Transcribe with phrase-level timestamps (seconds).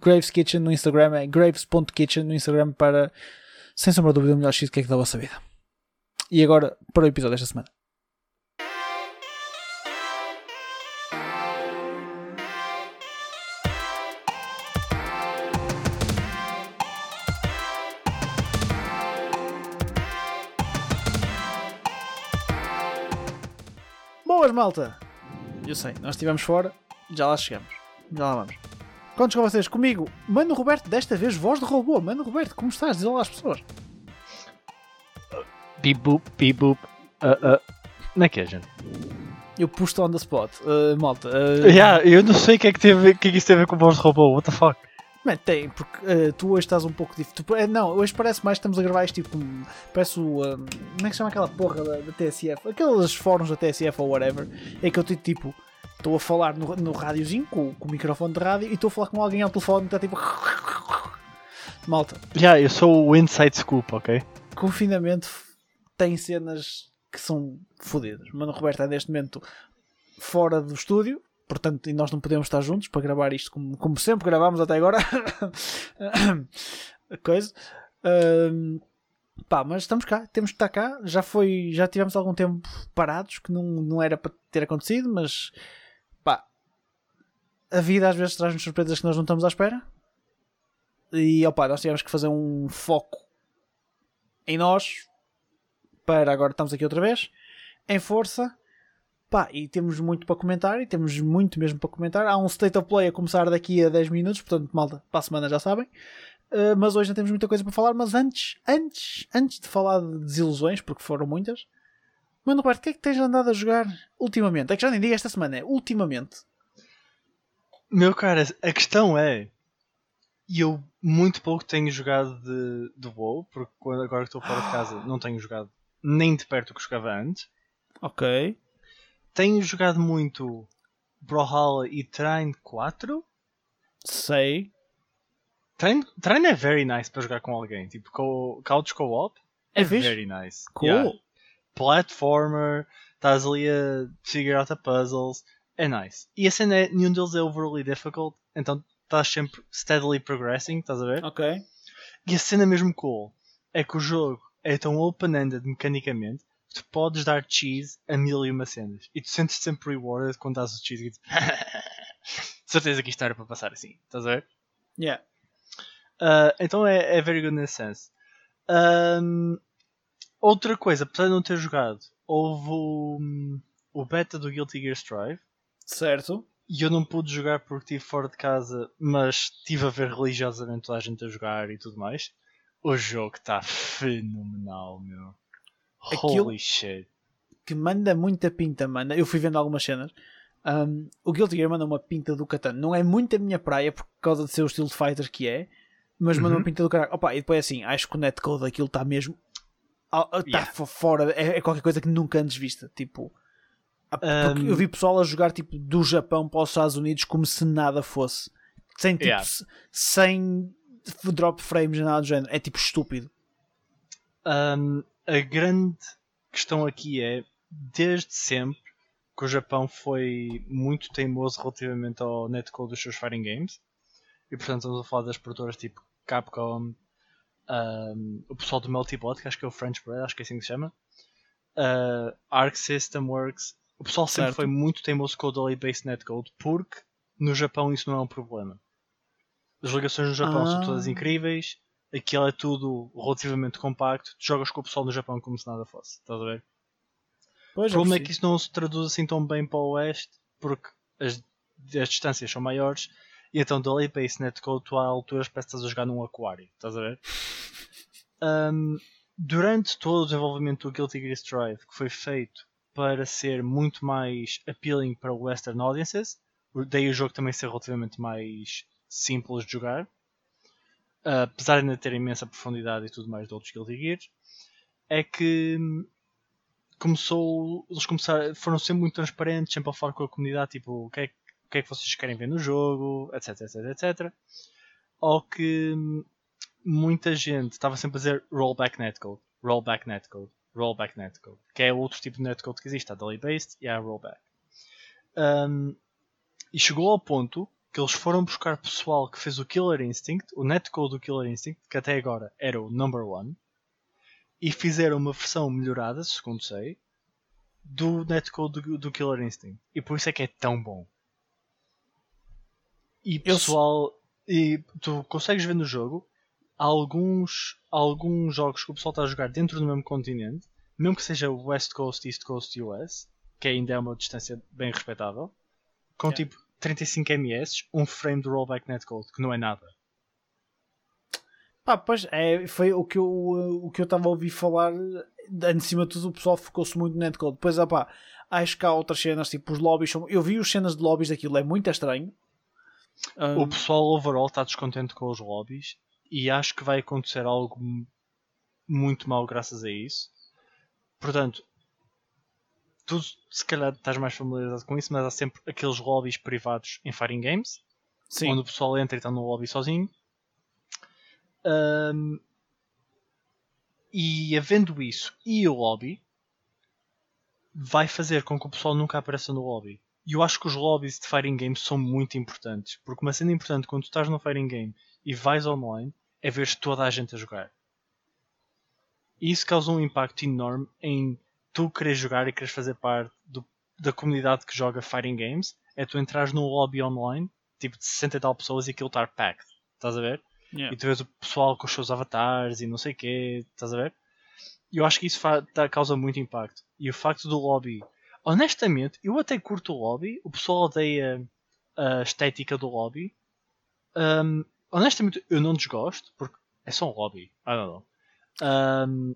[0.00, 3.12] Graves Kitchen no Instagram é graves.kitchen no Instagram para,
[3.74, 5.40] sem sombra de dúvida, o melhor cheesecake da vossa vida.
[6.30, 7.68] E agora, para o episódio desta semana.
[24.26, 24.98] Boas, malta!
[25.66, 26.72] Eu sei, nós estivemos fora,
[27.10, 27.72] já lá chegamos.
[28.12, 28.75] Já lá vamos.
[29.16, 31.98] Contos com vocês, comigo, Mano Roberto, desta vez voz de robô.
[32.02, 32.98] Mano Roberto, como estás?
[32.98, 33.64] Diz olá às pessoas.
[35.80, 36.78] Beep boop, beep boop.
[37.22, 37.60] Uh, uh.
[38.12, 38.68] Como é que é, gente?
[39.58, 41.30] Eu pus on the spot, uh, malta.
[41.30, 41.66] Uh...
[41.66, 43.60] Yeah, eu não sei o que é que, teve, que, é que isso tem a
[43.60, 44.78] ver com voz de robô, what the fuck?
[45.24, 47.72] Man, tem, porque uh, tu hoje estás um pouco diferente.
[47.72, 49.38] não, hoje parece mais que estamos a gravar isto tipo.
[49.94, 50.42] Parece o.
[50.42, 52.68] Um, como é que se chama aquela porra da, da, TSF?
[52.68, 54.46] Aqueles fóruns da TSF ou whatever.
[54.82, 55.54] É que eu estou tipo.
[56.06, 58.90] Estou a falar no, no rádiozinho com, com o microfone de rádio e estou a
[58.92, 60.16] falar com alguém ao telefone está tipo.
[61.84, 62.14] Malta.
[62.32, 64.22] Já, yeah, eu sou o Inside Scoop, ok?
[64.54, 65.28] Confinamento
[65.98, 68.30] tem cenas que são fodidas.
[68.32, 69.42] Mano Roberto é neste momento
[70.20, 73.98] fora do estúdio portanto, e nós não podemos estar juntos para gravar isto como, como
[73.98, 74.98] sempre gravámos até agora.
[77.24, 77.52] coisa.
[78.04, 78.78] Um,
[79.48, 81.00] pá, mas estamos cá, temos que estar cá.
[81.02, 82.60] Já foi, já tivemos algum tempo
[82.94, 85.50] parados que não, não era para ter acontecido, mas
[87.70, 89.82] a vida às vezes traz-nos surpresas que nós não estamos à espera.
[91.12, 93.18] E opá, nós tivemos que fazer um foco
[94.46, 95.08] em nós
[96.04, 97.30] para agora estamos aqui outra vez
[97.88, 98.56] em força
[99.28, 102.26] Pá, e temos muito para comentar, e temos muito mesmo para comentar.
[102.26, 105.22] Há um State of Play a começar daqui a 10 minutos, portanto, malta, para a
[105.22, 105.86] semana já sabem.
[106.52, 107.92] Uh, mas hoje não temos muita coisa para falar.
[107.92, 111.66] Mas antes, antes, antes de falar de desilusões, porque foram muitas,
[112.44, 113.84] Mano Roberto, o que é que tens andado a jogar
[114.20, 114.72] ultimamente?
[114.72, 116.44] É que já nem digo esta semana, é ultimamente.
[117.90, 119.48] Meu cara, a questão é.
[120.48, 124.94] Eu muito pouco tenho jogado de, de WoW, porque agora que estou fora de casa
[125.04, 125.68] não tenho jogado
[126.00, 127.48] nem de perto o que jogava antes.
[128.00, 128.56] Ok
[129.36, 130.66] tenho jogado muito
[131.20, 133.22] Brawlhalla e Train 4.
[134.02, 134.72] Sei.
[135.76, 137.86] Train, Train é very nice para jogar com alguém.
[137.86, 139.38] Tipo, co Couch Co-op
[139.74, 140.64] é, é very nice.
[140.72, 140.88] Cool.
[140.88, 141.18] Yeah.
[141.74, 145.44] Platformer, estás ali a figure out a puzzles.
[145.76, 146.26] É nice.
[146.36, 151.02] E a cena é, nenhum deles é overly difficult, então estás sempre steadily progressing, estás
[151.02, 151.24] a ver?
[151.24, 151.62] Ok.
[152.26, 153.32] E a cena mesmo cool
[153.72, 156.44] é que o jogo é tão open-ended mecanicamente
[156.76, 160.56] tu podes dar cheese a mil e uma cenas e tu sentes sempre rewarded quando
[160.56, 161.22] dás o cheese e dizes
[162.66, 164.46] certeza que isto era para passar assim, estás a ver?
[164.98, 165.22] Yeah.
[166.20, 168.10] Uh, então é, é very good nesse sense.
[168.68, 169.58] Um,
[170.40, 173.18] outra coisa, apesar de não ter jogado, houve o,
[173.92, 175.40] o beta do Guilty Gear Strive.
[175.86, 176.44] Certo.
[176.68, 180.82] E eu não pude jogar porque estive fora de casa, mas estive a ver religiosamente
[180.86, 182.32] toda a gente a jogar e tudo mais.
[182.82, 185.34] O jogo está fenomenal, meu.
[186.12, 187.08] Aquilo, Holy shit.
[187.64, 189.16] que manda muita pinta, manda.
[189.16, 190.12] Eu fui vendo algumas cenas.
[190.64, 192.72] Um, o Guilty Gear manda uma pinta do Catan.
[192.72, 195.46] Não é muito a minha praia por causa de ser o estilo de fighter que
[195.48, 195.68] é,
[196.18, 196.60] mas manda Uhum.
[196.60, 197.12] uma pinta do caralho.
[197.14, 199.38] Opa, e depois assim, acho que o netcode daquilo está mesmo.
[200.12, 200.72] Está Yeah.
[200.86, 202.90] fora, é, é qualquer coisa que nunca antes vista.
[202.94, 203.40] Tipo, ah,
[204.22, 207.64] Um, eu vi pessoal a jogar tipo do Japão para os Estados Unidos como se
[207.64, 208.50] nada fosse,
[208.98, 209.44] sem tipo, Yeah.
[209.44, 210.74] se- sem
[211.32, 212.54] drop frames nada do género.
[212.54, 213.30] É tipo estúpido.
[214.44, 215.96] Um, a grande
[216.52, 218.80] questão aqui é, desde sempre,
[219.36, 223.80] que o Japão foi muito teimoso relativamente ao netcode dos seus fighting games.
[224.50, 226.94] E portanto estamos a falar das produtoras tipo Capcom,
[227.68, 230.44] um, o pessoal do Multibot, que acho que é o French Bread, acho que é
[230.44, 230.92] assim que se chama,
[231.76, 233.76] uh, Arc System Works.
[233.98, 234.56] O pessoal sempre Certo.
[234.56, 236.98] foi muito teimoso com o Delay Based Netcode porque
[237.38, 238.78] no Japão isso não é um problema.
[239.82, 240.84] As ligações no Japão são Ah.
[240.84, 241.78] todas incríveis,
[242.14, 245.84] aquilo é tudo relativamente compacto, tu jogas com o pessoal no Japão como se nada
[245.84, 246.64] fosse, estás a ver?
[247.74, 250.32] Pois, O problema é que isso não se traduz assim tão bem para o Oeste
[250.58, 250.88] porque
[251.20, 251.42] as,
[252.00, 253.10] as distâncias são maiores
[253.52, 256.68] e então delay based netcode tu há alturas parece que estás a jogar num aquário,
[256.74, 257.20] estás a ver?
[258.42, 258.98] Um,
[259.38, 262.66] durante todo o desenvolvimento do Guilty Gear Strive que foi feito
[262.96, 266.40] para ser muito mais appealing para western audiences,
[266.88, 270.08] daí o jogo também ser relativamente mais simples de jogar,
[271.24, 274.30] uh, apesar de ainda ter imensa profundidade e tudo mais de outros Guilty Gears,
[275.08, 276.06] é que hum,
[276.98, 281.10] começou, eles começaram, foram sempre muito transparentes, sempre a falar com a comunidade, tipo, o
[281.10, 281.34] que é, que-
[281.66, 284.34] o que, é que vocês querem ver no jogo, etc, etc, etc.
[285.20, 286.24] Ao que hum,
[286.84, 292.20] muita gente estava sempre a dizer rollback netcode, rollback netcode, rollback netcode, que é outro
[292.20, 294.38] tipo de netcode que existe, há delay based e há rollback.
[295.36, 295.94] Um,
[296.72, 300.62] e chegou ao ponto que eles foram buscar pessoal que fez o Killer Instinct, o
[300.62, 303.56] netcode do Killer Instinct, que até agora era o number one,
[304.60, 306.98] e fizeram uma versão melhorada, segundo sei,
[307.82, 309.78] do netcode do, do Killer Instinct.
[309.94, 311.06] E por isso é que é tão bom.
[313.24, 316.26] E Eu pessoal, e tu consegues ver no jogo
[316.78, 320.66] alguns, alguns jogos que o pessoal está a jogar dentro do mesmo continente,
[320.98, 323.28] mesmo que seja West Coast, East Coast US,
[323.58, 325.52] que ainda é uma distância bem respeitável,
[326.16, 326.44] com Yeah.
[326.44, 329.86] tipo 35 ms, um frame de rollback netcode, que não é nada.
[331.84, 334.92] Pá, pois é, foi o que eu o que eu estava a ouvir falar.
[334.92, 337.52] Em cima de tudo, o pessoal focou-se muito no netcode.
[337.52, 338.08] Depois, ah pá,
[338.50, 340.10] acho que há outras cenas, tipo os lobbies.
[340.10, 340.28] São...
[340.28, 342.34] Eu vi as cenas de lobbies daquilo, é muito estranho.
[343.56, 345.96] O pessoal overall está descontente com os lobbies
[346.30, 348.06] e acho que vai acontecer algo mu-
[348.88, 350.30] muito mal graças a isso.
[351.20, 351.64] Portanto,
[353.06, 353.20] tu
[353.50, 357.40] se calhar estás mais familiarizado com isso, mas há sempre aqueles lobbies privados em fighting
[357.40, 357.80] games,
[358.28, 360.08] sim, onde o pessoal entra e está no lobby sozinho.
[361.64, 362.38] Ahm,
[364.12, 366.20] e havendo isso e o lobby,
[367.74, 370.00] vai fazer com que o pessoal nunca apareça no lobby.
[370.26, 373.52] E eu acho que os lobbies de fighting games são muito importantes, porque uma cena
[373.52, 374.94] importante quando tu estás no fighting game
[375.26, 377.70] e vais online é ver toda a gente a jogar.
[379.40, 381.38] E isso causa um impacto enorme em
[381.72, 383.64] tu queres jogar e queres fazer parte do-
[383.98, 385.76] da comunidade que joga fighting games.
[385.94, 389.26] É tu entrares num lobby online, tipo de 60 e tal pessoas e aquilo estar
[389.28, 389.66] packed.
[389.94, 390.42] Estás a ver?
[390.72, 390.94] yeah.
[390.94, 393.92] E tu vês o pessoal com os seus avatares e não sei o quê, estás
[393.92, 394.14] a ver?
[394.92, 395.40] E eu acho que isso
[395.74, 396.82] tá- causa muito impacto.
[396.98, 398.00] E o facto do lobby,
[398.44, 401.42] honestamente, eu até curto o lobby, o pessoal odeia
[401.96, 403.34] a estética do lobby.
[404.16, 404.64] Um,
[405.00, 407.44] honestamente, eu não desgosto, porque é só um lobby.
[407.66, 408.06] I don't know.
[408.62, 409.34] Um,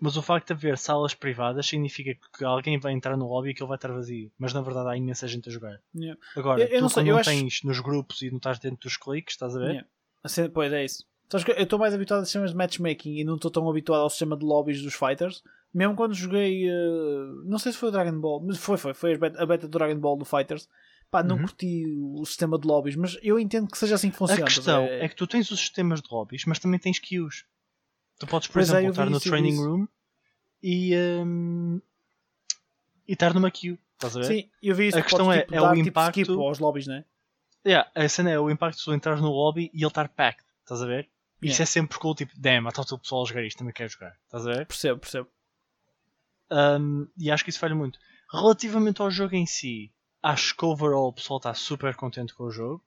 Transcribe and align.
mas 0.00 0.16
o 0.16 0.22
facto 0.22 0.48
de 0.48 0.52
haver 0.54 0.76
salas 0.76 1.14
privadas 1.14 1.66
significa 1.66 2.16
que 2.36 2.44
alguém 2.44 2.78
vai 2.78 2.92
entrar 2.92 3.16
no 3.16 3.28
lobby 3.28 3.50
e 3.50 3.54
que 3.54 3.62
ele 3.62 3.68
vai 3.68 3.76
estar 3.76 3.92
vazio. 3.92 4.30
Mas 4.38 4.52
na 4.52 4.60
verdade 4.60 4.88
há 4.88 4.96
imensa 4.96 5.28
gente 5.28 5.48
a 5.48 5.52
jogar. 5.52 5.80
Yeah. 5.94 6.20
Agora, 6.36 6.60
Eu- 6.62 6.66
eu 6.66 6.78
tu 6.78 6.82
não 6.82 6.88
sei, 6.88 6.94
quando 7.02 7.06
eu 7.08 7.12
não 7.14 7.20
acho- 7.20 7.30
tens 7.30 7.62
nos 7.62 7.80
grupos 7.80 8.22
e 8.22 8.30
não 8.30 8.38
estás 8.38 8.58
dentro 8.58 8.80
dos 8.80 8.96
cliques, 8.96 9.34
estás 9.34 9.54
a 9.56 9.58
ver? 9.60 9.68
Yeah. 9.70 9.88
A 10.24 10.28
cena- 10.28 10.50
pois 10.50 10.72
é 10.72 10.84
isso. 10.84 11.04
Eu 11.56 11.62
estou 11.64 11.78
mais 11.78 11.94
habituado 11.94 12.20
a 12.20 12.24
sistemas 12.24 12.50
de 12.50 12.56
matchmaking 12.56 13.16
e 13.18 13.24
não 13.24 13.36
estou 13.36 13.50
tão 13.50 13.68
habituado 13.68 14.00
ao 14.02 14.10
sistema 14.10 14.36
de 14.36 14.44
lobbies 14.44 14.82
dos 14.82 14.94
fighters. 14.94 15.42
Mesmo 15.72 15.96
quando 15.96 16.14
joguei, 16.14 16.68
eh, 16.68 16.72
não 17.44 17.58
sei 17.58 17.72
se 17.72 17.78
foi 17.78 17.88
o 17.88 17.92
Dragon 17.92 18.20
Ball, 18.20 18.40
mas 18.44 18.58
foi, 18.58 18.76
foi, 18.76 18.94
foi 18.94 19.14
a 19.14 19.18
beta, 19.18 19.42
a 19.42 19.46
beta 19.46 19.66
do 19.68 19.78
Dragon 19.78 19.98
Ball 19.98 20.16
do 20.16 20.24
Fighters. 20.24 20.68
Pá, 21.14 21.22
não 21.22 21.36
Uhum. 21.36 21.42
curti 21.42 21.84
o 21.96 22.24
sistema 22.26 22.58
de 22.58 22.66
lobbies, 22.66 22.96
mas 22.96 23.16
eu 23.22 23.38
entendo 23.38 23.70
que 23.70 23.78
seja 23.78 23.94
assim 23.94 24.10
que 24.10 24.16
funciona. 24.16 24.42
A 24.42 24.46
questão 24.46 24.84
ver? 24.84 25.00
é 25.04 25.08
que 25.08 25.14
tu 25.14 25.28
tens 25.28 25.48
os 25.52 25.60
sistemas 25.60 26.02
de 26.02 26.08
lobbies, 26.12 26.44
mas 26.44 26.58
também 26.58 26.80
tens 26.80 26.98
queues. 26.98 27.44
Tu 28.18 28.26
podes, 28.26 28.48
por 28.48 28.54
Pois 28.54 28.68
é, 28.70 28.72
exemplo, 28.78 28.86
vi 28.86 28.90
estar 28.90 29.10
no 29.10 29.16
isso, 29.18 29.28
training 29.28 29.52
isso. 29.52 29.62
room 29.64 29.86
e, 30.60 30.96
hum, 31.24 31.80
e 33.06 33.12
estar 33.12 33.32
numa 33.32 33.48
queue. 33.48 33.78
Estás 33.92 34.16
a 34.16 34.20
ver? 34.20 34.26
Sim, 34.26 34.50
eu 34.60 34.74
vi 34.74 34.88
isso 34.88 34.98
A 34.98 35.02
que 35.02 35.08
questão 35.08 35.26
podes, 35.26 35.38
é- 35.38 35.42
tipo, 35.44 35.54
é 35.54 35.60
o 35.60 35.64
dar, 35.66 35.74
tipo, 35.76 35.88
impacto- 35.88 36.20
skip 36.20 36.36
aos 36.36 36.58
lobbies, 36.58 36.88
né? 36.88 37.04
Yeah, 37.64 37.88
a 37.94 38.08
cena 38.08 38.30
é 38.32 38.38
o 38.40 38.50
impacto 38.50 38.78
de 38.78 38.84
tu 38.84 38.92
entrares 38.92 39.20
no 39.22 39.30
lobby 39.30 39.70
e 39.72 39.78
ele 39.78 39.86
estar 39.86 40.08
packed. 40.08 40.44
Estás 40.62 40.82
a 40.82 40.86
ver? 40.86 41.08
Isso 41.40 41.60
Yeah. 41.60 41.62
é 41.62 41.66
sempre 41.66 41.96
cool, 42.00 42.16
tipo, 42.16 42.32
damn, 42.36 42.66
está 42.66 42.82
o 42.82 42.98
pessoal 42.98 43.22
a 43.22 43.26
jogar 43.28 43.44
isto, 43.44 43.58
também 43.58 43.72
quero 43.72 43.88
jogar. 43.88 44.16
Estás 44.24 44.44
a 44.48 44.52
ver? 44.52 44.66
Percebo, 44.66 44.98
percebo. 44.98 45.28
Um, 46.50 47.06
e 47.16 47.30
acho 47.30 47.44
que 47.44 47.50
isso 47.50 47.60
falha 47.60 47.74
muito. 47.76 48.00
Relativamente 48.32 49.00
ao 49.00 49.12
jogo 49.12 49.36
em 49.36 49.46
si, 49.46 49.92
acho 50.24 50.56
que 50.56 50.64
overall 50.64 51.08
o 51.08 51.12
pessoal 51.12 51.36
está 51.36 51.52
super 51.52 51.94
contente 51.94 52.34
com 52.34 52.44
o 52.44 52.50
jogo. 52.50 52.82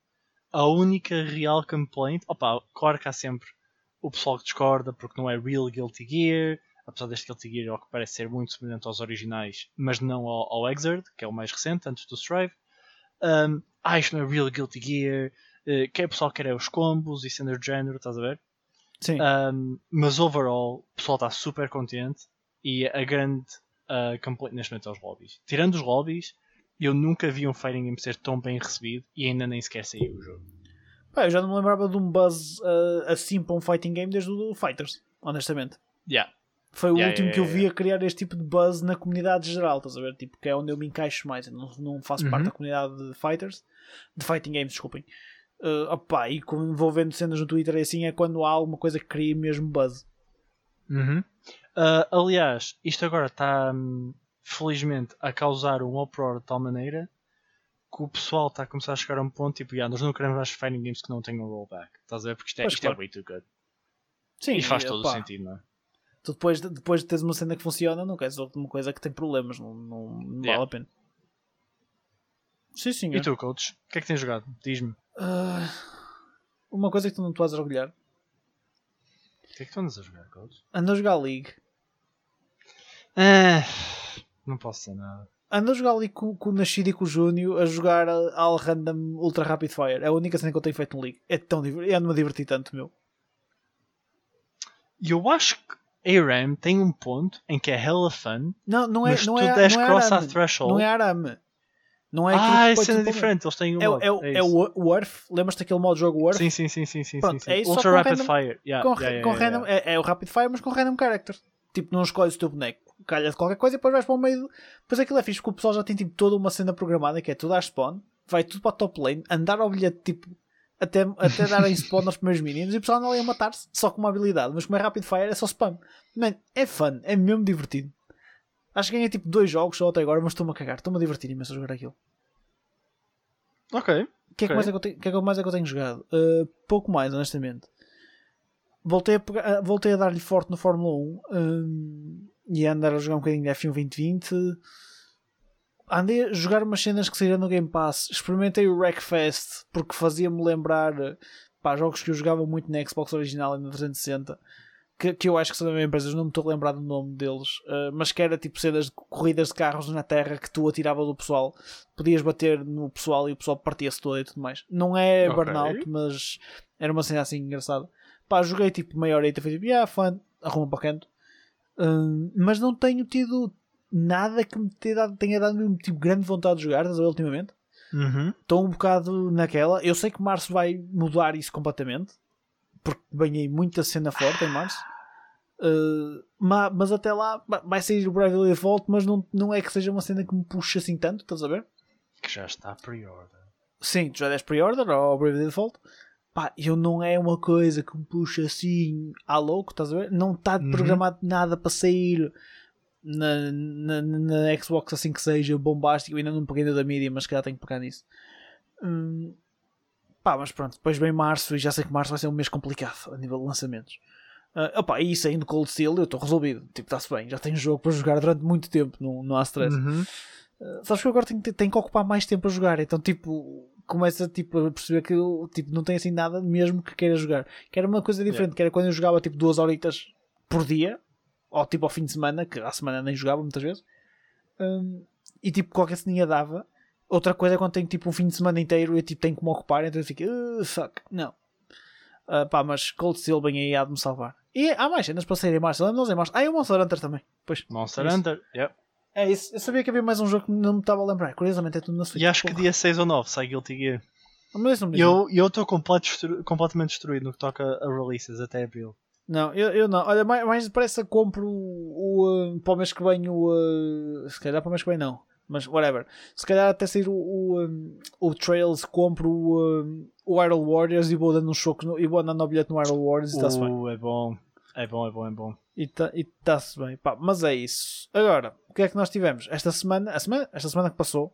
A 0.51 0.65
única 0.65 1.24
real 1.24 1.63
complaint, 1.63 2.24
opa, 2.27 2.60
claro 2.74 2.98
que 2.98 3.08
há 3.08 3.13
sempre 3.13 3.48
o 4.01 4.10
pessoal 4.10 4.39
que 4.39 4.46
discorda 4.46 4.91
porque 4.91 5.22
não 5.22 5.29
é 5.29 5.38
real 5.38 5.70
Guilty 5.70 6.08
Gear, 6.08 6.60
apesar 6.88 7.06
deste 7.06 7.27
Guilty 7.27 7.51
Gear 7.51 7.74
ao 7.74 7.79
que 7.79 7.91
parece 7.91 8.13
ser 8.13 8.27
muito 8.27 8.53
semelhante 8.53 8.88
aos 8.88 9.00
originais, 9.01 9.70
mas 9.77 10.00
não 10.00 10.27
ao, 10.27 10.51
ao 10.51 10.72
Exert, 10.72 11.06
que 11.15 11.24
é 11.24 11.27
o 11.27 11.32
mais 11.32 11.51
recente, 11.51 11.88
antes 11.88 12.08
do 12.08 12.15
Strive. 12.15 12.53
Um, 13.22 13.62
ah, 13.84 14.00
isto 14.00 14.17
não 14.17 14.25
é 14.25 14.27
real 14.27 14.50
Guilty 14.50 14.82
Gear, 14.82 15.32
uh, 15.67 15.91
que 15.94 16.01
é 16.01 16.06
o 16.06 16.10
pessoal 16.10 16.32
que 16.32 16.41
quer 16.41 16.50
é 16.50 16.56
os 16.56 16.67
combos 16.67 17.24
e 17.24 17.29
cenas 17.29 17.60
do 17.60 17.63
género, 17.63 17.98
estás 17.98 18.17
a 18.17 18.22
ver? 18.22 18.39
Sim. 19.00 19.20
Um, 19.22 19.79
mas 19.91 20.20
overall, 20.20 20.77
o 20.79 20.96
pessoal 20.96 21.17
está 21.17 21.29
super 21.29 21.70
contente 21.70 22.24
e 22.63 22.88
a 22.88 23.03
grande 23.03 23.46
uh, 23.91 24.20
completo 24.24 24.56
neste 24.56 24.74
momento 24.74 24.89
aos 24.89 25.00
lobbies. 25.00 25.39
Tirando 25.46 25.75
os 25.75 25.82
lobbies, 25.82 26.34
eu 26.79 26.93
nunca 26.93 27.29
vi 27.31 27.48
um 27.48 27.53
fighting 27.53 27.86
game 27.86 28.00
ser 28.00 28.15
tão 28.15 28.39
bem 28.39 28.57
recebido 28.57 29.03
e 29.15 29.25
ainda 29.25 29.48
nem 29.48 29.62
sequer 29.62 29.86
saiu 29.86 30.15
o 30.15 30.22
jogo. 30.22 30.41
Pá, 31.13 31.25
eu 31.25 31.29
já 31.31 31.41
não 31.41 31.50
me 31.50 31.55
lembrava 31.55 31.89
de 31.89 31.98
um 31.98 32.12
buzz 32.12 32.60
uh, 32.60 33.03
assim 33.07 33.41
para 33.41 33.55
um 33.55 33.62
fighting 33.62 33.93
game 33.93 34.12
desde 34.12 34.29
o 34.29 34.53
Fighters, 34.53 35.01
honestamente. 35.22 35.77
Yeah. 36.10 36.31
Foi 36.72 36.91
o 36.91 36.96
Yeah, 36.98 37.10
último 37.10 37.29
yeah, 37.29 37.34
que 37.34 37.39
eu 37.39 37.46
vi 37.46 37.65
a 37.65 37.72
criar 37.74 38.03
este 38.03 38.19
tipo 38.19 38.36
de 38.36 38.43
buzz 38.43 38.81
na 38.84 38.96
comunidade 38.96 39.51
geral, 39.51 39.77
estás 39.77 39.98
a 39.98 40.01
ver? 40.01 40.13
Tipo, 40.15 40.38
que 40.39 40.48
é 40.48 40.55
onde 40.55 40.72
eu 40.72 40.77
me 40.77 40.86
encaixo 40.86 41.27
mais. 41.27 41.48
Eu 41.48 41.53
não, 41.53 41.72
não 41.79 42.03
faço 42.03 42.24
Uhum. 42.25 42.29
parte 42.29 42.46
da 42.46 42.51
comunidade 42.51 42.96
de 42.98 43.13
fighters, 43.15 43.65
de 44.15 44.24
fighting 44.24 44.51
games, 44.51 44.74
desculpem. 44.74 45.03
Uh, 45.60 45.91
opá, 45.91 46.29
e 46.29 46.39
como 46.39 46.72
envolvendo 46.72 47.12
cenas 47.13 47.39
no 47.39 47.48
Twitter 47.48 47.75
e 47.77 47.81
assim 47.81 48.05
é 48.05 48.12
quando 48.12 48.43
há 48.46 48.50
alguma 48.51 48.77
coisa 48.77 49.00
que 49.00 49.05
cria 49.05 49.36
mesmo 49.36 49.67
buzz. 49.67 50.05
Uhum. 50.88 51.24
Uh, 51.75 52.05
aliás, 52.15 52.77
isto 52.84 53.03
agora 53.05 53.25
está 53.25 53.72
hum, 53.74 54.13
felizmente 54.49 55.13
a 55.19 55.33
causar 55.33 55.83
um 55.83 55.99
uproar 55.99 56.39
de 56.39 56.45
tal 56.45 56.57
maneira 56.59 57.09
que 57.93 58.01
o 58.01 58.07
pessoal 58.07 58.47
está 58.47 58.63
a 58.63 58.65
começar 58.67 58.93
a 58.93 58.95
chegar 58.95 59.17
a 59.17 59.21
um 59.21 59.29
ponto 59.29 59.55
tipo, 59.57 59.75
yeah, 59.75 59.89
nós 59.91 60.01
não 60.01 60.13
queremos 60.13 60.37
mais 60.37 60.49
fighting 60.49 60.81
games 60.81 61.01
que 61.01 61.09
não 61.09 61.21
tenham 61.21 61.45
rollback. 61.47 61.89
Estás 62.01 62.25
a 62.25 62.29
ver? 62.29 62.35
Porque 62.37 62.49
isto 62.49 62.61
é, 62.61 62.67
isto 62.67 62.81
claro. 62.81 62.95
é 62.95 62.97
way 62.97 63.09
too 63.09 63.23
good. 63.25 63.43
Sim, 64.39 64.55
E 64.55 64.61
faz 64.61 64.83
e, 64.83 64.87
todo 64.87 65.01
opá, 65.01 65.09
o 65.09 65.13
sentido, 65.13 65.43
não 65.43 65.53
é? 65.55 65.59
Tu 66.23 66.31
depois, 66.31 66.61
de- 66.61 66.69
depois 66.69 67.01
de 67.01 67.07
teres 67.07 67.23
uma 67.23 67.33
cena 67.33 67.55
que 67.57 67.63
funciona, 67.63 68.05
não 68.05 68.15
queres 68.15 68.37
uma 68.37 68.67
coisa 68.69 68.93
que 68.93 69.01
tem 69.01 69.11
problemas, 69.11 69.59
não, 69.59 69.73
não, 69.73 70.09
não 70.21 70.41
Yeah. 70.43 70.51
vale 70.53 70.63
a 70.63 70.67
pena. 70.67 70.87
Sim, 72.73 72.93
sim. 72.93 73.13
E 73.15 73.21
tu, 73.21 73.35
coach? 73.35 73.73
O 73.73 73.91
que 73.91 73.97
é 73.97 74.01
que 74.01 74.07
tens 74.07 74.19
jogado? 74.19 74.45
Diz-me. 74.63 74.95
Ah, 75.17 75.67
uma 76.71 76.89
coisa 76.91 77.09
que 77.09 77.15
tu 77.15 77.21
não 77.21 77.33
te 77.33 77.39
vais 77.39 77.51
orgulhar. 77.53 77.89
O 77.89 79.53
que 79.57 79.63
é 79.63 79.65
que 79.65 79.73
tu 79.73 79.79
andas 79.79 79.97
a 79.97 80.03
jogar, 80.03 80.29
coach? 80.29 80.63
Ando 80.73 80.91
a 80.91 80.95
jogar 80.95 81.15
League. 81.15 81.51
Ah, 83.15 83.63
não 84.47 84.57
posso 84.57 84.81
ser 84.81 84.95
nada. 84.95 85.27
Ando 85.51 85.71
a 85.71 85.73
jogar 85.73 85.91
ali 85.91 86.09
com, 86.09 86.35
com 86.35 86.49
o 86.49 86.53
Nascido 86.53 86.89
e 86.89 86.93
com 86.93 87.05
o 87.05 87.07
Júnior 87.07 87.61
a 87.61 87.65
jogar 87.65 88.07
All 88.09 88.57
Random 88.57 89.15
Ultra 89.17 89.45
Rapid 89.45 89.71
Fire. 89.71 90.03
É 90.03 90.07
a 90.07 90.11
única 90.11 90.37
cena 90.37 90.51
que 90.51 90.57
eu 90.57 90.61
tenho 90.61 90.75
feito 90.75 90.97
no 90.97 91.03
League. 91.03 91.21
É 91.29 91.37
tão 91.37 91.61
divertido. 91.61 91.95
Ando-me 91.95 92.13
a 92.13 92.15
divertir 92.15 92.45
tanto, 92.45 92.75
meu. 92.75 92.91
E 95.01 95.11
eu 95.11 95.29
acho 95.29 95.57
que 96.03 96.17
ARAM 96.17 96.55
tem 96.55 96.79
um 96.81 96.91
ponto 96.91 97.39
em 97.47 97.59
que 97.59 97.71
é 97.71 97.81
hella 97.81 98.09
fun, 98.09 98.53
Não, 98.65 98.87
não 98.87 99.05
é, 99.07 99.11
mas 99.11 99.25
não 99.25 99.35
tu 99.35 99.41
é, 99.41 99.53
des 99.55 99.75
não 99.75 99.81
é 99.83 99.85
cross 99.85 100.11
a 100.11 100.15
arame. 100.15 100.27
threshold. 100.31 100.73
Não 100.73 100.79
é 100.79 100.85
arame. 100.85 101.37
Não 102.11 102.29
é 102.29 102.35
ah, 102.35 102.73
que 102.73 102.81
é 102.81 102.85
para- 102.93 103.03
diferente, 103.03 103.45
eles 103.45 103.55
têm 103.57 103.77
um 103.77 103.81
É, 103.81 103.87
modo, 103.89 104.01
é, 104.23 104.29
é 104.33 104.39
isso. 104.39 104.71
o 104.75 104.83
Worth. 104.85 105.09
Lembras-te 105.29 105.59
daquele 105.59 105.79
modo 105.79 105.93
de 105.95 105.99
jogo 105.99 106.19
Worth? 106.19 106.37
Sim, 106.37 106.49
sim, 106.49 106.67
sim, 106.69 106.85
sim, 106.85 107.03
sim, 107.03 107.19
Pronto, 107.19 107.39
sim, 107.43 107.45
sim. 107.45 107.51
é 107.51 107.59
isso, 107.61 107.69
Ultra 107.71 107.91
Rapid 107.97 108.19
random- 108.19 108.25
Fire. 108.25 108.59
Yeah, 108.65 108.83
com, 108.83 108.93
yeah, 109.01 109.09
yeah, 109.09 109.23
com 109.23 109.35
yeah, 109.35 109.57
random. 109.57 109.65
É, 109.67 109.93
é 109.93 109.99
o 109.99 110.01
Rapid 110.01 110.29
Fire, 110.29 110.49
mas 110.49 110.61
com 110.61 110.69
random 110.69 110.95
character. 110.97 111.35
Tipo, 111.73 111.93
não 111.93 112.01
escolhes 112.03 112.35
o 112.35 112.39
teu 112.39 112.49
boneco. 112.49 112.87
Calha 113.05 113.29
de 113.29 113.35
qualquer 113.35 113.55
coisa 113.55 113.75
e 113.75 113.77
depois 113.77 113.91
vais 113.93 114.05
para 114.05 114.15
o 114.15 114.17
meio. 114.17 114.41
do- 114.41 114.51
Depois 114.81 114.99
aquilo 114.99 115.19
é 115.19 115.23
fixe 115.23 115.39
porque 115.39 115.51
o 115.51 115.53
pessoal 115.53 115.73
já 115.73 115.83
tem 115.83 115.95
tipo, 115.95 116.11
toda 116.15 116.35
uma 116.35 116.49
cena 116.49 116.73
programada 116.73 117.21
que 117.21 117.29
é 117.31 117.35
tu 117.35 117.47
dar 117.47 117.61
spawn, 117.63 117.99
vai 118.25 118.43
tudo 118.43 118.61
para 118.61 118.69
a 118.71 118.73
top 118.75 118.99
lane, 118.99 119.23
andar 119.29 119.59
ao 119.59 119.69
bilhete 119.69 119.99
tipo. 120.03 120.27
Até, 120.79 121.01
até 121.17 121.47
darem 121.47 121.75
spawn 121.75 122.05
aos 122.05 122.17
primeiros 122.17 122.41
minions 122.41 122.73
e 122.73 122.77
o 122.77 122.79
pessoal 122.81 122.99
anda 122.99 123.07
ali 123.09 123.19
a 123.19 123.23
matar-se 123.23 123.67
só 123.73 123.89
com 123.89 123.99
uma 123.99 124.09
habilidade. 124.09 124.53
Mas 124.53 124.65
como 124.65 124.77
é 124.77 124.81
Rapid 124.81 125.03
Fire 125.03 125.23
é 125.29 125.33
só 125.35 125.45
spam. 125.47 125.77
Man, 126.15 126.35
é 126.53 126.65
fun, 126.67 126.99
é 127.03 127.15
mesmo 127.15 127.43
divertido. 127.43 127.91
Acho 128.75 128.91
que 128.91 128.95
ganhei 128.97 129.09
tipo 129.09 129.27
dois 129.27 129.49
jogos 129.49 129.75
só 129.77 129.89
até 129.89 130.01
agora, 130.01 130.21
mas 130.21 130.33
estou-me 130.33 130.51
a 130.51 130.55
cagar. 130.55 130.75
Estou-me 130.75 130.97
a 130.97 130.99
divertir 130.99 131.31
imenso 131.31 131.51
a 131.51 131.55
jogar 131.55 131.71
aquilo. 131.73 131.95
Ok. 133.73 134.03
O 134.03 134.35
que 134.35 134.45
é 134.45 134.47
que 134.47 134.53
Ok. 134.53 134.55
mais 134.55 134.67
é 134.67 134.71
que 134.71 134.75
eu 134.75 134.79
tenho, 134.79 134.95
o 134.97 134.99
que 134.99 135.07
é 135.07 135.11
que 135.11 135.21
mais 135.21 135.37
é 135.37 135.41
que 135.41 135.47
eu 135.47 135.51
tenho 135.51 135.65
jogado? 135.65 136.05
Uh, 136.13 136.45
pouco 136.67 136.91
mais, 136.91 137.11
honestamente. 137.13 137.67
Voltei 138.83 139.15
a, 139.15 139.19
pegar- 139.19 139.45
ah, 139.57 139.61
voltei 139.61 139.93
a 139.93 139.97
dar-lhe 139.97 140.19
forte 140.19 140.49
no 140.51 140.57
Fórmula 140.57 140.95
1 140.95 141.21
um, 141.31 142.27
e 142.49 142.65
a 142.65 142.73
andar 142.73 142.93
a 142.93 142.99
jogar 142.99 143.15
um 143.17 143.19
bocadinho 143.19 143.43
de 143.43 143.49
F1 143.49 143.73
2020. 143.73 144.35
Andei 145.89 146.23
a 146.25 146.33
jogar 146.33 146.63
umas 146.63 146.81
cenas 146.81 147.09
que 147.09 147.17
saíram 147.17 147.37
no 147.37 147.47
Game 147.47 147.67
Pass. 147.67 148.09
Experimentei 148.11 148.67
o 148.67 148.77
Wreckfest 148.77 149.65
porque 149.71 149.95
fazia-me 149.95 150.43
lembrar 150.43 150.93
pá, 151.61 151.75
jogos 151.77 152.03
que 152.03 152.11
eu 152.11 152.15
jogava 152.15 152.45
muito 152.45 152.71
na 152.71 152.83
Xbox 152.85 153.13
original 153.13 153.55
e 153.55 153.59
na 153.61 153.69
360. 153.69 154.37
Que, 154.99 155.13
que 155.13 155.29
eu 155.29 155.37
acho 155.37 155.51
que 155.51 155.57
são 155.57 155.67
da 155.67 155.73
mesma 155.73 155.87
empresa, 155.87 156.11
não 156.15 156.23
me 156.23 156.29
estou 156.31 156.43
a 156.43 156.47
lembrar 156.49 156.71
do 156.71 156.81
nome 156.81 157.15
deles, 157.15 157.59
uh, 157.67 157.91
mas 157.93 158.11
que 158.11 158.19
era 158.19 158.35
tipo 158.35 158.59
cenas 158.59 158.85
de 158.85 158.91
corridas 158.91 159.49
de 159.49 159.53
carros 159.53 159.87
na 159.89 160.01
terra 160.01 160.37
que 160.39 160.49
tu 160.49 160.67
atirava 160.67 161.05
do 161.05 161.13
pessoal 161.13 161.53
podias 161.95 162.23
bater 162.23 162.65
no 162.65 162.89
pessoal 162.89 163.29
e 163.29 163.31
o 163.31 163.35
pessoal 163.35 163.57
partia-se 163.57 164.01
todo 164.01 164.17
e 164.17 164.23
tudo 164.23 164.41
mais. 164.41 164.65
Não 164.69 164.97
é 164.97 165.29
Ok. 165.29 165.35
burnout, 165.35 165.87
mas 165.87 166.39
era 166.79 166.91
uma 166.91 167.03
cena 167.03 167.21
assim 167.21 167.37
engraçada. 167.37 167.87
Pá, 168.27 168.41
joguei 168.41 168.71
tipo 168.71 168.99
meia 168.99 169.15
hora 169.15 169.27
e 169.27 169.33
foi 169.39 169.51
tipo, 169.51 169.65
yeah, 169.65 169.85
fun, 169.85 170.19
arruma 170.41 170.67
para 170.67 170.77
o 170.77 170.81
canto. 170.81 171.07
Mas 172.36 172.60
não 172.60 172.74
tenho 172.74 173.05
tido 173.05 173.53
nada 173.91 174.43
que 174.43 174.57
me 174.57 174.69
tenha 174.69 174.96
dado, 174.96 175.15
tenha 175.17 175.39
dado 175.39 175.55
mesmo 175.55 175.77
tipo 175.77 175.98
grande 176.00 176.25
vontade 176.25 176.57
de 176.57 176.63
jogar, 176.63 176.81
estás 176.81 176.98
a 177.00 177.01
ver, 177.01 177.07
ultimamente. 177.07 177.53
Uhum. 177.93 178.29
Estou 178.41 178.65
um 178.65 178.69
bocado 178.69 179.31
naquela. 179.31 179.81
Eu 179.84 179.96
sei 179.96 180.12
que 180.12 180.22
março 180.22 180.51
vai 180.51 180.77
mudar 180.91 181.36
isso 181.36 181.51
completamente. 181.51 182.13
Porque 182.84 183.01
banhei 183.12 183.48
muita 183.50 183.84
cena 183.84 184.12
forte 184.12 184.43
em 184.43 184.50
março. 184.50 184.77
Uh, 185.60 186.24
ma- 186.39 186.69
mas 186.69 186.91
até 186.91 187.12
lá 187.12 187.43
vai 187.65 187.81
sair 187.81 188.07
o 188.07 188.12
Bravely 188.12 188.50
Default, 188.50 188.86
mas 188.88 189.05
não, 189.05 189.25
não 189.34 189.53
é 189.53 189.62
que 189.62 189.72
seja 189.72 189.91
uma 189.91 190.01
cena 190.01 190.24
que 190.24 190.34
me 190.36 190.43
puxe 190.43 190.77
assim 190.77 190.96
tanto, 190.98 191.22
estás 191.22 191.41
a 191.43 191.48
ver? 191.48 191.65
Que 192.22 192.29
já 192.29 192.46
está 192.46 192.75
pre-order. 192.75 193.39
Sim, 193.81 194.10
tu 194.12 194.19
já 194.19 194.29
deste 194.29 194.46
pre-order 194.46 194.88
ao 194.89 195.17
Bravely 195.17 195.46
Default. 195.46 195.77
Pá, 196.38 196.53
eu 196.56 196.75
não 196.75 197.01
é 197.01 197.17
uma 197.17 197.36
coisa 197.36 197.82
que 197.82 197.98
me 197.98 198.06
puxa 198.06 198.44
assim 198.44 199.12
à 199.25 199.39
louco, 199.39 199.72
estás 199.74 199.91
a 199.91 199.98
ver? 199.98 200.12
Não 200.12 200.34
está 200.34 200.58
Uhum. 200.58 200.70
programado 200.70 201.17
nada 201.24 201.58
para 201.58 201.72
sair 201.72 202.32
na, 203.03 203.51
na, 203.51 204.01
na 204.03 204.58
Xbox 204.62 204.94
assim 204.94 205.12
que 205.12 205.20
seja 205.20 205.58
bombástico. 205.58 206.13
Eu 206.13 206.20
ainda 206.20 206.32
não 206.32 206.46
peguei 206.46 206.62
ainda 206.62 206.75
da 206.75 206.84
mídia, 206.84 207.10
mas 207.10 207.24
se 207.24 207.29
calhar 207.29 207.41
tenho 207.44 207.56
que 207.58 207.65
pegar 207.65 207.79
nisso. 207.79 208.06
Hum, 208.84 209.34
pá, 210.22 210.38
mas 210.38 210.51
pronto, 210.51 210.74
depois 210.74 211.00
vem 211.00 211.12
março 211.12 211.56
e 211.56 211.58
já 211.58 211.72
sei 211.72 211.84
que 211.84 211.91
março 211.91 212.12
vai 212.12 212.20
ser 212.20 212.27
um 212.27 212.32
mês 212.32 212.50
complicado 212.50 213.12
a 213.12 213.17
nível 213.17 213.39
de 213.39 213.46
lançamentos. 213.46 213.98
Uh, 214.56 214.77
opa, 214.79 215.01
e 215.01 215.15
saindo 215.15 215.44
Cold 215.44 215.72
Steel, 215.72 215.96
eu 215.98 216.03
estou 216.03 216.20
resolvido. 216.20 216.62
Tipo, 216.72 216.86
está-se 216.86 217.12
bem, 217.12 217.27
já 217.27 217.39
tenho 217.39 217.56
jogo 217.56 217.79
para 217.79 217.91
jogar 217.91 218.20
durante 218.20 218.44
muito 218.44 218.70
tempo, 218.70 218.96
não, 219.01 219.24
não 219.24 219.38
há 219.38 219.41
stress. 219.41 219.75
Uhum. 219.75 220.01
Uh, 220.62 220.86
sabes 220.86 221.01
que 221.01 221.08
eu 221.08 221.10
agora 221.10 221.25
tenho, 221.25 221.41
tenho 221.41 221.72
que 221.72 221.77
ocupar 221.79 222.06
mais 222.06 222.27
tempo 222.27 222.48
a 222.48 222.51
jogar, 222.51 222.79
então 222.79 223.00
tipo, 223.00 223.67
começa 223.88 224.27
tipo, 224.27 224.67
a 224.67 224.72
perceber 224.72 225.01
que 225.01 225.13
eu 225.13 225.50
tipo, 225.53 225.72
não 225.74 225.84
tenho 225.84 225.98
assim 225.98 226.12
nada 226.12 226.41
mesmo 226.41 226.84
que 226.84 226.94
queira 226.96 227.15
jogar. 227.15 227.48
Que 227.72 227.79
era 227.79 227.88
uma 227.88 228.01
coisa 228.01 228.24
diferente, 228.24 228.53
que 228.53 228.62
era 228.62 228.70
quando 228.70 228.86
eu 228.88 228.91
jogava 228.91 229.20
tipo 229.22 229.38
duas 229.38 229.58
horitas 229.58 230.08
por 230.50 230.63
dia, 230.65 231.00
ou 231.50 231.65
tipo 231.65 231.86
ao 231.86 231.89
fim 231.89 232.06
de 232.06 232.12
semana, 232.12 232.46
que 232.46 232.60
à 232.60 232.72
semana 232.72 233.01
nem 233.01 233.15
jogava 233.15 233.41
muitas 233.41 233.63
vezes, 233.63 233.84
Um, 234.60 235.03
e 235.41 235.51
tipo 235.51 235.74
qualquer 235.74 235.96
ceninha 235.98 236.25
dava. 236.25 236.65
Outra 237.08 237.34
coisa 237.34 237.56
é 237.56 237.58
quando 237.58 237.72
tenho 237.74 237.86
tipo 237.88 238.10
um 238.10 238.12
fim 238.12 238.27
de 238.27 238.36
semana 238.36 238.60
inteiro 238.60 238.96
e 238.96 239.00
eu 239.00 239.03
tipo, 239.03 239.22
tenho 239.22 239.36
que 239.36 239.44
me 239.44 239.50
ocupar, 239.51 239.86
então 239.86 240.01
eu 240.01 240.06
fico, 240.06 240.24
"Uh, 240.24 240.65
fuck, 240.65 241.01
não. 241.12 241.29
Uh, 242.27 242.50
pá, 242.50 242.63
mas 242.63 242.91
Cold 242.91 243.20
Steel 243.20 243.39
bem 243.39 243.58
aí 243.58 243.75
há 243.75 243.86
de 243.86 243.91
me 243.91 244.00
salvar. 244.00 244.36
E 244.53 244.72
há 244.72 244.89
mais 244.89 245.06
cenas 245.06 245.24
para 245.24 245.36
sair 245.36 245.53
em 245.53 245.60
março, 245.60 245.86
lembra-nos 245.86 246.10
em 246.10 246.15
março. 246.15 246.32
Ah, 246.36 246.44
e 246.44 246.50
o 246.50 246.53
Monster 246.53 246.82
Hunter 246.82 247.00
também. 247.00 247.22
Pois, 247.46 247.63
Monster 247.70 248.06
isso. 248.06 248.17
Hunter. 248.17 248.41
Yep. 248.56 248.74
É 249.17 249.27
isso. 249.31 249.55
Eu 249.55 249.59
sabia 249.59 249.83
que 249.83 249.89
havia 249.89 250.03
mais 250.03 250.19
um 250.19 250.27
jogo 250.27 250.45
que 250.45 250.51
não 250.51 250.74
me 250.74 250.79
estava 250.79 251.01
a 251.01 251.05
lembrar. 251.05 251.33
Curiosamente 251.33 251.79
é 251.79 251.81
tudo 251.81 251.97
na 251.97 252.05
Switch. 252.05 252.21
E 252.21 252.27
acho 252.27 252.43
que 252.43 252.50
Porra. 252.50 252.62
dia 252.62 252.71
6 252.71 253.00
ou 253.00 253.05
9 253.07 253.27
sai 253.27 253.47
Guilty 253.47 253.75
Gear. 253.75 254.01
Mas 254.53 254.79
não 254.79 254.89
me 254.89 255.00
eu 255.00 255.47
estou 255.47 255.65
destru- 256.00 256.43
completamente 256.43 256.89
destruído 256.89 257.24
no 257.24 257.31
que 257.31 257.39
toca 257.39 257.63
a 257.63 257.88
releases 257.88 258.39
até 258.39 258.63
abril. 258.63 258.95
Não, 259.27 259.51
eu, 259.55 259.71
eu 259.71 259.88
não. 259.88 260.05
Olha, 260.05 260.24
mais, 260.24 260.45
mais 260.45 260.63
depressa 260.65 261.03
compro 261.03 261.47
o, 261.47 261.50
o, 261.50 262.53
uh, 262.55 262.59
para 262.59 262.74
o 262.75 262.77
mês 262.77 262.93
que 262.93 263.03
vem 263.03 263.27
o. 263.27 263.50
uh, 263.50 264.29
se 264.29 264.39
calhar 264.39 264.62
para 264.62 264.69
o 264.69 264.71
mês 264.71 264.83
que 264.83 264.89
vem 264.89 265.00
não. 265.00 265.19
Mas 265.47 265.65
whatever. 265.67 266.05
Se 266.36 266.45
calhar 266.45 266.69
até 266.69 266.86
sair 266.86 267.09
o, 267.09 267.13
o, 267.13 267.59
um, 267.65 268.00
o 268.19 268.36
Trails, 268.36 268.86
compro 268.86 269.29
o, 269.29 269.81
um, 269.81 270.07
o 270.27 270.43
Iron 270.43 270.63
Warriors 270.63 271.09
e 271.09 271.15
vou 271.15 271.33
dando 271.33 271.50
uns 271.50 271.57
chocos 271.57 271.88
no, 271.88 272.00
e 272.00 272.05
vou 272.05 272.19
andando 272.19 272.41
ao 272.41 272.47
bilhete 272.47 272.69
no 272.69 272.79
Iron 272.79 273.03
Warriors 273.03 273.33
e 273.33 273.38
está-se 273.38 273.59
bem. 273.59 273.71
Uh, 273.71 273.89
é 273.89 273.97
bom. 273.97 274.38
É 274.77 274.86
bom, 274.86 275.07
é 275.07 275.12
bom, 275.12 275.27
é 275.27 275.31
bom. 275.31 275.55
E 275.75 275.88
tá- 275.88 276.12
e 276.13 276.22
está-se 276.22 276.77
bem. 276.79 276.96
Pá, 276.98 277.15
mas 277.19 277.43
é 277.43 277.53
isso. 277.55 278.07
Agora, 278.13 278.55
o 278.69 278.74
que 278.74 278.84
é 278.84 278.88
que 278.88 278.96
nós 278.96 279.10
tivemos? 279.10 279.48
Esta 279.51 279.72
semana, 279.72 280.12
a 280.12 280.19
semana, 280.19 280.48
esta 280.53 280.69
semana 280.69 280.89
que 280.89 280.96
passou, 280.96 281.34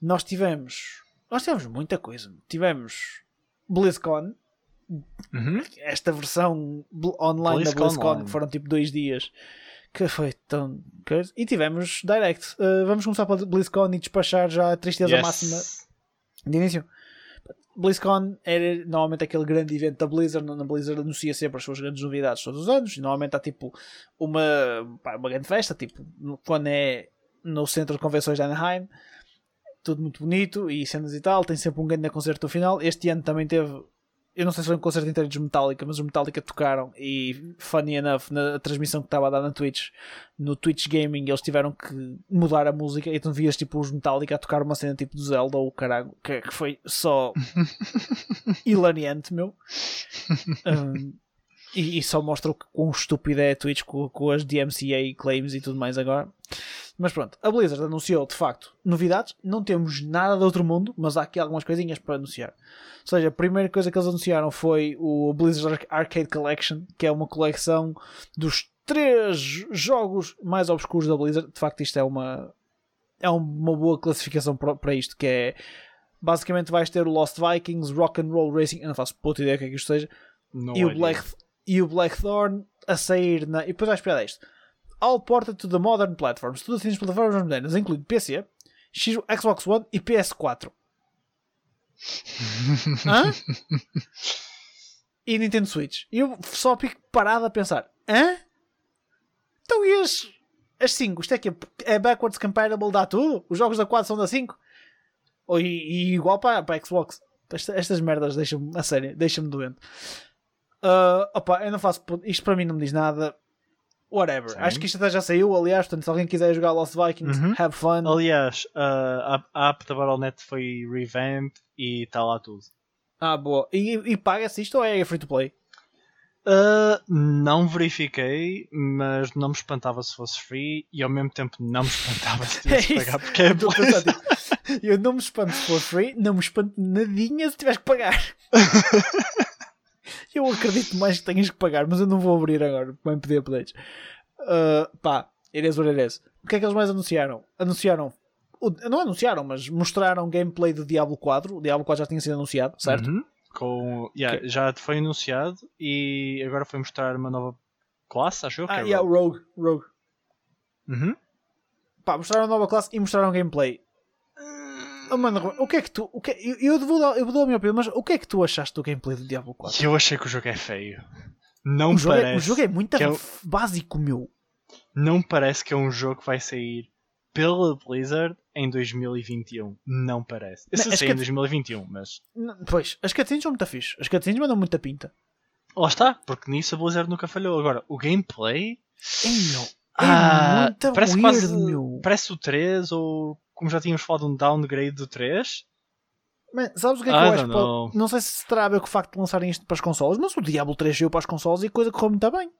nós 0.00 0.22
tivemos. 0.22 1.02
Nós 1.30 1.42
tivemos 1.42 1.66
muita 1.66 1.98
coisa. 1.98 2.32
Tivemos 2.48 3.22
BlizzCon, 3.68 4.34
Uhum. 5.32 5.62
esta 5.78 6.12
versão 6.12 6.84
online 7.20 7.62
BlizzCon 7.64 7.80
da 7.80 7.86
BlizzCon, 7.86 8.06
Online. 8.08 8.24
que 8.26 8.30
foram 8.30 8.46
tipo 8.48 8.68
dois 8.68 8.92
dias, 8.92 9.32
que 9.92 10.06
foi 10.08 10.32
tão. 10.46 10.80
coisa. 11.06 11.32
E 11.36 11.44
tivemos 11.46 12.02
Direct. 12.04 12.54
Uh, 12.58 12.86
vamos 12.86 13.04
começar 13.04 13.26
pela 13.26 13.44
BlizzCon 13.44 13.92
e 13.94 13.98
despachar 13.98 14.48
já 14.48 14.72
a 14.72 14.76
tristeza 14.76 15.20
máxima 15.20 15.56
de 16.46 16.56
início. 16.56 16.84
BlizzCon 17.76 18.36
era 18.44 18.84
normalmente 18.84 19.24
aquele 19.24 19.44
grande 19.44 19.74
evento 19.74 19.98
da 19.98 20.06
Blizzard. 20.06 20.46
Na 20.46 20.64
Blizzard 20.64 21.00
anuncia 21.00 21.34
sempre 21.34 21.58
as 21.58 21.64
suas 21.64 21.80
grandes 21.80 22.02
novidades 22.02 22.42
todos 22.42 22.60
os 22.60 22.68
anos. 22.68 22.96
E 22.96 23.00
normalmente 23.00 23.34
há 23.36 23.40
tipo 23.40 23.72
uma, 24.18 24.40
pá, 25.02 25.16
uma 25.16 25.28
grande 25.28 25.48
festa, 25.48 25.74
tipo 25.74 26.06
quando 26.46 26.68
é 26.68 27.08
no 27.42 27.66
centro 27.66 27.96
de 27.96 28.00
convenções 28.00 28.36
de 28.36 28.42
Anaheim. 28.42 28.88
Tudo 29.82 30.00
muito 30.00 30.20
bonito 30.20 30.70
e 30.70 30.86
cenas 30.86 31.14
e 31.14 31.20
tal. 31.20 31.44
Tem 31.44 31.56
sempre 31.56 31.80
um 31.80 31.86
grande 31.86 32.08
concerto 32.10 32.46
no 32.46 32.50
final. 32.50 32.80
Este 32.80 33.08
ano 33.08 33.22
também 33.22 33.46
teve 33.46 33.82
eu 34.36 34.44
não 34.44 34.52
sei 34.52 34.62
se 34.62 34.66
foi 34.66 34.76
um 34.76 34.80
concerto 34.80 35.08
inteiro 35.08 35.28
dos 35.28 35.38
Metallica, 35.38 35.86
mas 35.86 35.98
os 35.98 36.04
Metallica 36.04 36.42
tocaram 36.42 36.92
e, 36.98 37.54
funny 37.58 37.94
enough, 37.94 38.30
na 38.30 38.58
transmissão 38.58 39.00
que 39.00 39.06
estava 39.06 39.28
a 39.28 39.30
dar 39.30 39.40
na 39.40 39.52
Twitch, 39.52 39.90
no 40.36 40.56
Twitch 40.56 40.88
Gaming, 40.88 41.28
eles 41.28 41.40
tiveram 41.40 41.70
que 41.70 42.18
mudar 42.28 42.66
a 42.66 42.72
música 42.72 43.10
e 43.10 43.20
tu 43.20 43.32
vias 43.32 43.56
tipo 43.56 43.78
os 43.78 43.92
Metallica 43.92 44.34
a 44.34 44.38
tocar 44.38 44.62
uma 44.62 44.74
cena 44.74 44.94
tipo 44.94 45.16
do 45.16 45.22
Zelda 45.22 45.56
ou 45.56 45.70
caralho, 45.70 46.14
que, 46.22 46.40
que 46.40 46.52
foi 46.52 46.80
só 46.84 47.32
hilariante, 48.66 49.32
meu. 49.32 49.54
Um, 50.66 51.14
e, 51.74 51.98
e, 51.98 52.02
só 52.02 52.22
mostra 52.22 52.50
o 52.50 52.54
quão 52.54 52.90
estúpido 52.90 53.40
é 53.40 53.52
a 53.52 53.56
Twitch 53.56 53.82
com, 53.82 54.08
com 54.08 54.30
as 54.30 54.44
DMCA 54.44 55.14
claims 55.16 55.54
e 55.54 55.60
tudo 55.60 55.78
mais 55.78 55.96
agora. 55.98 56.28
Mas 56.96 57.12
pronto, 57.12 57.36
a 57.42 57.50
Blizzard 57.50 57.82
anunciou 57.82 58.24
de 58.24 58.34
facto 58.34 58.74
novidades. 58.84 59.34
Não 59.42 59.64
temos 59.64 60.00
nada 60.00 60.36
de 60.36 60.44
outro 60.44 60.62
mundo, 60.62 60.94
mas 60.96 61.16
há 61.16 61.22
aqui 61.22 61.40
algumas 61.40 61.64
coisinhas 61.64 61.98
para 61.98 62.14
anunciar. 62.14 62.50
Ou 62.50 63.08
seja, 63.08 63.28
a 63.28 63.32
primeira 63.32 63.68
coisa 63.68 63.90
que 63.90 63.98
eles 63.98 64.06
anunciaram 64.06 64.50
foi 64.50 64.96
o 64.98 65.32
Blizzard 65.34 65.84
Arcade 65.90 66.28
Collection, 66.28 66.82
que 66.96 67.06
é 67.06 67.10
uma 67.10 67.26
coleção 67.26 67.94
dos 68.36 68.70
três 68.86 69.36
jogos 69.72 70.36
mais 70.42 70.70
obscuros 70.70 71.08
da 71.08 71.16
Blizzard. 71.16 71.50
De 71.52 71.58
facto, 71.58 71.80
isto 71.82 71.98
é 71.98 72.02
uma, 72.02 72.54
é 73.20 73.28
uma 73.28 73.76
boa 73.76 73.98
classificação 73.98 74.56
para 74.56 74.94
isto, 74.94 75.16
que 75.16 75.26
é 75.26 75.54
basicamente 76.22 76.70
vais 76.70 76.88
ter 76.88 77.06
o 77.06 77.10
Lost 77.10 77.38
Vikings, 77.38 77.92
Rock 77.92 78.20
and 78.20 78.28
Roll 78.28 78.52
Racing, 78.52 78.80
eu 78.80 78.88
não 78.88 78.94
faço 78.94 79.14
puta 79.16 79.42
ideia 79.42 79.56
o 79.56 79.58
que 79.58 79.64
é 79.64 79.68
que 79.68 79.74
isto 79.74 79.88
seja, 79.88 80.08
e 80.74 80.84
o, 80.84 80.94
Black, 80.94 81.22
e 81.66 81.82
o 81.82 81.88
Blackthorn 81.88 82.64
a 82.86 82.96
sair 82.96 83.46
na. 83.46 83.64
E 83.64 83.68
depois 83.68 83.88
vais 83.88 83.98
esperar 83.98 84.24
isto 84.24 84.46
all 85.04 85.20
ported 85.20 85.58
to 85.58 85.68
the 85.68 85.78
modern 85.78 86.14
platforms. 86.14 86.62
Tudo 86.62 86.76
assim 86.76 86.88
nas 86.88 86.98
plataformas 86.98 87.42
modernas, 87.42 87.76
incluindo 87.76 88.04
PC, 88.04 88.44
Xbox 88.92 89.66
One 89.66 89.84
e 89.92 90.00
PS4. 90.00 90.72
Hã? 93.06 93.32
E 95.26 95.38
Nintendo 95.38 95.66
Switch. 95.66 96.04
E 96.10 96.18
eu 96.18 96.38
só 96.42 96.76
fico 96.76 97.00
parado 97.12 97.44
a 97.44 97.50
pensar: 97.50 97.90
hã? 98.08 98.36
Então 99.62 99.84
e 99.84 100.02
as, 100.02 100.28
as 100.78 100.92
5? 100.92 101.22
Isto 101.22 101.34
é 101.34 101.38
que 101.38 101.52
é 101.84 101.98
backwards 101.98 102.36
compatible, 102.36 102.90
dá 102.90 103.06
tudo? 103.06 103.44
Os 103.48 103.56
jogos 103.56 103.78
da 103.78 103.86
4 103.86 104.06
são 104.06 104.16
da 104.16 104.26
5? 104.26 104.58
Ou, 105.46 105.60
e, 105.60 105.64
e 105.64 106.14
igual 106.14 106.38
para, 106.38 106.62
para 106.62 106.76
a 106.76 106.84
Xbox? 106.84 107.22
Estas, 107.50 107.74
estas 107.76 108.00
merdas 108.00 108.36
deixam-me, 108.36 108.72
a 108.76 108.82
sério, 108.82 109.16
deixam-me 109.16 109.48
doente. 109.48 109.76
Uh, 110.82 111.24
opa, 111.34 111.64
eu 111.64 111.70
não 111.70 111.78
faço. 111.78 112.04
Isto 112.24 112.44
para 112.44 112.56
mim 112.56 112.66
não 112.66 112.74
me 112.74 112.82
diz 112.82 112.92
nada 112.92 113.34
whatever. 114.10 114.50
Sim. 114.50 114.58
Acho 114.58 114.78
que 114.78 114.86
isto 114.86 114.96
até 114.96 115.10
já 115.10 115.20
saiu, 115.20 115.54
aliás, 115.54 115.86
portanto, 115.86 116.04
se 116.04 116.10
alguém 116.10 116.26
quiser 116.26 116.54
jogar 116.54 116.72
Lost 116.72 116.94
Vikings, 116.94 117.40
uhum. 117.40 117.54
have 117.58 117.74
fun. 117.74 118.06
Aliás, 118.06 118.64
uh, 118.74 119.44
a, 119.54 119.68
app 119.68 119.86
da 119.86 119.94
Battle.net 119.94 120.42
foi 120.42 120.86
revamp 120.90 121.52
e 121.76 122.04
está 122.04 122.24
lá 122.24 122.38
tudo. 122.38 122.62
Ah, 123.20 123.36
boa. 123.36 123.68
E, 123.72 123.94
e 124.04 124.16
paga-se 124.16 124.62
isto 124.62 124.78
ou 124.78 124.84
é 124.84 125.04
free 125.04 125.18
to 125.18 125.26
play? 125.26 125.52
Uh, 126.46 127.00
não 127.08 127.66
verifiquei, 127.66 128.68
mas 128.70 129.32
não 129.34 129.48
me 129.48 129.54
espantava 129.54 130.02
se 130.02 130.14
fosse 130.14 130.38
free 130.42 130.86
e 130.92 131.02
ao 131.02 131.08
mesmo 131.08 131.30
tempo 131.30 131.56
não 131.58 131.82
me 131.82 131.88
espantava 131.88 132.44
se 132.44 132.60
tivesse 132.68 132.92
é 132.92 132.98
que 132.98 133.04
pagar 133.06 133.18
porque 133.18 133.42
é 133.42 133.54
tipo, 133.54 134.86
Eu 134.86 134.98
não 134.98 135.14
me 135.14 135.20
espanto 135.20 135.52
se 135.52 135.62
fosse 135.62 135.86
free, 135.86 136.14
não 136.18 136.34
me 136.34 136.40
espanto 136.40 136.74
nadinha 136.76 137.50
se 137.50 137.56
tiveres 137.56 137.78
que 137.78 137.84
pagar. 137.84 138.22
Eu 140.34 140.46
acredito 140.46 140.96
mais 140.96 141.18
que 141.18 141.24
tenhas 141.24 141.50
que 141.50 141.56
pagar, 141.56 141.86
mas 141.86 142.00
eu 142.00 142.06
não 142.06 142.20
vou 142.20 142.36
abrir 142.36 142.62
agora, 142.62 142.96
vai-me 143.02 143.20
pedir 143.20 143.38
updates. 143.38 143.72
Uh, 144.40 144.98
pá, 144.98 145.28
is 145.52 145.78
what 145.78 145.88
it 145.88 146.00
is. 146.00 146.22
O 146.42 146.46
que 146.46 146.56
é 146.56 146.58
que 146.58 146.64
eles 146.64 146.74
mais 146.74 146.90
anunciaram? 146.90 147.44
Anunciaram, 147.58 148.12
não 148.88 149.00
anunciaram, 149.00 149.44
mas 149.44 149.68
mostraram 149.68 150.28
gameplay 150.28 150.72
do 150.72 150.84
Diablo 150.84 151.16
4. 151.16 151.56
O 151.56 151.60
Diablo 151.60 151.84
4 151.84 152.04
já 152.04 152.06
tinha 152.06 152.20
sido 152.20 152.34
anunciado, 152.34 152.74
certo? 152.78 153.08
Uhum. 153.08 153.24
Com, 153.54 154.10
yeah, 154.16 154.36
okay. 154.36 154.48
Já 154.48 154.72
foi 154.72 154.98
anunciado 154.98 155.58
e 155.78 156.42
agora 156.46 156.64
foi 156.64 156.78
mostrar 156.78 157.14
uma 157.16 157.30
nova 157.30 157.56
classe, 158.08 158.44
acho 158.46 158.62
eu. 158.62 158.66
Ah, 158.68 158.80
é 158.80 158.84
yeah, 158.84 159.06
Rogue. 159.06 159.40
Rogue. 159.56 159.84
Uhum. 160.88 161.14
Pá, 162.04 162.18
mostraram 162.18 162.44
a 162.44 162.48
nova 162.48 162.66
classe 162.66 162.90
e 162.92 163.00
mostraram 163.00 163.32
gameplay. 163.32 163.80
Oh, 165.14 165.16
mano, 165.16 165.54
o 165.58 165.66
que 165.66 165.76
é 165.76 165.82
que 165.82 165.90
tu. 165.90 166.10
O 166.12 166.20
que, 166.20 166.32
eu, 166.32 166.56
eu, 166.58 166.78
vou 166.80 166.98
dar, 166.98 167.16
eu 167.16 167.24
vou 167.24 167.32
dar 167.32 167.42
a 167.42 167.46
minha 167.46 167.56
opinião, 167.56 167.76
mas 167.76 167.86
o 167.86 168.02
que 168.02 168.14
é 168.14 168.18
que 168.18 168.26
tu 168.26 168.42
achaste 168.42 168.74
do 168.74 168.82
gameplay 168.82 169.16
do 169.16 169.26
Diablo 169.26 169.54
4? 169.54 169.84
Eu 169.84 169.94
achei 169.94 170.18
que 170.18 170.26
o 170.26 170.28
jogo 170.28 170.48
é 170.48 170.56
feio. 170.56 171.00
Não 171.64 171.94
o 171.94 172.02
parece. 172.02 172.32
é, 172.32 172.36
o 172.36 172.40
jogo 172.40 172.60
é 172.60 172.68
muito 172.68 172.96
é, 172.96 173.06
básico, 173.44 173.96
meu. 173.96 174.28
Não 174.94 175.22
parece 175.22 175.64
que 175.64 175.72
é 175.72 175.76
um 175.76 175.90
jogo 175.90 176.20
que 176.20 176.26
vai 176.26 176.40
sair 176.40 176.90
pela 177.32 177.76
Blizzard 177.76 178.36
em 178.56 178.68
2021. 178.68 179.76
Não 179.86 180.22
parece. 180.22 180.66
Eu 180.70 180.78
sei 180.78 181.10
em 181.10 181.14
2021, 181.14 181.86
mas. 181.88 182.20
Não, 182.34 182.56
pois, 182.64 182.98
as 183.00 183.12
cutscenes 183.12 183.42
são 183.42 183.52
muito 183.52 183.66
fixe. 183.66 183.96
As 184.00 184.08
cutscenes 184.08 184.40
mandam 184.40 184.56
muita 184.56 184.80
pinta. 184.80 185.12
Lá 185.76 185.88
está, 185.88 186.14
porque 186.26 186.50
nisso 186.50 186.74
a 186.74 186.78
Blizzard 186.78 187.08
nunca 187.08 187.28
falhou. 187.28 187.58
Agora, 187.58 187.84
o 187.88 187.96
gameplay. 187.96 188.78
É, 189.24 189.28
meu. 189.52 189.62
É 189.62 190.04
ah, 190.06 190.66
muito 190.70 190.92
parece 190.92 191.12
weird, 191.14 191.38
quase, 191.38 191.56
meu. 191.56 192.00
Parece 192.02 192.32
o 192.32 192.36
3 192.36 192.90
ou 192.90 193.38
como 193.54 193.70
já 193.70 193.80
tínhamos 193.80 194.02
falado, 194.02 194.26
um 194.26 194.36
downgrade 194.36 194.92
do 194.92 195.06
3. 195.06 195.64
Man, 196.52 196.70
sabes 196.76 197.00
o 197.00 197.04
que 197.04 197.10
é 197.10 197.12
que 197.12 197.18
eu 197.18 197.32
acho? 197.32 197.46
Não. 197.46 197.90
não 197.94 198.08
sei 198.08 198.20
se 198.20 198.46
terá 198.46 198.66
a 198.66 198.68
ver 198.68 198.80
com 198.80 198.86
o 198.86 198.90
facto 198.90 199.12
de 199.12 199.18
lançarem 199.18 199.50
isto 199.50 199.66
para 199.66 199.74
as 199.74 199.80
consoles, 199.80 200.18
mas 200.18 200.36
o 200.36 200.40
Diablo 200.40 200.76
3 200.76 200.96
saiu 200.96 201.10
para 201.10 201.18
as 201.18 201.26
consoles 201.26 201.62
e 201.62 201.66
a 201.66 201.70
coisa 201.70 201.90
correu 201.90 202.10
muito 202.10 202.30
bem. 202.30 202.50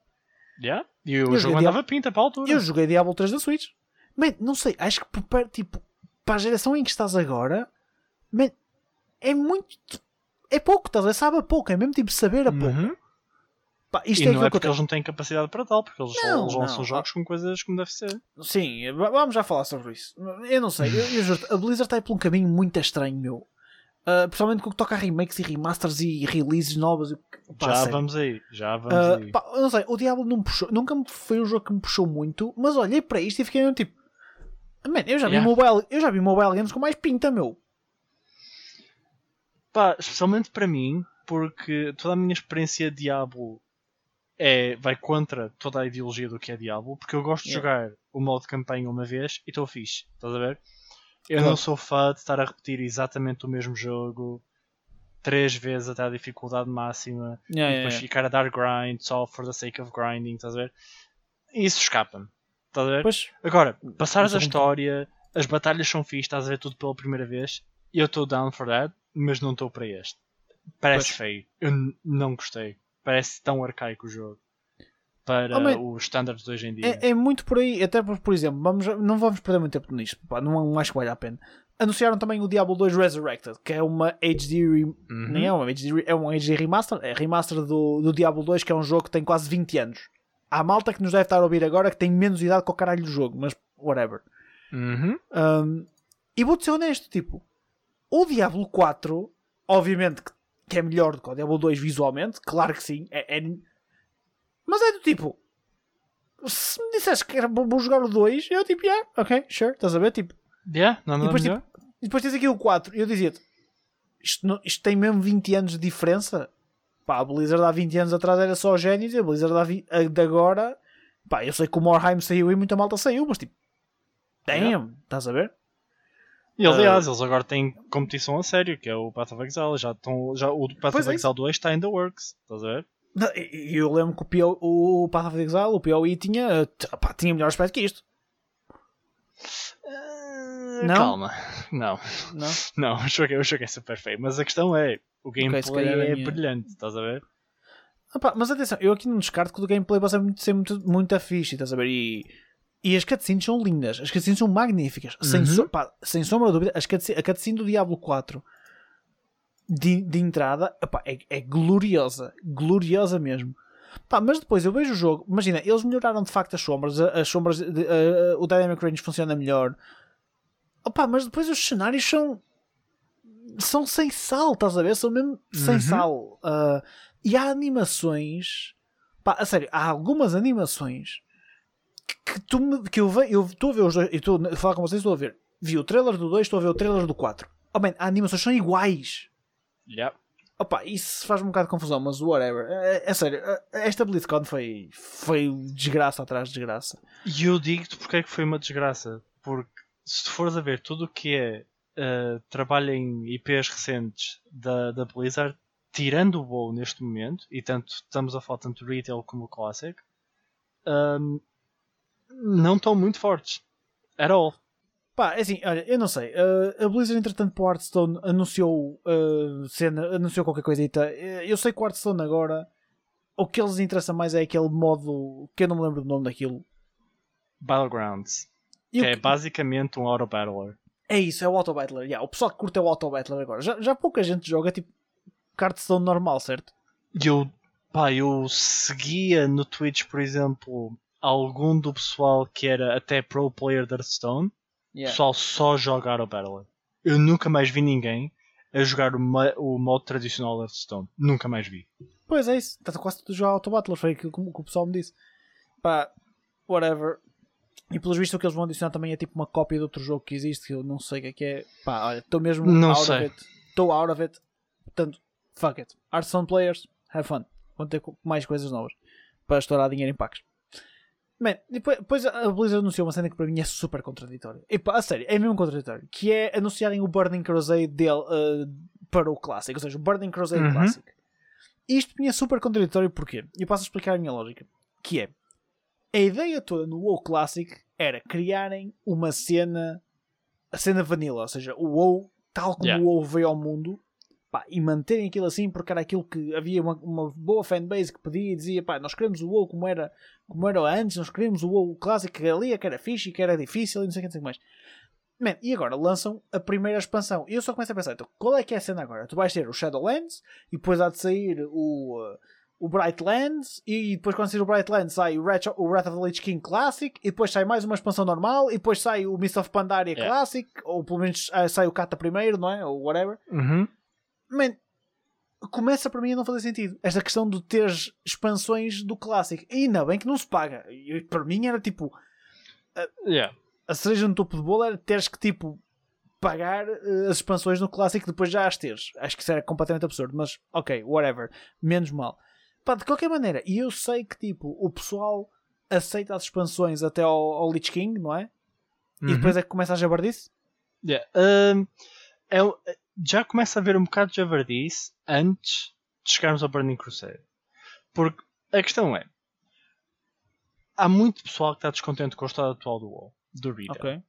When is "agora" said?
7.16-7.68, 63.42-63.78, 91.64-91.90, 120.20-120.76, 127.20-127.42, 222.22-222.66, 233.40-233.60, 305.74-305.96, 309.02-309.26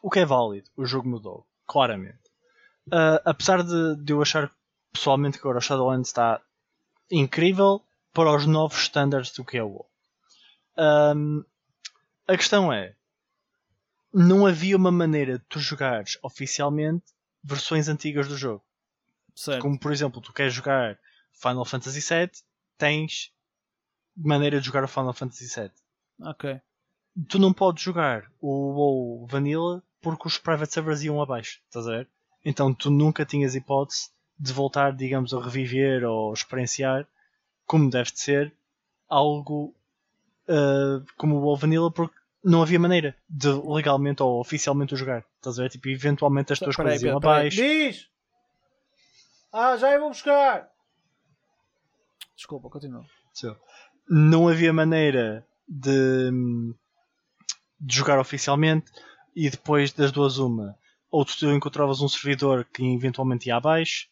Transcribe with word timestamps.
O 0.00 0.10
que 0.10 0.20
é 0.20 0.24
válido, 0.24 0.70
o 0.76 0.86
jogo 0.86 1.08
mudou, 1.08 1.46
claramente. 1.66 2.28
Ah, 2.90 3.20
apesar 3.24 3.62
de, 3.62 3.96
de 3.96 4.12
eu 4.12 4.22
achar 4.22 4.50
pessoalmente 4.92 5.38
que 5.38 5.42
agora 5.42 5.58
o 5.58 5.62
Shadowlands 5.62 6.08
está 6.08 6.40
incrível 7.10 7.82
para 8.12 8.34
os 8.34 8.46
novos 8.46 8.82
standards 8.82 9.32
do 9.32 9.44
que 9.44 9.58
é 9.58 9.62
o 9.62 9.68
WoW. 9.68 9.90
Ahm, 10.76 11.44
a 12.26 12.36
questão 12.36 12.72
é: 12.72 12.94
não 14.12 14.46
havia 14.46 14.76
uma 14.76 14.92
maneira 14.92 15.38
de 15.38 15.44
tu 15.46 15.58
jogares 15.58 16.18
oficialmente 16.22 17.06
versões 17.48 17.88
antigas 17.88 18.28
do 18.28 18.36
jogo. 18.36 18.62
Certo. 19.34 19.62
Como 19.62 19.78
por 19.78 19.92
exemplo, 19.92 20.20
tu 20.20 20.32
queres 20.32 20.52
jogar 20.52 20.98
Final 21.32 21.64
Fantasy 21.64 22.00
VII, 22.00 22.30
tens 22.76 23.32
maneira 24.16 24.60
de 24.60 24.66
jogar 24.66 24.84
o 24.84 24.88
Final 24.88 25.12
Fantasy 25.12 25.46
VII. 25.46 25.70
Ok. 26.20 26.60
Tu 27.28 27.38
não 27.38 27.52
podes 27.52 27.82
jogar 27.82 28.30
o 28.40 28.72
WoW 28.72 29.26
Vanilla 29.26 29.82
porque 30.00 30.28
os 30.28 30.38
private 30.38 30.72
servers 30.72 31.02
iam 31.02 31.22
abaixo, 31.22 31.60
estás 31.64 31.86
a 31.86 31.90
ver? 31.90 32.08
Então 32.44 32.74
tu 32.74 32.90
nunca 32.90 33.24
tinhas 33.24 33.54
hipótese 33.54 34.10
de 34.38 34.52
voltar, 34.52 34.92
digamos, 34.94 35.34
a 35.34 35.42
reviver 35.42 36.04
ou 36.04 36.32
experienciar, 36.32 37.06
como 37.66 37.90
deve 37.90 38.12
de 38.12 38.20
ser, 38.20 38.54
algo 39.08 39.74
ah, 40.48 41.02
como 41.16 41.36
o 41.36 41.40
WoW 41.40 41.56
Vanilla 41.56 41.90
porque 41.90 42.17
não 42.48 42.62
havia 42.62 42.78
maneira 42.78 43.16
de 43.28 43.48
legalmente 43.48 44.22
ou 44.22 44.40
oficialmente 44.40 44.94
o 44.94 44.96
jogar. 44.96 45.24
Estás 45.36 45.58
a 45.58 45.62
ver? 45.62 45.70
Tipo, 45.70 45.88
eventualmente 45.88 46.52
as 46.52 46.58
tuas 46.58 46.76
Peraí, 46.76 46.92
coisas 46.92 47.02
iam 47.02 47.16
abaixo. 47.16 47.56
Diz! 47.56 48.08
Ah, 49.52 49.76
já 49.76 49.92
eu 49.92 50.00
vou 50.00 50.08
buscar! 50.08 50.68
Desculpa, 52.36 52.68
continua. 52.68 53.04
So, 53.34 53.56
não 54.08 54.48
havia 54.48 54.72
maneira 54.72 55.46
de, 55.68 56.30
de 57.80 57.96
jogar 57.96 58.18
oficialmente 58.18 58.90
e 59.34 59.50
depois 59.50 59.92
das 59.92 60.12
duas 60.12 60.38
uma 60.38 60.76
ou 61.10 61.24
tu 61.24 61.50
encontravas 61.50 62.00
um 62.00 62.08
servidor 62.08 62.64
que 62.64 62.84
eventualmente 62.94 63.48
ia 63.48 63.56
abaixo, 63.56 64.08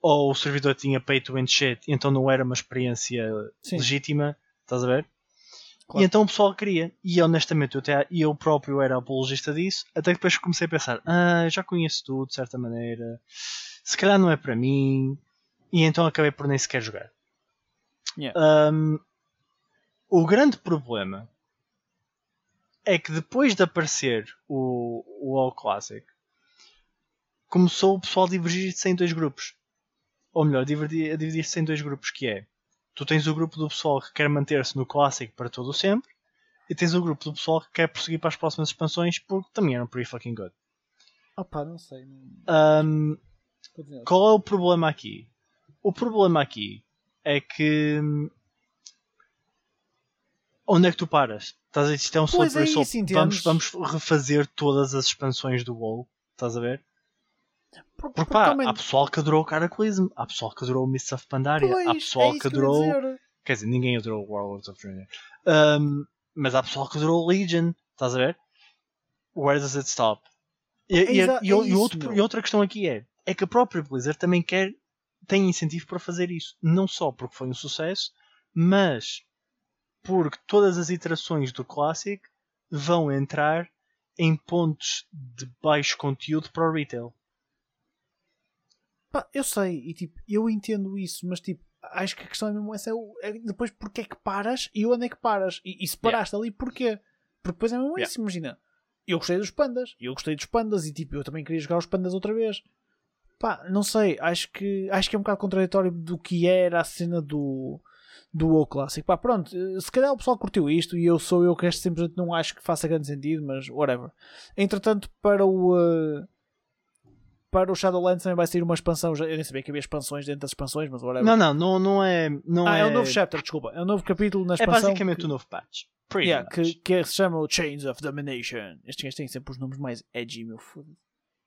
ou 0.00 0.30
o 0.30 0.34
servidor 0.34 0.74
tinha 0.74 1.00
pay 1.00 1.20
to 1.20 1.34
win 1.34 1.46
shit, 1.46 1.80
então 1.88 2.10
não 2.10 2.30
era 2.30 2.44
uma 2.44 2.54
experiência 2.54 3.28
Sim. 3.62 3.76
legítima, 3.76 4.36
estás 4.62 4.84
a 4.84 4.86
ver? 4.86 5.06
Claro. 5.88 6.02
E 6.02 6.06
então 6.06 6.20
o 6.20 6.26
pessoal 6.26 6.54
queria, 6.54 6.92
e 7.02 7.20
honestamente 7.22 7.74
eu, 7.74 7.78
até, 7.78 8.06
eu 8.10 8.34
próprio 8.34 8.82
era 8.82 8.98
apologista 8.98 9.54
disso, 9.54 9.86
até 9.94 10.12
que 10.12 10.18
depois 10.18 10.36
comecei 10.36 10.66
a 10.66 10.70
pensar, 10.70 11.00
ah, 11.06 11.48
já 11.48 11.64
conheço 11.64 12.04
tudo 12.04 12.28
de 12.28 12.34
certa 12.34 12.58
maneira, 12.58 13.18
se 13.26 13.96
calhar 13.96 14.18
não 14.18 14.30
é 14.30 14.36
para 14.36 14.54
mim, 14.54 15.16
e 15.72 15.82
então 15.84 16.04
acabei 16.04 16.30
por 16.30 16.46
nem 16.46 16.58
sequer 16.58 16.82
jogar. 16.82 17.10
Yeah. 18.18 18.38
Um, 18.70 18.98
o 20.10 20.26
grande 20.26 20.58
problema 20.58 21.26
é 22.84 22.98
que 22.98 23.12
depois 23.12 23.54
de 23.54 23.62
aparecer 23.62 24.26
o, 24.46 25.04
o 25.22 25.38
All 25.38 25.52
Classic, 25.52 26.06
começou 27.48 27.96
o 27.96 28.00
pessoal 28.00 28.26
a 28.26 28.30
divergir-se 28.30 28.88
em 28.88 28.94
dois 28.94 29.12
grupos. 29.12 29.54
Ou 30.32 30.44
melhor, 30.44 30.62
a 30.62 30.64
dividir-se 30.64 31.58
em 31.58 31.64
dois 31.64 31.80
grupos, 31.80 32.10
que 32.10 32.26
é 32.26 32.46
tu 32.98 33.06
tens 33.06 33.28
o 33.28 33.34
grupo 33.34 33.56
do 33.56 33.68
pessoal 33.68 34.00
que 34.00 34.12
quer 34.12 34.28
manter-se 34.28 34.76
no 34.76 34.84
Classic 34.84 35.32
para 35.34 35.48
todo 35.48 35.68
o 35.68 35.72
sempre, 35.72 36.10
e 36.68 36.74
tens 36.74 36.94
o 36.94 37.00
grupo 37.00 37.26
do 37.26 37.32
pessoal 37.32 37.60
que 37.60 37.70
quer 37.70 37.86
prosseguir 37.86 38.18
para 38.18 38.26
as 38.26 38.34
próximas 38.34 38.70
expansões 38.70 39.20
porque 39.20 39.48
também 39.54 39.76
eram 39.76 39.86
pretty 39.86 40.10
fucking 40.10 40.34
good. 40.34 40.52
Opa, 41.36 41.64
não 41.64 41.78
sei. 41.78 42.04
Não... 42.04 42.84
Um, 42.84 43.16
qual 44.04 44.30
é 44.30 44.32
o 44.32 44.40
problema 44.40 44.88
aqui? 44.88 45.30
O 45.80 45.92
problema 45.92 46.42
aqui 46.42 46.84
é 47.24 47.40
que. 47.40 48.00
hum, 48.02 48.28
Onde 50.66 50.88
é 50.88 50.90
que 50.90 50.96
tu 50.96 51.06
paras? 51.06 51.56
Estás 51.68 51.86
a 51.86 51.92
dizer, 51.92 52.04
isto 52.04 52.18
é 52.18 52.20
um 52.20 52.24
é 52.24 52.26
slippery 52.26 52.64
slope. 52.64 52.88
isso, 52.88 52.98
entendes? 52.98 53.42
vamos, 53.44 53.70
vamos 53.70 53.92
refazer 53.92 54.44
todas 54.56 54.92
as 54.92 55.06
expansões 55.06 55.62
do 55.62 55.72
WoW. 55.72 56.08
Estás 56.32 56.56
a 56.56 56.60
ver? 56.60 56.84
Por- 57.98 58.12
Porque 58.12 58.30
porque 58.30 58.32
pá, 58.32 58.52
há 58.70 58.72
pessoal 58.72 59.08
que 59.08 59.18
adorou 59.18 59.42
o 59.42 59.44
Cataclysm, 59.44 60.06
há 60.14 60.24
pessoal 60.24 60.54
que 60.54 60.62
adorou 60.64 60.84
o 60.84 60.86
Mists 60.86 61.10
of 61.12 61.26
Pandaria, 61.26 61.68
há 61.68 61.72
Pois, 61.72 62.04
pessoal 62.04 62.34
é 62.34 62.38
que 62.38 62.46
adorou. 62.46 63.18
Quer 63.44 63.54
dizer, 63.54 63.66
ninguém 63.66 63.96
adorou 63.96 64.24
o 64.24 64.32
Warlords 64.32 64.68
of 64.68 64.80
Draenor. 64.80 65.06
Um, 65.46 66.04
mas 66.34 66.54
há 66.54 66.62
pessoal 66.62 66.88
que 66.88 66.96
adorou 66.96 67.24
o 67.24 67.26
Legion, 67.26 67.72
estás 67.92 68.14
a 68.14 68.18
ver? 68.18 68.38
Where 69.34 69.58
does 69.60 69.76
it 69.76 69.88
stop? 69.88 70.22
E, 70.88 70.96
É 70.98 71.02
e- 71.12 71.16
e- 71.16 71.20
é 71.20 71.40
e 71.42 71.48
isso, 71.48 71.78
outro- 71.80 71.98
meu. 71.98 72.12
e 72.16 72.20
outra 72.20 72.40
questão 72.40 72.62
aqui 72.62 72.88
é, 72.88 73.04
é 73.26 73.34
que 73.34 73.42
a 73.44 73.48
própria 73.48 73.82
Blizzard 73.82 74.18
também 74.18 74.42
quer, 74.42 74.72
tem 75.26 75.48
incentivo 75.48 75.86
para 75.86 75.98
fazer 75.98 76.30
isso. 76.30 76.56
Não 76.62 76.86
só 76.86 77.10
porque 77.10 77.34
foi 77.34 77.48
um 77.48 77.54
sucesso, 77.54 78.12
mas 78.54 79.22
porque 80.02 80.38
todas 80.46 80.78
as 80.78 80.88
iterações 80.88 81.50
do 81.52 81.64
Classic 81.64 82.22
vão 82.70 83.10
entrar 83.10 83.68
em 84.16 84.36
pontos 84.36 85.06
de 85.12 85.50
baixo 85.62 85.96
conteúdo 85.98 86.50
para 86.52 86.68
o 86.68 86.72
retail. 86.72 87.12
Pá, 89.10 89.26
eu 89.32 89.42
sei, 89.44 89.78
e 89.86 89.94
tipo, 89.94 90.20
eu 90.28 90.48
entendo 90.50 90.98
isso, 90.98 91.26
mas 91.26 91.40
tipo, 91.40 91.64
acho 91.82 92.14
que 92.16 92.24
a 92.24 92.26
questão 92.28 92.48
é 92.48 92.52
mesmo 92.52 92.74
essa: 92.74 92.90
é, 92.90 92.94
o- 92.94 93.14
é 93.22 93.32
depois 93.32 93.70
porque 93.70 94.02
é 94.02 94.04
que 94.04 94.16
paras 94.16 94.68
e 94.74 94.84
onde 94.86 95.06
é 95.06 95.08
que 95.08 95.16
paras? 95.16 95.60
E, 95.64 95.82
e 95.82 95.88
se 95.88 95.96
paraste 95.96 96.36
ali, 96.36 96.50
porquê? 96.50 96.98
Porque 97.42 97.54
depois 97.56 97.72
é 97.72 97.78
mesmo 97.78 97.92
Yeah. 97.96 98.10
isso, 98.10 98.20
imagina. 98.20 98.58
Eu 99.06 99.16
gostei 99.18 99.38
dos 99.38 99.50
pandas, 99.50 99.94
eu 99.98 100.12
gostei 100.12 100.36
dos 100.36 100.44
pandas 100.44 100.84
e 100.86 100.92
tipo, 100.92 101.16
eu 101.16 101.24
também 101.24 101.42
queria 101.42 101.60
jogar 101.60 101.78
os 101.78 101.86
pandas 101.86 102.12
outra 102.12 102.34
vez. 102.34 102.62
Pá, 103.38 103.64
não 103.70 103.82
sei, 103.82 104.18
acho 104.20 104.50
que, 104.52 104.90
acho 104.90 105.08
que 105.08 105.16
é 105.16 105.18
um 105.18 105.22
bocado 105.22 105.38
contraditório 105.40 105.90
do 105.92 106.18
que 106.18 106.46
era 106.46 106.80
a 106.80 106.84
cena 106.84 107.22
do, 107.22 107.80
do 108.34 108.48
WoW 108.48 108.66
Classic. 108.66 109.06
Pá, 109.06 109.16
pronto, 109.16 109.56
eh, 109.56 109.80
se 109.80 109.90
calhar 109.92 110.12
o 110.12 110.16
pessoal 110.16 110.36
curtiu 110.36 110.68
isto 110.68 110.98
e 110.98 111.06
eu 111.06 111.18
sou 111.20 111.42
eu 111.44 111.54
que 111.56 111.64
este 111.64 111.80
simplesmente 111.80 112.16
não 112.18 112.34
acho 112.34 112.54
que 112.54 112.62
faça 112.62 112.88
grande 112.88 113.06
sentido, 113.06 113.46
mas 113.46 113.68
whatever. 113.70 114.10
Entretanto, 114.56 115.08
para 115.22 115.46
o. 115.46 115.74
eh, 115.78 116.26
para 117.50 117.72
o 117.72 117.74
Shadowlands 117.74 118.22
também 118.22 118.36
vai 118.36 118.46
sair 118.46 118.62
uma 118.62 118.74
expansão. 118.74 119.14
Eu 119.16 119.26
nem 119.36 119.44
sabia 119.44 119.62
que 119.62 119.70
havia 119.70 119.80
expansões 119.80 120.26
dentro 120.26 120.40
das 120.40 120.50
expansões, 120.50 120.90
mas 120.90 121.02
whatever. 121.02 121.24
Não, 121.24 121.36
não, 121.36 121.54
não, 121.54 121.78
não 121.78 122.04
é. 122.04 122.28
Não 122.44 122.66
ah, 122.66 122.78
é, 122.78 122.80
é, 122.82 122.86
um 122.86 122.90
novo 122.92 123.10
chapter, 123.10 123.40
desculpa. 123.40 123.70
É 123.74 123.80
um 123.82 123.86
novo 123.86 124.02
capítulo 124.04 124.44
na 124.44 124.54
É 124.54 124.56
expansão. 124.56 124.90
basicamente 124.90 125.18
que, 125.18 125.24
um 125.26 125.28
novo 125.28 125.46
patch. 125.48 125.84
Pretty 126.08 126.28
yeah, 126.28 126.44
much. 126.56 126.74
que, 126.74 126.80
que 126.80 127.04
se 127.04 127.14
chama 127.14 127.38
o 127.38 127.46
Chains 127.48 127.84
of 127.84 128.00
Domination. 128.00 128.78
Estes 128.86 129.02
gajos 129.04 129.14
têm 129.16 129.28
sempre 129.28 129.52
os 129.52 129.58
nomes 129.58 129.78
mais 129.78 130.02
edgy, 130.14 130.44
meu 130.44 130.58
foda 130.58 130.88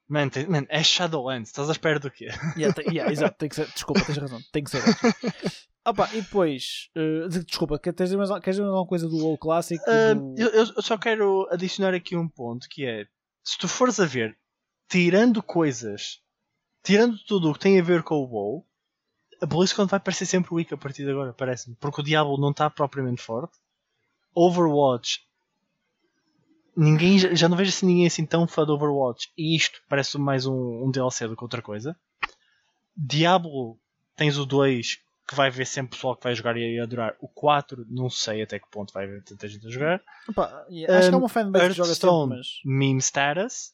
Man, 0.10 0.28
tem- 0.30 0.46
man, 0.48 0.66
é 0.68 0.84
Shadowlands, 0.84 1.50
estás 1.50 1.70
à 1.70 1.72
espera 1.72 1.98
do 2.00 2.12
quê? 2.12 2.28
Yeah, 2.58 2.74
tem- 2.74 2.94
yeah, 2.94 3.10
exato, 3.12 3.38
tem 3.38 3.48
que 3.48 3.56
ser. 3.56 3.68
Desculpa, 3.68 4.04
tens 4.06 4.18
razão. 4.18 4.40
Tem 4.52 4.62
que 4.64 4.70
ser. 4.70 4.82
Opa, 5.88 6.10
e 6.14 6.22
depois. 6.22 6.90
eh, 6.96 7.28
de- 7.30 7.46
desculpa, 7.46 7.80
quer- 7.80 7.94
tens 7.94 8.14
mais, 8.14 8.30
queres 8.30 8.56
dizer 8.58 8.62
mais 8.62 8.72
alguma 8.74 8.88
coisa 8.88 9.08
do 9.08 9.18
WoW 9.18 9.38
Classic? 9.38 9.82
Ah, 9.88 10.14
do- 10.14 10.36
eu, 10.38 10.50
eu 10.50 10.82
só 10.82 10.98
quero 10.98 11.48
adicionar 11.50 11.94
aqui 11.94 12.16
um 12.16 12.28
ponto 12.28 12.68
que 12.70 12.86
é 12.86 13.06
se 13.44 13.58
tu 13.58 13.68
fores 13.68 14.00
a 14.00 14.06
ver, 14.06 14.38
tirando 14.92 15.42
coisas, 15.42 16.20
tirando 16.84 17.18
tudo 17.26 17.50
o 17.50 17.54
que 17.54 17.60
tem 17.60 17.80
a 17.80 17.84
ver 17.84 18.04
com 18.04 18.16
o 18.16 18.28
WoW, 18.28 18.66
a 19.42 19.46
BlizzCon 19.46 19.88
vai 19.88 20.00
parecer 20.00 20.26
sempre 20.26 20.54
weak 20.54 20.74
a 20.74 20.78
partir 20.78 21.06
de 21.06 21.12
agora, 21.12 21.34
parece-me, 21.34 21.78
porque 21.80 22.02
o 22.02 22.04
Diablo 22.04 22.38
não 22.38 22.52
está 22.52 22.70
propriamente 22.70 23.22
forte. 23.22 23.58
Overwatch 24.36 25.22
ninguém 26.76 27.18
já, 27.20 27.48
não 27.48 27.58
vejo 27.58 27.70
assim 27.70 27.86
ninguém 27.86 28.08
assim 28.08 28.26
tão 28.26 28.48
fã 28.48 28.66
de 28.66 28.72
Overwatch 28.72 29.32
e 29.38 29.56
isto 29.56 29.82
parece 29.88 30.18
mais 30.18 30.46
um, 30.46 30.86
um 30.86 30.92
DLC 30.92 31.28
do 31.28 31.36
que 31.36 31.44
outra 31.44 31.62
coisa. 31.62 31.96
Diablo 32.96 33.80
tens 34.16 34.38
o 34.38 34.46
2 34.46 35.00
que 35.28 35.36
vai 35.36 35.50
ver 35.50 35.66
sempre 35.66 35.96
pessoal 35.96 36.16
que 36.16 36.24
vai 36.24 36.36
jogar 36.36 36.58
e 36.58 36.80
adorar. 36.80 37.16
O 37.22 37.28
4 37.28 37.86
não 37.90 38.10
sei 38.10 38.42
até 38.42 38.60
que 38.60 38.70
ponto 38.70 38.92
vai 38.94 39.06
haver 39.06 39.24
tanta 39.24 39.48
gente 39.48 39.66
a 39.66 39.70
jogar. 39.70 40.02
Opa, 40.28 40.66
acho 40.68 40.70
que 40.70 40.86
é 40.86 41.12
Um, 41.12 41.20
uma 41.20 41.30
fanbase 41.30 41.70
que 41.70 41.74
joga 41.74 41.96
sempre, 41.96 42.38
mas. 42.38 42.48
meme 42.66 43.00
status. 43.02 43.74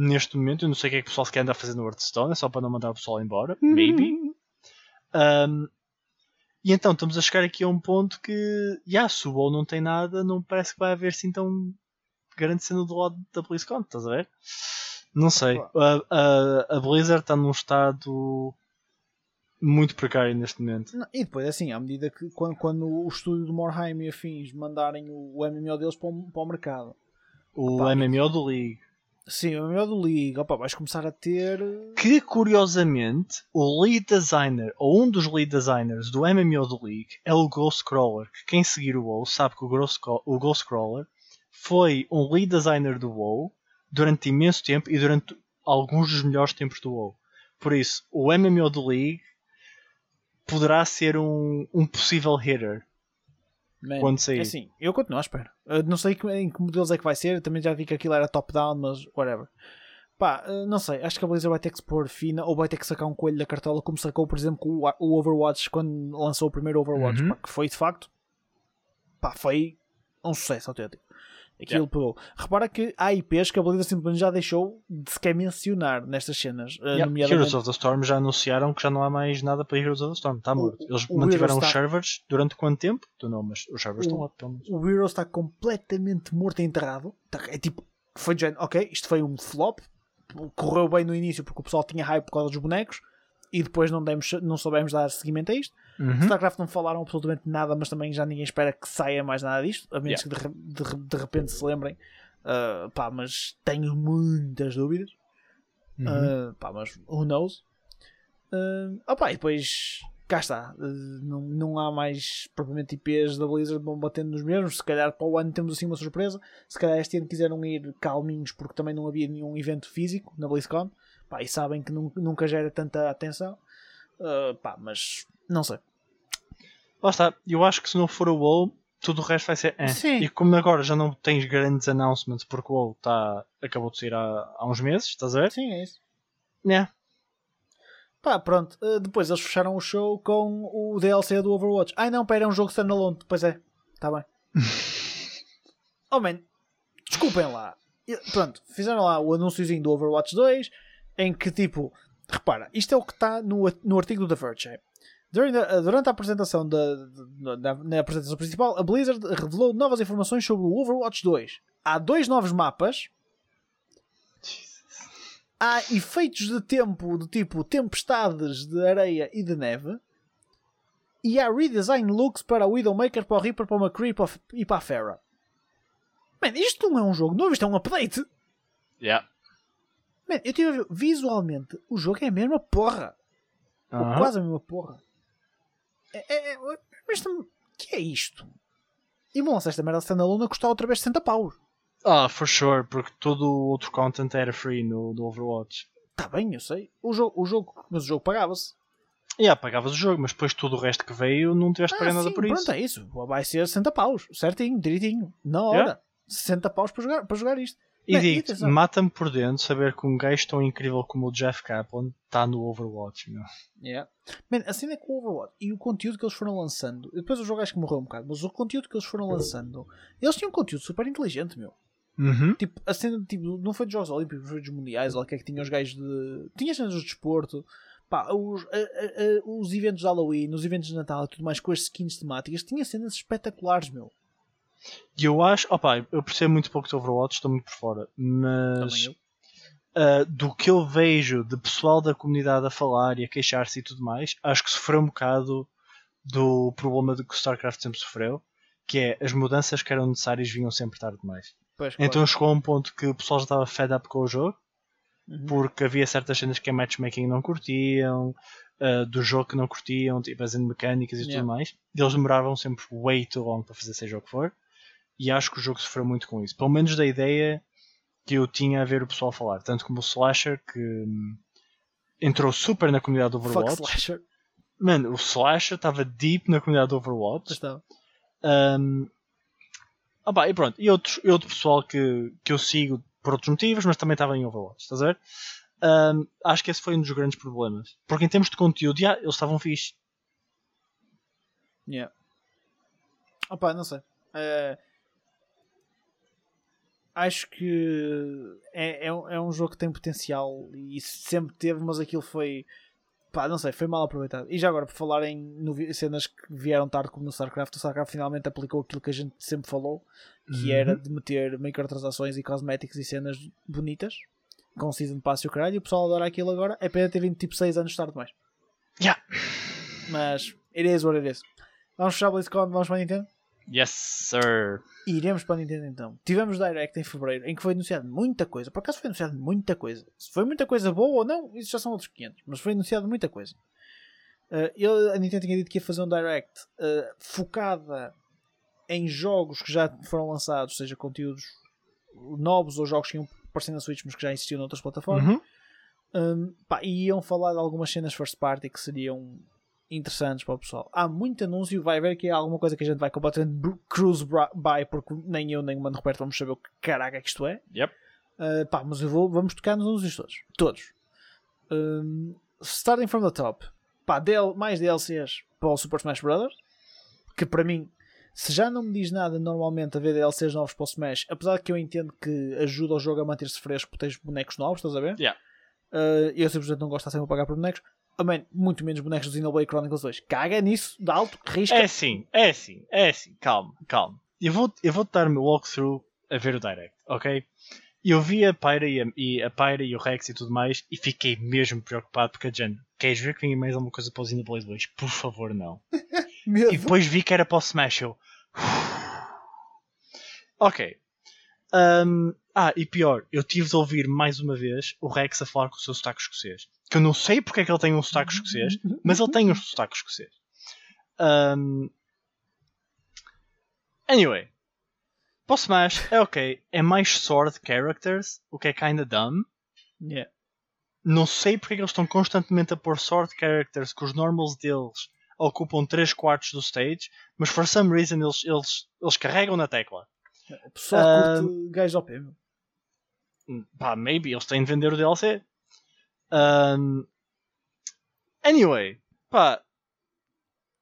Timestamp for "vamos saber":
356.18-356.52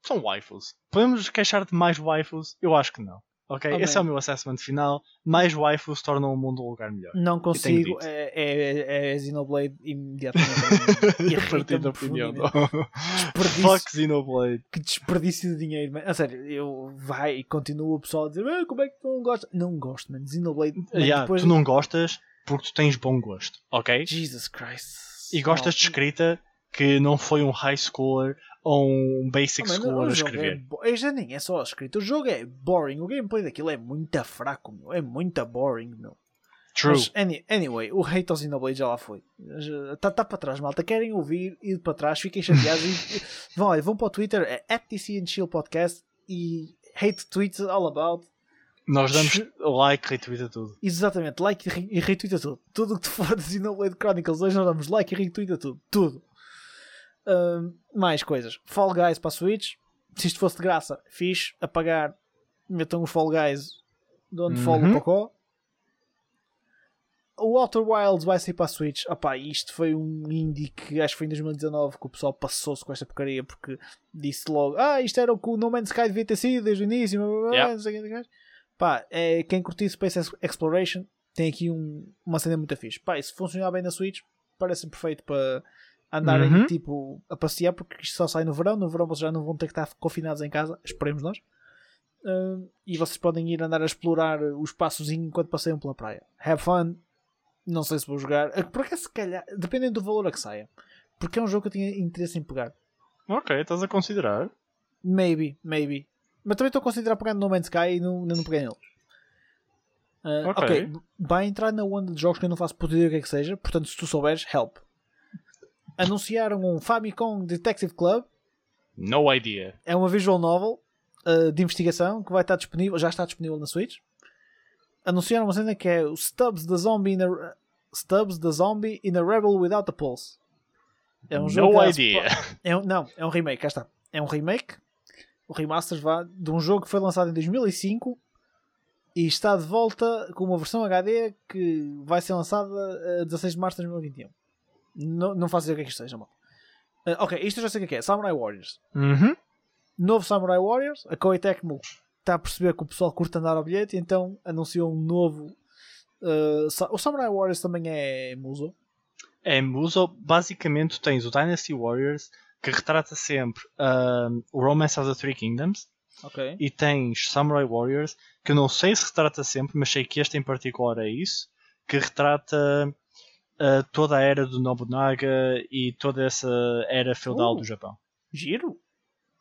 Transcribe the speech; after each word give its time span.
são 0.02 0.20
waifus. 0.20 0.74
Podemos 0.90 1.28
queixar 1.28 1.64
de 1.64 1.74
mais 1.74 1.98
waifus? 1.98 2.56
Eu 2.60 2.74
acho 2.74 2.92
que 2.92 3.02
não. 3.02 3.20
Ok? 3.48 3.70
Amém. 3.70 3.82
Esse 3.84 3.96
é 3.96 4.00
o 4.00 4.04
meu 4.04 4.16
assessment 4.16 4.56
final. 4.56 5.02
Mais 5.24 5.52
waifus 5.52 6.02
tornam 6.02 6.32
o 6.32 6.36
mundo 6.36 6.64
um 6.64 6.70
lugar 6.70 6.90
melhor. 6.90 7.12
Não 7.14 7.38
consigo. 7.38 7.96
dito. 7.96 7.98
É, 8.04 8.32
é, 8.34 9.14
é 9.14 9.18
Xenoblade 9.18 9.76
imediatamente. 9.80 10.50
Irrita-me 11.22 11.50
Partido 11.50 11.78
de 11.78 11.88
opinião. 11.88 12.34
Fuck 13.62 13.90
Xenoblade. 13.90 14.64
Que 14.72 14.80
desperdício 14.80 15.52
de 15.52 15.58
dinheiro, 15.58 15.92
man. 15.92 16.02
A 16.06 16.12
sério, 16.12 16.44
eu 16.44 16.92
vai 16.96 17.36
e 17.36 17.44
continua 17.44 17.94
o 17.96 18.00
pessoal 18.00 18.26
a 18.26 18.28
dizer 18.30 18.44
"Ah, 18.48 18.64
como 18.66 18.82
é 18.82 18.88
que 18.88 18.98
tu 19.00 19.08
não 19.08 19.22
gostas? 19.22 19.50
Não 19.52 19.78
gosto, 19.78 20.10
man. 20.10 20.26
Xenoblade. 20.26 20.78
man, 20.78 20.86
Yeah, 20.94 21.22
depois... 21.22 21.42
Tu 21.42 21.48
não 21.48 21.62
gostas 21.62 22.18
porque 22.46 22.66
tu 22.66 22.74
tens 22.74 22.96
bom 22.96 23.20
gosto. 23.20 23.60
Ok? 23.70 24.06
Jesus 24.06 24.48
Christ. 24.48 25.05
E 25.32 25.42
gostas 25.42 25.74
de 25.74 25.82
escrita 25.82 26.38
que 26.72 27.00
não 27.00 27.16
foi 27.16 27.42
um 27.42 27.50
high 27.50 27.76
schooler 27.76 28.36
ou 28.62 28.88
um 28.88 29.30
basic 29.32 29.66
mano, 29.68 29.82
schooler 29.82 30.10
a 30.10 30.14
jogo 30.14 30.30
escrever. 30.30 30.64
É, 30.82 30.90
é, 30.90 30.96
já 30.96 31.12
nem 31.12 31.34
é 31.34 31.38
só 31.38 31.60
a 31.60 31.62
escrita. 31.62 31.98
O 31.98 32.02
jogo 32.02 32.28
é 32.28 32.44
boring. 32.44 33.00
O 33.00 33.06
gameplay 33.06 33.42
daquilo 33.42 33.70
é 33.70 33.76
muito 33.76 34.22
fraco, 34.24 34.72
meu. 34.72 34.92
É 34.92 35.00
muito 35.00 35.44
boring, 35.46 35.94
meu. 35.96 36.16
True. 36.74 36.92
Mas, 36.92 37.10
any- 37.14 37.44
anyway, 37.48 37.90
o 37.90 38.04
hate 38.04 38.30
ao 38.30 38.36
Xenoblade 38.36 38.78
já 38.78 38.86
lá 38.88 38.98
foi. 38.98 39.22
Está 39.94 40.10
tá 40.10 40.24
para 40.24 40.36
trás, 40.36 40.60
malta. 40.60 40.84
Querem 40.84 41.12
ouvir, 41.12 41.56
ir 41.62 41.78
para 41.78 41.94
trás, 41.94 42.20
fiquem 42.20 42.42
chateados. 42.42 42.84
e, 43.16 43.22
vão, 43.56 43.68
olha, 43.68 43.80
vão 43.80 43.96
para 43.96 44.06
o 44.06 44.10
Twitter, 44.10 44.42
é 44.68 44.80
Chill 45.26 45.48
Podcast 45.48 46.02
e 46.28 46.74
hate 46.94 47.26
tweets 47.28 47.60
all 47.60 47.86
about. 47.86 48.26
Nós 48.86 49.10
damos 49.12 49.42
like, 49.58 50.08
retweet 50.08 50.48
tudo. 50.48 50.76
Exatamente, 50.82 51.40
like 51.42 51.68
e 51.68 51.72
re- 51.72 51.88
e 51.90 51.98
retweeta 52.00 52.38
tudo. 52.38 52.60
Tudo 52.72 52.94
o 52.94 52.96
que 52.98 53.02
te 53.02 53.08
for 53.10 53.34
de 53.34 53.42
Xenoblade 53.42 53.96
Chronicles 53.96 54.40
hoje 54.40 54.56
nós 54.56 54.64
damos 54.66 54.88
like 54.88 55.12
e 55.14 55.18
retweeta 55.18 55.58
tudo. 55.58 55.80
Tudo. 55.90 56.22
Ahm, 57.26 57.72
mais 57.94 58.22
coisas. 58.22 58.60
Fall 58.64 58.94
Guys 58.94 59.18
para 59.18 59.28
a 59.28 59.32
Switch. 59.32 59.74
Se 60.14 60.28
isto 60.28 60.38
fosse 60.38 60.56
de 60.56 60.62
graça, 60.62 61.00
fixe. 61.10 61.54
Apagar. 61.60 62.16
Metam 62.68 63.02
o 63.02 63.06
Fall 63.06 63.28
Guys 63.30 63.70
de 64.30 64.40
onde 64.40 64.60
fall 64.60 64.78
Uhum. 64.80 64.90
o 64.90 64.94
cocó. 65.00 65.32
O 67.38 67.58
Outer 67.58 67.82
Wilds 67.86 68.24
vai 68.24 68.38
sair 68.38 68.54
para 68.54 68.64
a 68.64 68.68
Switch. 68.68 69.04
Opá, 69.08 69.36
isto 69.36 69.72
foi 69.74 69.94
um 69.94 70.22
indie 70.32 70.68
que 70.70 71.00
acho 71.02 71.14
que 71.14 71.18
foi 71.18 71.26
em 71.26 71.30
2019 71.30 71.98
que 71.98 72.06
o 72.06 72.08
pessoal 72.08 72.32
passou-se 72.32 72.82
com 72.84 72.92
esta 72.94 73.04
porcaria 73.04 73.44
porque 73.44 73.78
disse 74.12 74.50
logo: 74.50 74.76
Ah, 74.78 75.02
isto 75.02 75.20
era 75.20 75.30
o 75.32 75.38
que 75.38 75.50
o 75.50 75.56
No 75.56 75.70
Man's 75.70 75.90
Sky 75.90 76.04
devia 76.04 76.24
ter 76.24 76.36
sido 76.36 76.64
desde 76.64 76.82
o 76.82 76.86
início. 76.86 77.20
Yeah. 77.52 77.74
Pá, 78.78 79.06
é, 79.10 79.42
quem 79.42 79.62
curtir 79.62 79.88
Space 79.88 80.18
Ex- 80.18 80.34
Exploration 80.42 81.04
tem 81.34 81.48
aqui 81.50 81.70
um- 81.70 82.06
uma 82.24 82.38
cena 82.38 82.56
muito 82.56 82.76
fixe. 82.76 83.00
Pá, 83.00 83.18
e 83.18 83.22
se 83.22 83.34
funcionar 83.34 83.70
bem 83.70 83.82
na 83.82 83.90
Switch, 83.90 84.20
parece 84.58 84.86
perfeito 84.88 85.22
para 85.24 85.62
andarem 86.12 86.52
Uhum. 86.52 86.66
tipo 86.66 87.22
a 87.28 87.36
passear, 87.36 87.72
porque 87.72 87.96
isto 88.02 88.16
só 88.16 88.26
sai 88.28 88.44
no 88.44 88.52
verão. 88.52 88.76
No 88.76 88.88
verão 88.88 89.06
vocês 89.06 89.20
já 89.20 89.32
não 89.32 89.44
vão 89.44 89.56
ter 89.56 89.66
que 89.66 89.72
estar 89.72 89.88
confinados 89.98 90.42
em 90.42 90.50
casa, 90.50 90.78
esperemos 90.84 91.22
nós. 91.22 91.38
Ah, 92.24 92.58
e 92.86 92.96
vocês 92.98 93.16
podem 93.16 93.50
ir 93.52 93.62
andar 93.62 93.82
a 93.82 93.86
explorar 93.86 94.42
o 94.42 94.62
espaçozinho 94.64 95.24
enquanto 95.24 95.48
passeiam 95.48 95.78
pela 95.78 95.94
praia. 95.94 96.22
Have 96.38 96.62
fun. 96.62 96.94
Não 97.66 97.82
sei 97.82 97.98
se 97.98 98.06
vou 98.06 98.18
jogar. 98.18 98.50
Ah, 98.58 98.62
Por 98.62 98.82
acaso, 98.82 99.02
se 99.02 99.10
calhar, 99.10 99.44
dependendo 99.56 99.94
do 100.00 100.04
valor 100.04 100.26
a 100.26 100.30
que 100.30 100.38
saia. 100.40 100.68
Porque 101.18 101.38
é 101.38 101.42
um 101.42 101.46
jogo 101.48 101.62
que 101.62 101.68
eu 101.68 101.72
tinha 101.72 101.88
interesse 101.98 102.38
em 102.38 102.42
pegar. 102.42 102.72
Ok, 103.28 103.60
estás 103.60 103.82
a 103.82 103.88
considerar. 103.88 104.48
Maybe, 105.02 105.58
maybe. 105.64 106.06
Mas 106.46 106.56
também 106.56 106.68
estou 106.68 106.78
a 106.80 106.82
considerar 106.82 107.16
pegar 107.16 107.34
no 107.34 107.40
No 107.40 107.48
Man's 107.50 107.66
Sky 107.66 107.96
e 107.96 108.00
não, 108.00 108.20
ainda 108.22 108.36
não 108.36 108.44
peguei 108.44 108.60
nele. 108.60 108.76
Ah, 110.22 110.50
Ok. 110.50 110.64
ok, 110.64 110.92
vai 111.18 111.44
entrar 111.46 111.72
na 111.72 111.84
onda 111.84 112.12
de 112.14 112.20
jogos 112.20 112.38
que 112.38 112.44
eu 112.44 112.48
não 112.48 112.56
faço 112.56 112.74
puta 112.76 112.94
ideia 112.94 113.08
o 113.08 113.10
que 113.10 113.16
é 113.16 113.20
que 113.20 113.28
seja, 113.28 113.56
portanto, 113.56 113.88
se 113.88 113.96
tu 113.96 114.06
souberes, 114.06 114.46
help. 114.54 114.76
Anunciaram 115.98 116.60
um 116.64 116.80
Famicom 116.80 117.44
Detective 117.44 117.94
Club, 117.94 118.24
No 118.96 119.32
idea. 119.32 119.74
é 119.84 119.96
uma 119.96 120.08
visual 120.08 120.38
novel 120.38 120.80
ah, 121.24 121.50
de 121.52 121.62
investigação 121.62 122.22
que 122.22 122.32
vai 122.32 122.42
estar 122.42 122.56
disponível, 122.56 122.98
já 122.98 123.08
está 123.08 123.24
disponível 123.24 123.58
na 123.58 123.66
Switch. 123.66 123.96
Anunciaram 125.04 125.46
uma 125.46 125.52
cena 125.52 125.74
que 125.74 125.88
é 125.88 126.04
o 126.04 126.16
Stubbs 126.16 126.66
the 126.66 126.76
Zombie 126.76 127.12
in 127.12 127.22
a, 127.22 127.54
Stubbs 127.94 128.38
the 128.38 128.50
Zombie 128.50 129.00
in 129.04 129.16
a 129.16 129.22
Rebel 129.24 129.54
Without 129.58 129.88
a 129.88 129.92
Pulse. 129.92 130.38
É 131.30 131.40
um 131.40 131.48
jogo 131.48 131.72
no 131.74 131.80
que- 131.84 131.90
idea. 131.90 132.24
é 132.62 132.76
um- 132.76 132.82
não, 132.82 133.08
é 133.16 133.24
um 133.24 133.28
remake, 133.28 133.62
cá 133.62 133.68
está. 133.68 133.86
É 134.12 134.20
um 134.20 134.26
remake, 134.26 134.74
o 135.48 135.52
remaster 135.52 136.00
vá, 136.00 136.22
de 136.22 136.50
um 136.50 136.60
jogo 136.60 136.84
que 136.84 136.90
foi 136.90 137.00
lançado 137.00 137.30
em 137.30 137.32
2005 137.32 138.18
e 139.14 139.26
está 139.26 139.56
de 139.56 139.64
volta 139.64 140.30
com 140.34 140.44
uma 140.44 140.58
versão 140.58 140.84
HD 140.84 141.34
que 141.48 142.00
vai 142.04 142.20
ser 142.20 142.34
lançada 142.34 142.70
a 143.22 143.24
16 143.24 143.54
de 143.54 143.58
março 143.58 143.76
de 143.80 143.88
2021. 143.88 144.28
Não, 144.96 145.34
não 145.34 145.48
faço 145.48 145.66
ideia 145.66 145.74
o 145.74 145.76
que 145.76 145.82
é 145.82 145.84
que 145.84 145.90
isto 145.90 146.02
seja, 146.02 146.16
mal. 146.16 146.28
ok, 147.18 147.38
isto 147.40 147.58
eu 147.58 147.62
já 147.62 147.68
sei 147.68 147.78
o 147.78 147.82
que 147.82 147.84
é 147.84 147.88
que 147.88 147.94
é. 147.96 148.02
Samurai 148.02 148.32
Warriors. 148.32 148.80
Uhum. 148.94 149.36
Novo 149.98 150.24
Samurai 150.24 150.58
Warriors. 150.58 151.06
A 151.08 151.16
Koei 151.16 151.38
Tecmo 151.38 151.80
está 152.20 152.34
a 152.34 152.38
perceber 152.38 152.74
que 152.74 152.82
o 152.82 152.86
pessoal 152.86 153.12
curte 153.12 153.38
andar 153.38 153.56
ao 153.56 153.64
bilhete, 153.64 153.96
então 153.96 154.36
anunciou 154.44 154.92
um 154.92 155.00
novo. 155.00 155.46
uh, 156.20 156.66
o 156.90 156.98
Samurai 156.98 157.30
Warriors 157.30 157.60
também 157.60 157.84
é 157.86 158.34
Muso. 158.36 158.74
É 159.42 159.62
Muso, 159.62 160.08
basicamente 160.18 161.00
tens 161.00 161.24
o 161.24 161.30
Dynasty 161.30 161.72
Warriors 161.72 162.30
que 162.62 162.70
retrata 162.70 163.14
sempre 163.14 163.62
um, 163.78 164.42
o 164.52 164.60
Romance 164.64 164.98
of 164.98 165.08
the 165.08 165.18
Three 165.18 165.34
Kingdoms 165.34 165.88
Ok. 166.24 166.56
e 166.58 166.70
tens 166.70 167.30
Samurai 167.30 167.64
Warriors 167.64 168.16
que 168.44 168.52
eu 168.52 168.56
não 168.56 168.68
sei 168.68 168.94
se 168.96 169.04
retrata 169.06 169.44
sempre, 169.44 169.78
mas 169.78 169.90
sei 169.90 170.04
que 170.04 170.20
este 170.20 170.36
em 170.38 170.42
particular 170.42 170.98
é 170.98 171.08
isso, 171.08 171.48
que 171.86 171.98
retrata 171.98 172.56
uh, 172.88 173.82
toda 173.92 174.16
a 174.16 174.20
era 174.22 174.46
do 174.46 174.60
Nobunaga 174.60 175.28
e 175.70 175.92
toda 175.98 176.24
essa 176.24 176.48
era 176.88 177.14
feudal 177.14 177.52
Uh. 177.52 177.56
do 177.56 177.64
Japão. 177.64 177.96
Giro. 178.32 178.78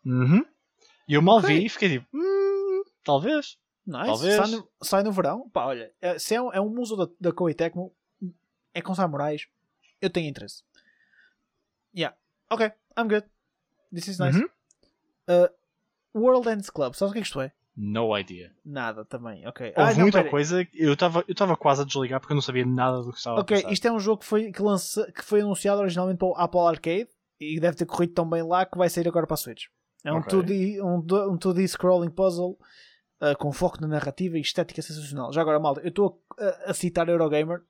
Uhum. 0.06 0.46
E 1.08 1.14
eu 1.14 1.22
mal 1.22 1.38
Ok. 1.38 1.50
vi 1.50 1.66
e 1.66 1.70
fiquei 1.70 1.90
tipo, 1.90 2.08
"Hum, 2.14 2.84
talvez. 3.04 3.58
Nice. 3.88 4.06
Talvez. 4.08 4.36
Sai 4.36 4.48
no, 4.52 4.70
sai 4.82 5.04
no 5.04 5.12
verão. 5.12 5.50
Pá, 5.52 5.66
olha, 5.66 5.92
é, 6.02 6.18
se 6.18 6.34
é 6.36 6.42
um, 6.42 6.52
é 6.54 6.60
um 6.60 6.70
muso 6.70 6.96
da, 6.96 7.08
da 7.20 7.32
Koei 7.32 7.54
Tecmo, 7.54 7.94
é 8.74 8.82
com 8.82 8.96
samurais, 8.96 9.48
eu 10.02 10.10
tenho 10.10 10.28
interesse. 10.30 10.64
Yeah. 11.96 12.18
Ok, 12.52 12.72
I'm 12.98 13.08
good. 13.08 13.26
This 13.94 14.08
is 14.08 14.20
nice. 14.20 14.38
Uhum. 14.38 14.48
Uh, 15.28 15.48
World 16.14 16.48
Ends 16.50 16.70
Club, 16.70 16.94
sabes 16.94 17.12
o 17.12 17.14
que 17.14 17.20
é 17.20 17.22
que 17.22 17.28
isto 17.28 17.42
é? 17.42 17.52
No 17.78 18.18
idea. 18.18 18.54
Nada 18.64 19.04
também, 19.04 19.46
ok. 19.48 19.74
Houve 19.76 19.82
Ah, 19.92 19.94
não, 19.94 20.02
muita 20.04 20.20
pera. 20.20 20.30
coisa, 20.30 20.66
eu 20.74 20.94
estava 20.94 21.20
eu 21.28 21.32
estava 21.34 21.58
quase 21.58 21.82
a 21.82 21.86
desligar 21.86 22.20
porque 22.22 22.32
eu 22.32 22.36
não 22.36 22.42
sabia 22.42 22.66
nada 22.66 23.02
do 23.02 23.12
que 23.12 23.18
estava 23.18 23.38
a 23.38 23.42
Ok, 23.42 23.66
isto 23.70 23.86
é 23.88 23.92
um 23.92 24.00
jogo 24.00 24.20
que 24.22 24.26
foi, 24.26 24.52
que, 24.52 24.62
lança, 24.62 25.12
que 25.12 25.22
foi 25.24 25.42
anunciado 25.42 25.82
originalmente 25.82 26.20
para 26.20 26.28
o 26.30 26.36
Apple 26.38 26.60
Arcade 26.62 27.10
e 27.40 27.60
deve 27.60 27.76
ter 27.76 27.86
corrido 27.86 28.14
tão 28.14 28.30
bem 28.30 28.44
lá 28.44 28.66
que 28.66 28.78
vai 28.78 28.90
sair 28.90 29.08
agora 29.10 29.28
para 29.28 29.34
a 29.34 29.38
Switch. 29.38 29.66
É 30.06 30.14
um, 30.14 30.18
Ok. 30.20 30.40
2D, 30.40 30.82
um, 30.82 31.00
um 31.34 31.38
2D 31.38 31.68
scrolling 31.68 32.12
puzzle 32.12 32.58
uh, 33.22 33.38
com 33.38 33.52
foco 33.52 33.82
na 33.82 33.88
narrativa 33.88 34.38
e 34.38 34.42
estética 34.42 34.82
sensacional. 34.82 35.34
Já 35.34 35.42
agora, 35.42 35.60
malta, 35.60 35.82
eu 35.82 35.90
estou 35.90 36.24
a, 36.40 36.72
a 36.72 36.74
citar 36.74 37.10
Eurogamer. 37.10 37.62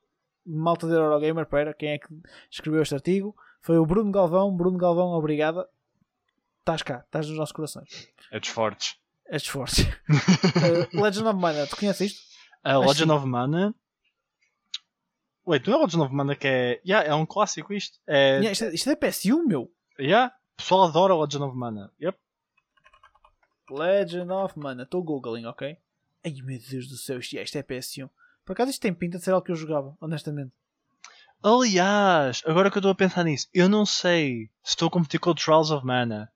Malta 0.46 0.86
de 0.86 0.94
Eurogamer, 0.94 1.48
pera, 1.48 1.74
quem 1.74 1.94
é 1.94 1.98
que 1.98 2.08
escreveu 2.52 2.84
este 2.84 2.94
artigo? 2.94 3.36
Foi 3.66 3.80
o 3.80 3.86
Bruno 3.86 4.12
Galvão. 4.12 4.56
Bruno 4.56 4.78
Galvão, 4.78 5.08
obrigada. 5.14 5.68
Estás 6.60 6.84
cá, 6.84 7.00
estás 7.04 7.28
nos 7.28 7.36
nossos 7.36 7.52
corações. 7.52 8.08
É 8.32 8.40
dos 8.40 8.50
fortes. 8.50 8.96
És 9.26 9.48
forte. 9.48 9.82
uh, 9.82 10.86
Legend 11.02 11.28
of 11.30 11.40
Mana, 11.40 11.66
tu 11.66 11.76
conheces 11.76 12.12
isto? 12.12 12.22
A 12.64 12.78
Acho 12.78 12.90
Legend 12.90 13.12
of 13.12 13.26
Mana. 13.26 13.74
Wait, 15.48 15.66
não 15.66 15.80
é 15.80 15.84
Legend 15.84 16.04
of 16.04 16.14
Mana 16.14 16.36
que 16.36 16.48
é. 16.48 16.82
Yeah, 16.86 17.10
é 17.10 17.16
um 17.16 17.26
clássico 17.26 17.74
isto. 17.74 18.00
É. 18.06 18.38
Yeah, 18.38 18.52
isto, 18.52 18.66
é 18.66 18.74
isto 18.76 18.90
é 18.92 18.96
PS1, 18.96 19.48
meu. 19.48 19.74
Yeah, 20.00 20.32
o 20.54 20.58
pessoal 20.58 20.84
adora 20.84 21.16
Legend 21.16 21.46
of 21.46 21.58
Mana. 21.58 21.92
Yep. 22.00 22.20
Legend 23.72 24.32
of 24.32 24.60
Mana. 24.60 24.84
Estou 24.84 25.02
googling, 25.02 25.48
ok? 25.48 25.76
Ai 26.24 26.34
meu 26.44 26.60
Deus 26.60 26.88
do 26.88 26.98
céu, 26.98 27.18
isto, 27.18 27.36
isto 27.36 27.58
é 27.58 27.64
PS1. 27.64 28.12
Por 28.46 28.54
acaso 28.54 28.70
isto 28.70 28.82
tem 28.82 28.94
pinta 28.94 29.18
de 29.18 29.24
ser 29.24 29.32
algo 29.32 29.44
que 29.44 29.52
eu 29.52 29.56
jogava, 29.56 29.98
honestamente. 30.00 30.54
Aliás, 31.50 32.42
agora 32.44 32.72
que 32.72 32.78
eu 32.78 32.80
estou 32.80 32.92
a 32.92 32.96
pensar 32.96 33.24
nisso, 33.24 33.48
eu 33.54 33.70
não 33.70 33.86
sei 33.86 34.50
se 34.64 34.72
estou 34.72 34.88
a 34.88 34.92
competir 34.92 35.20
com 35.20 35.30
o 35.30 35.36
Trials 35.36 35.70
of 35.70 35.86
Mana. 35.86 36.32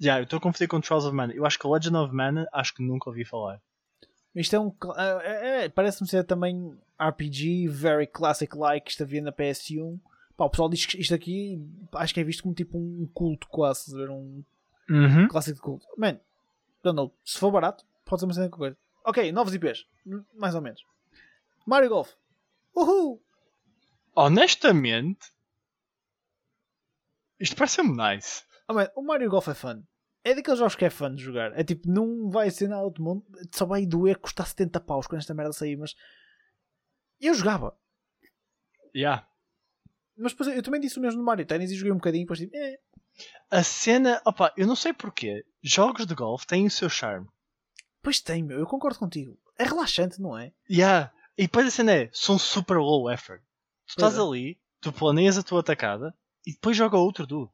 Yeah, 0.00 0.20
eu 0.22 0.24
estou 0.24 0.38
a 0.38 0.40
competir 0.40 0.66
com 0.66 0.78
o 0.78 0.80
Trials 0.80 1.04
of 1.04 1.14
Mana. 1.14 1.34
Eu 1.34 1.44
acho 1.44 1.58
que 1.58 1.66
Legend 1.68 1.94
of 1.98 2.14
Mana, 2.14 2.46
acho 2.50 2.72
que 2.74 2.82
nunca 2.82 3.10
ouvi 3.10 3.26
falar. 3.26 3.60
Isto 4.34 4.56
é 4.56 4.60
um. 4.60 4.74
é- 4.96 5.26
é- 5.26 5.64
é, 5.64 5.68
Parece-me 5.68 6.08
ser 6.08 6.24
também 6.24 6.74
RPG, 6.98 7.68
very 7.68 8.06
classic 8.06 8.56
like. 8.56 8.90
Isto 8.90 9.02
havia 9.02 9.20
na 9.20 9.32
PS1. 9.32 10.00
Pá, 10.34 10.46
o 10.46 10.50
pessoal 10.50 10.70
diz 10.70 10.86
que 10.86 10.98
isto 10.98 11.14
aqui 11.14 11.60
acho 11.92 12.14
que 12.14 12.20
é 12.20 12.24
visto 12.24 12.42
como 12.42 12.54
tipo 12.54 12.78
um 12.78 13.06
culto 13.12 13.46
quase, 13.48 13.94
ver 13.94 14.08
um 14.08 14.42
Uhum. 14.88 15.28
clássico 15.28 15.56
de 15.56 15.60
culto. 15.62 15.86
Man, 15.98 16.18
don't 16.82 16.96
know. 16.96 17.14
Se 17.22 17.38
for 17.38 17.50
barato, 17.50 17.84
pode 18.06 18.20
ser 18.20 18.26
uma 18.26 18.32
cena 18.32 18.48
com 18.48 18.56
coisa. 18.56 18.78
Ok, 19.04 19.30
novos 19.30 19.52
IPs. 19.54 19.84
Mais 20.34 20.54
ou 20.54 20.62
menos. 20.62 20.82
Mario 21.66 21.90
Golf. 21.90 22.12
Uhul! 22.74 23.22
Honestamente, 24.14 25.32
isto 27.40 27.56
parece-me 27.56 27.96
nice. 27.96 28.42
Ah, 28.68 28.72
man, 28.72 28.88
o 28.94 29.02
Mario 29.02 29.28
Golf 29.30 29.48
é 29.48 29.54
fun. 29.54 29.82
É 30.22 30.34
daqueles 30.34 30.58
jogos 30.58 30.74
que 30.74 30.84
é 30.84 30.90
fun 30.90 31.14
de 31.14 31.22
jogar. 31.22 31.58
É 31.58 31.62
tipo, 31.62 31.90
não 31.90 32.30
vai 32.30 32.50
ser 32.50 32.68
nada 32.68 32.88
do 32.88 33.02
mundo. 33.02 33.24
Só 33.52 33.66
vai 33.66 33.84
doer 33.84 34.18
custar 34.18 34.46
70 34.46 34.80
paus 34.80 35.06
quando 35.06 35.20
esta 35.20 35.34
merda 35.34 35.52
sair, 35.52 35.76
mas 35.76 35.94
eu 37.20 37.34
jogava. 37.34 37.76
Yeah. 38.94 39.28
Mas 40.16 40.32
depois 40.32 40.56
eu 40.56 40.62
também 40.62 40.80
disse 40.80 40.98
o 40.98 41.02
mesmo 41.02 41.18
no 41.18 41.26
Mario 41.26 41.44
Tennis 41.44 41.70
e 41.70 41.74
joguei 41.74 41.92
um 41.92 41.96
bocadinho. 41.96 42.24
Depois 42.24 42.38
tipo, 42.38 42.56
eh, 42.56 42.78
A 43.50 43.62
cena, 43.62 44.22
opa, 44.24 44.52
eu 44.56 44.66
não 44.66 44.76
sei 44.76 44.92
porquê. 44.94 45.44
Jogos 45.62 46.06
de 46.06 46.14
golfe 46.14 46.46
têm 46.46 46.66
o 46.66 46.70
seu 46.70 46.88
charme. 46.88 47.28
pois 48.00 48.20
tem, 48.20 48.42
meu. 48.42 48.58
Eu 48.58 48.66
concordo 48.66 48.98
contigo. 48.98 49.38
É 49.58 49.64
relaxante, 49.64 50.20
não 50.20 50.38
é? 50.38 50.52
Yeah. 50.70 51.12
E 51.36 51.42
depois 51.42 51.66
a 51.66 51.70
cena 51.70 51.92
é, 51.92 52.10
são 52.12 52.38
super 52.38 52.78
low 52.78 53.10
effort. 53.10 53.42
Tu 53.86 53.90
estás 53.90 54.16
é. 54.16 54.20
ali, 54.20 54.58
tu 54.80 54.92
planeias 54.92 55.36
a 55.38 55.42
tua 55.42 55.60
atacada 55.60 56.14
e 56.46 56.52
depois 56.52 56.76
joga 56.76 56.96
outro 56.96 57.26
tu. 57.26 57.50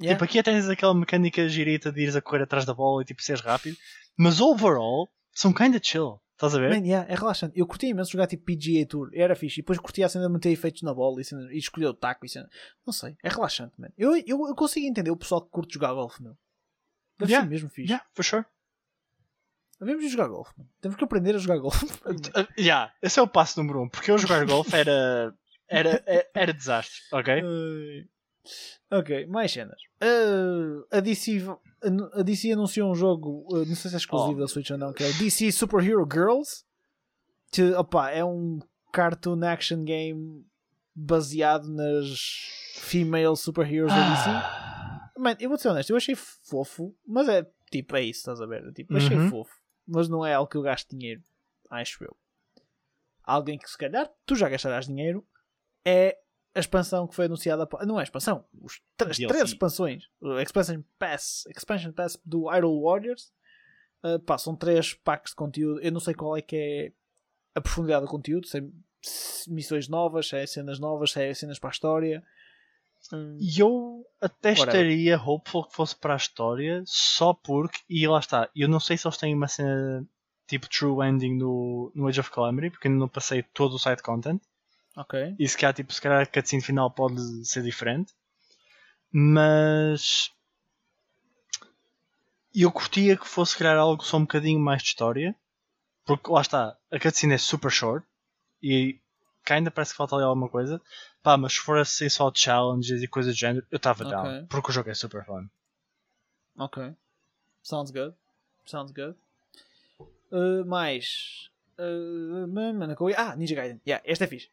Yeah. 0.00 0.14
Tipo, 0.14 0.24
aqui 0.24 0.42
tens 0.42 0.68
aquela 0.68 0.94
mecânica 0.94 1.48
girita 1.48 1.90
de 1.90 2.02
ires 2.02 2.14
a 2.16 2.22
correr 2.22 2.42
atrás 2.44 2.64
da 2.64 2.72
bola 2.72 3.02
e 3.02 3.04
tipo 3.04 3.20
seres 3.22 3.40
rápido. 3.40 3.76
Mas 4.16 4.40
overall, 4.40 5.08
são 5.32 5.52
kinda 5.52 5.80
chill. 5.82 6.20
Estás 6.34 6.54
a 6.54 6.58
ver? 6.60 6.70
Man, 6.70 6.86
yeah, 6.86 7.10
é 7.12 7.16
relaxante. 7.16 7.58
Eu 7.58 7.66
curtia 7.66 7.88
imenso 7.90 8.12
jogar 8.12 8.28
tipo 8.28 8.44
PGA 8.44 8.86
Tour, 8.86 9.10
era 9.12 9.34
fixe. 9.34 9.58
E 9.58 9.62
depois 9.62 9.76
curtia 9.80 10.06
a 10.06 10.08
cena 10.08 10.28
de 10.28 10.32
meter 10.32 10.50
efeitos 10.52 10.82
na 10.82 10.94
bola 10.94 11.20
e, 11.20 11.24
cena- 11.24 11.52
e 11.52 11.58
escolher 11.58 11.86
o 11.86 11.94
taco 11.94 12.24
e 12.24 12.28
cena. 12.28 12.48
Não 12.86 12.92
sei, 12.92 13.16
é 13.24 13.28
relaxante, 13.28 13.74
man. 13.76 13.88
Eu, 13.98 14.16
eu, 14.18 14.46
eu 14.46 14.54
consigo 14.54 14.86
entender 14.86 15.10
o 15.10 15.16
pessoal 15.16 15.42
que 15.42 15.50
curte 15.50 15.74
jogar 15.74 15.92
golfe, 15.94 16.22
meu. 16.22 16.36
Deve 17.18 17.32
Yeah, 17.32 17.44
ser 17.44 17.50
mesmo 17.50 17.68
fixe. 17.68 17.90
Yeah, 17.90 18.06
for 18.14 18.24
sure. 18.24 18.44
Devemos 19.80 20.04
ir 20.04 20.08
jogar 20.10 20.28
golfe, 20.28 20.52
man. 20.56 20.66
Temos 20.80 20.96
que 20.96 21.02
aprender 21.04 21.34
a 21.34 21.38
jogar 21.38 21.58
golfe. 21.58 21.86
Uh, 22.06 22.46
yeah, 22.56 22.92
esse 23.02 23.18
é 23.18 23.22
o 23.22 23.26
passo 23.28 23.58
número 23.60 23.82
um. 23.82 23.88
Porque 23.88 24.10
eu 24.10 24.18
jogar 24.18 24.44
golfe 24.46 24.74
era, 24.76 25.34
era, 25.68 26.02
era, 26.06 26.26
era 26.34 26.52
desastre, 26.52 27.00
ok? 27.12 27.42
Ok, 28.90 29.26
mais 29.26 29.52
cenas. 29.52 29.80
Uh, 30.02 30.86
a, 30.90 31.00
DC, 31.00 31.38
a 32.14 32.22
DC 32.22 32.52
anunciou 32.52 32.90
um 32.90 32.94
jogo, 32.94 33.46
uh, 33.52 33.64
não 33.66 33.74
sei 33.74 33.90
se 33.90 33.96
é 33.96 33.98
exclusivo 33.98 34.38
Oh. 34.38 34.40
da 34.40 34.48
Switch 34.48 34.70
ou 34.70 34.78
não, 34.78 34.92
que 34.92 35.04
é 35.04 35.08
o 35.08 35.12
DC 35.18 35.52
Superhero 35.52 36.06
Girls. 36.10 36.64
Que, 37.50 37.72
opa, 37.74 38.10
é 38.10 38.24
um 38.24 38.58
cartoon 38.92 39.42
action 39.44 39.84
game 39.84 40.44
baseado 40.94 41.68
nas 41.68 42.18
female 42.76 43.36
superheroes 43.36 43.92
da 43.92 44.08
DC. 44.10 44.28
Ah. 44.30 45.10
Man, 45.18 45.36
eu 45.40 45.48
vou 45.48 45.58
ser 45.58 45.68
honesto, 45.68 45.90
eu 45.90 45.96
achei 45.96 46.14
fofo, 46.14 46.94
mas 47.06 47.28
é 47.28 47.46
tipo, 47.70 47.96
é 47.96 48.02
isso, 48.02 48.20
estás 48.20 48.40
a 48.40 48.46
ver? 48.46 48.72
Tipo, 48.72 48.96
achei 48.96 49.16
Uhum. 49.16 49.28
fofo, 49.30 49.54
mas 49.86 50.08
não 50.08 50.24
é 50.24 50.32
algo 50.34 50.48
que 50.50 50.56
eu 50.56 50.62
gasto 50.62 50.96
dinheiro, 50.96 51.22
acho 51.70 52.02
eu. 52.04 52.16
Alguém 53.24 53.58
que 53.58 53.68
se 53.68 53.76
calhar 53.76 54.08
tu 54.24 54.34
já 54.36 54.48
gastarás 54.48 54.86
dinheiro 54.86 55.26
é 55.88 56.18
a 56.54 56.60
expansão 56.60 57.06
que 57.06 57.14
foi 57.14 57.26
anunciada. 57.26 57.68
Não 57.86 57.98
é 58.00 58.02
expansão, 58.02 58.44
os 58.60 58.80
as 59.00 59.16
três 59.16 59.50
expansões, 59.50 60.04
o 60.20 60.38
Expansion 60.38 60.82
Pass, 60.98 61.44
Expansion 61.56 61.92
Pass 61.92 62.20
do 62.24 62.54
Idol 62.54 62.82
Warriors. 62.82 63.32
Uh, 64.04 64.18
pá, 64.20 64.38
são 64.38 64.54
três 64.54 64.94
packs 64.94 65.30
de 65.30 65.36
conteúdo. 65.36 65.80
Eu 65.80 65.90
não 65.92 66.00
sei 66.00 66.14
qual 66.14 66.36
é 66.36 66.42
que 66.42 66.56
é 66.56 66.92
a 67.54 67.60
profundidade 67.60 68.04
do 68.04 68.10
conteúdo, 68.10 68.46
se 68.46 68.58
é 68.58 68.62
missões 69.48 69.88
novas, 69.88 70.28
se 70.28 70.36
é 70.36 70.46
cenas 70.46 70.78
novas, 70.78 71.12
se 71.12 71.22
é 71.22 71.34
cenas 71.34 71.58
para 71.58 71.70
a 71.70 71.72
história. 71.72 72.24
Hum, 73.12 73.36
E 73.40 73.60
eu 73.60 74.04
até 74.20 74.50
Whatever. 74.50 74.68
estaria 74.68 75.16
hopeful 75.20 75.64
que 75.64 75.74
fosse 75.74 75.96
para 75.96 76.14
a 76.14 76.16
história, 76.16 76.82
só 76.86 77.32
porque, 77.32 77.78
e 77.88 78.06
lá 78.06 78.18
está, 78.18 78.48
eu 78.54 78.68
não 78.68 78.80
sei 78.80 78.96
se 78.96 79.06
eles 79.06 79.16
têm 79.16 79.34
uma 79.34 79.48
cena 79.48 80.06
tipo 80.48 80.68
true 80.68 81.06
ending 81.06 81.36
no, 81.36 81.92
no 81.94 82.08
Age 82.08 82.20
of 82.20 82.30
Calamity, 82.30 82.70
porque 82.70 82.88
ainda 82.88 82.98
não 83.00 83.08
passei 83.08 83.42
todo 83.42 83.74
o 83.74 83.78
side 83.78 84.02
content, 84.02 84.40
ok. 84.98 85.36
e 85.38 85.48
se 85.48 85.56
calhar, 85.56 85.74
tipo, 85.74 85.92
se 85.92 86.00
calhar 86.00 86.22
a 86.22 86.26
cutscene 86.26 86.62
final 86.62 86.90
pode 86.90 87.46
ser 87.46 87.62
diferente, 87.62 88.12
mas 89.10 90.30
eu 92.54 92.70
curtia 92.70 93.16
que 93.16 93.26
fosse 93.26 93.56
criar 93.56 93.76
algo 93.76 94.02
só 94.04 94.16
um 94.16 94.22
bocadinho 94.22 94.60
mais 94.60 94.82
de 94.82 94.88
história, 94.88 95.34
porque 96.04 96.30
lá 96.30 96.40
está, 96.40 96.76
a 96.90 96.98
cutscene 96.98 97.34
é 97.34 97.38
super 97.38 97.70
short, 97.70 98.06
e 98.62 99.00
que 99.44 99.52
ainda 99.52 99.70
parece 99.70 99.92
que 99.92 99.96
falta 99.96 100.14
ali 100.14 100.24
alguma 100.24 100.48
coisa. 100.48 100.80
Pá, 101.22 101.36
mas 101.36 101.54
se 101.54 101.60
for 101.60 101.78
assim 101.78 102.08
só 102.08 102.30
challenges 102.34 103.02
e 103.02 103.08
coisas 103.08 103.34
do 103.34 103.38
género, 103.38 103.66
eu 103.70 103.76
estava 103.76 104.04
Ok. 104.04 104.10
down. 104.10 104.46
Porque 104.46 104.70
o 104.70 104.72
jogo 104.72 104.90
é 104.90 104.94
super 104.94 105.24
fun. 105.24 105.48
Ok. 106.58 106.94
Sounds 107.62 107.90
good. 107.90 108.14
Sounds 108.66 108.92
good. 108.92 109.16
Uh, 110.30 110.64
mais. 110.66 111.50
Uh, 111.78 112.46
ah, 113.16 113.36
Ninja 113.36 113.54
Gaiden. 113.54 113.80
Yeah, 113.86 114.02
este 114.04 114.24
é 114.24 114.26
fixe. 114.26 114.50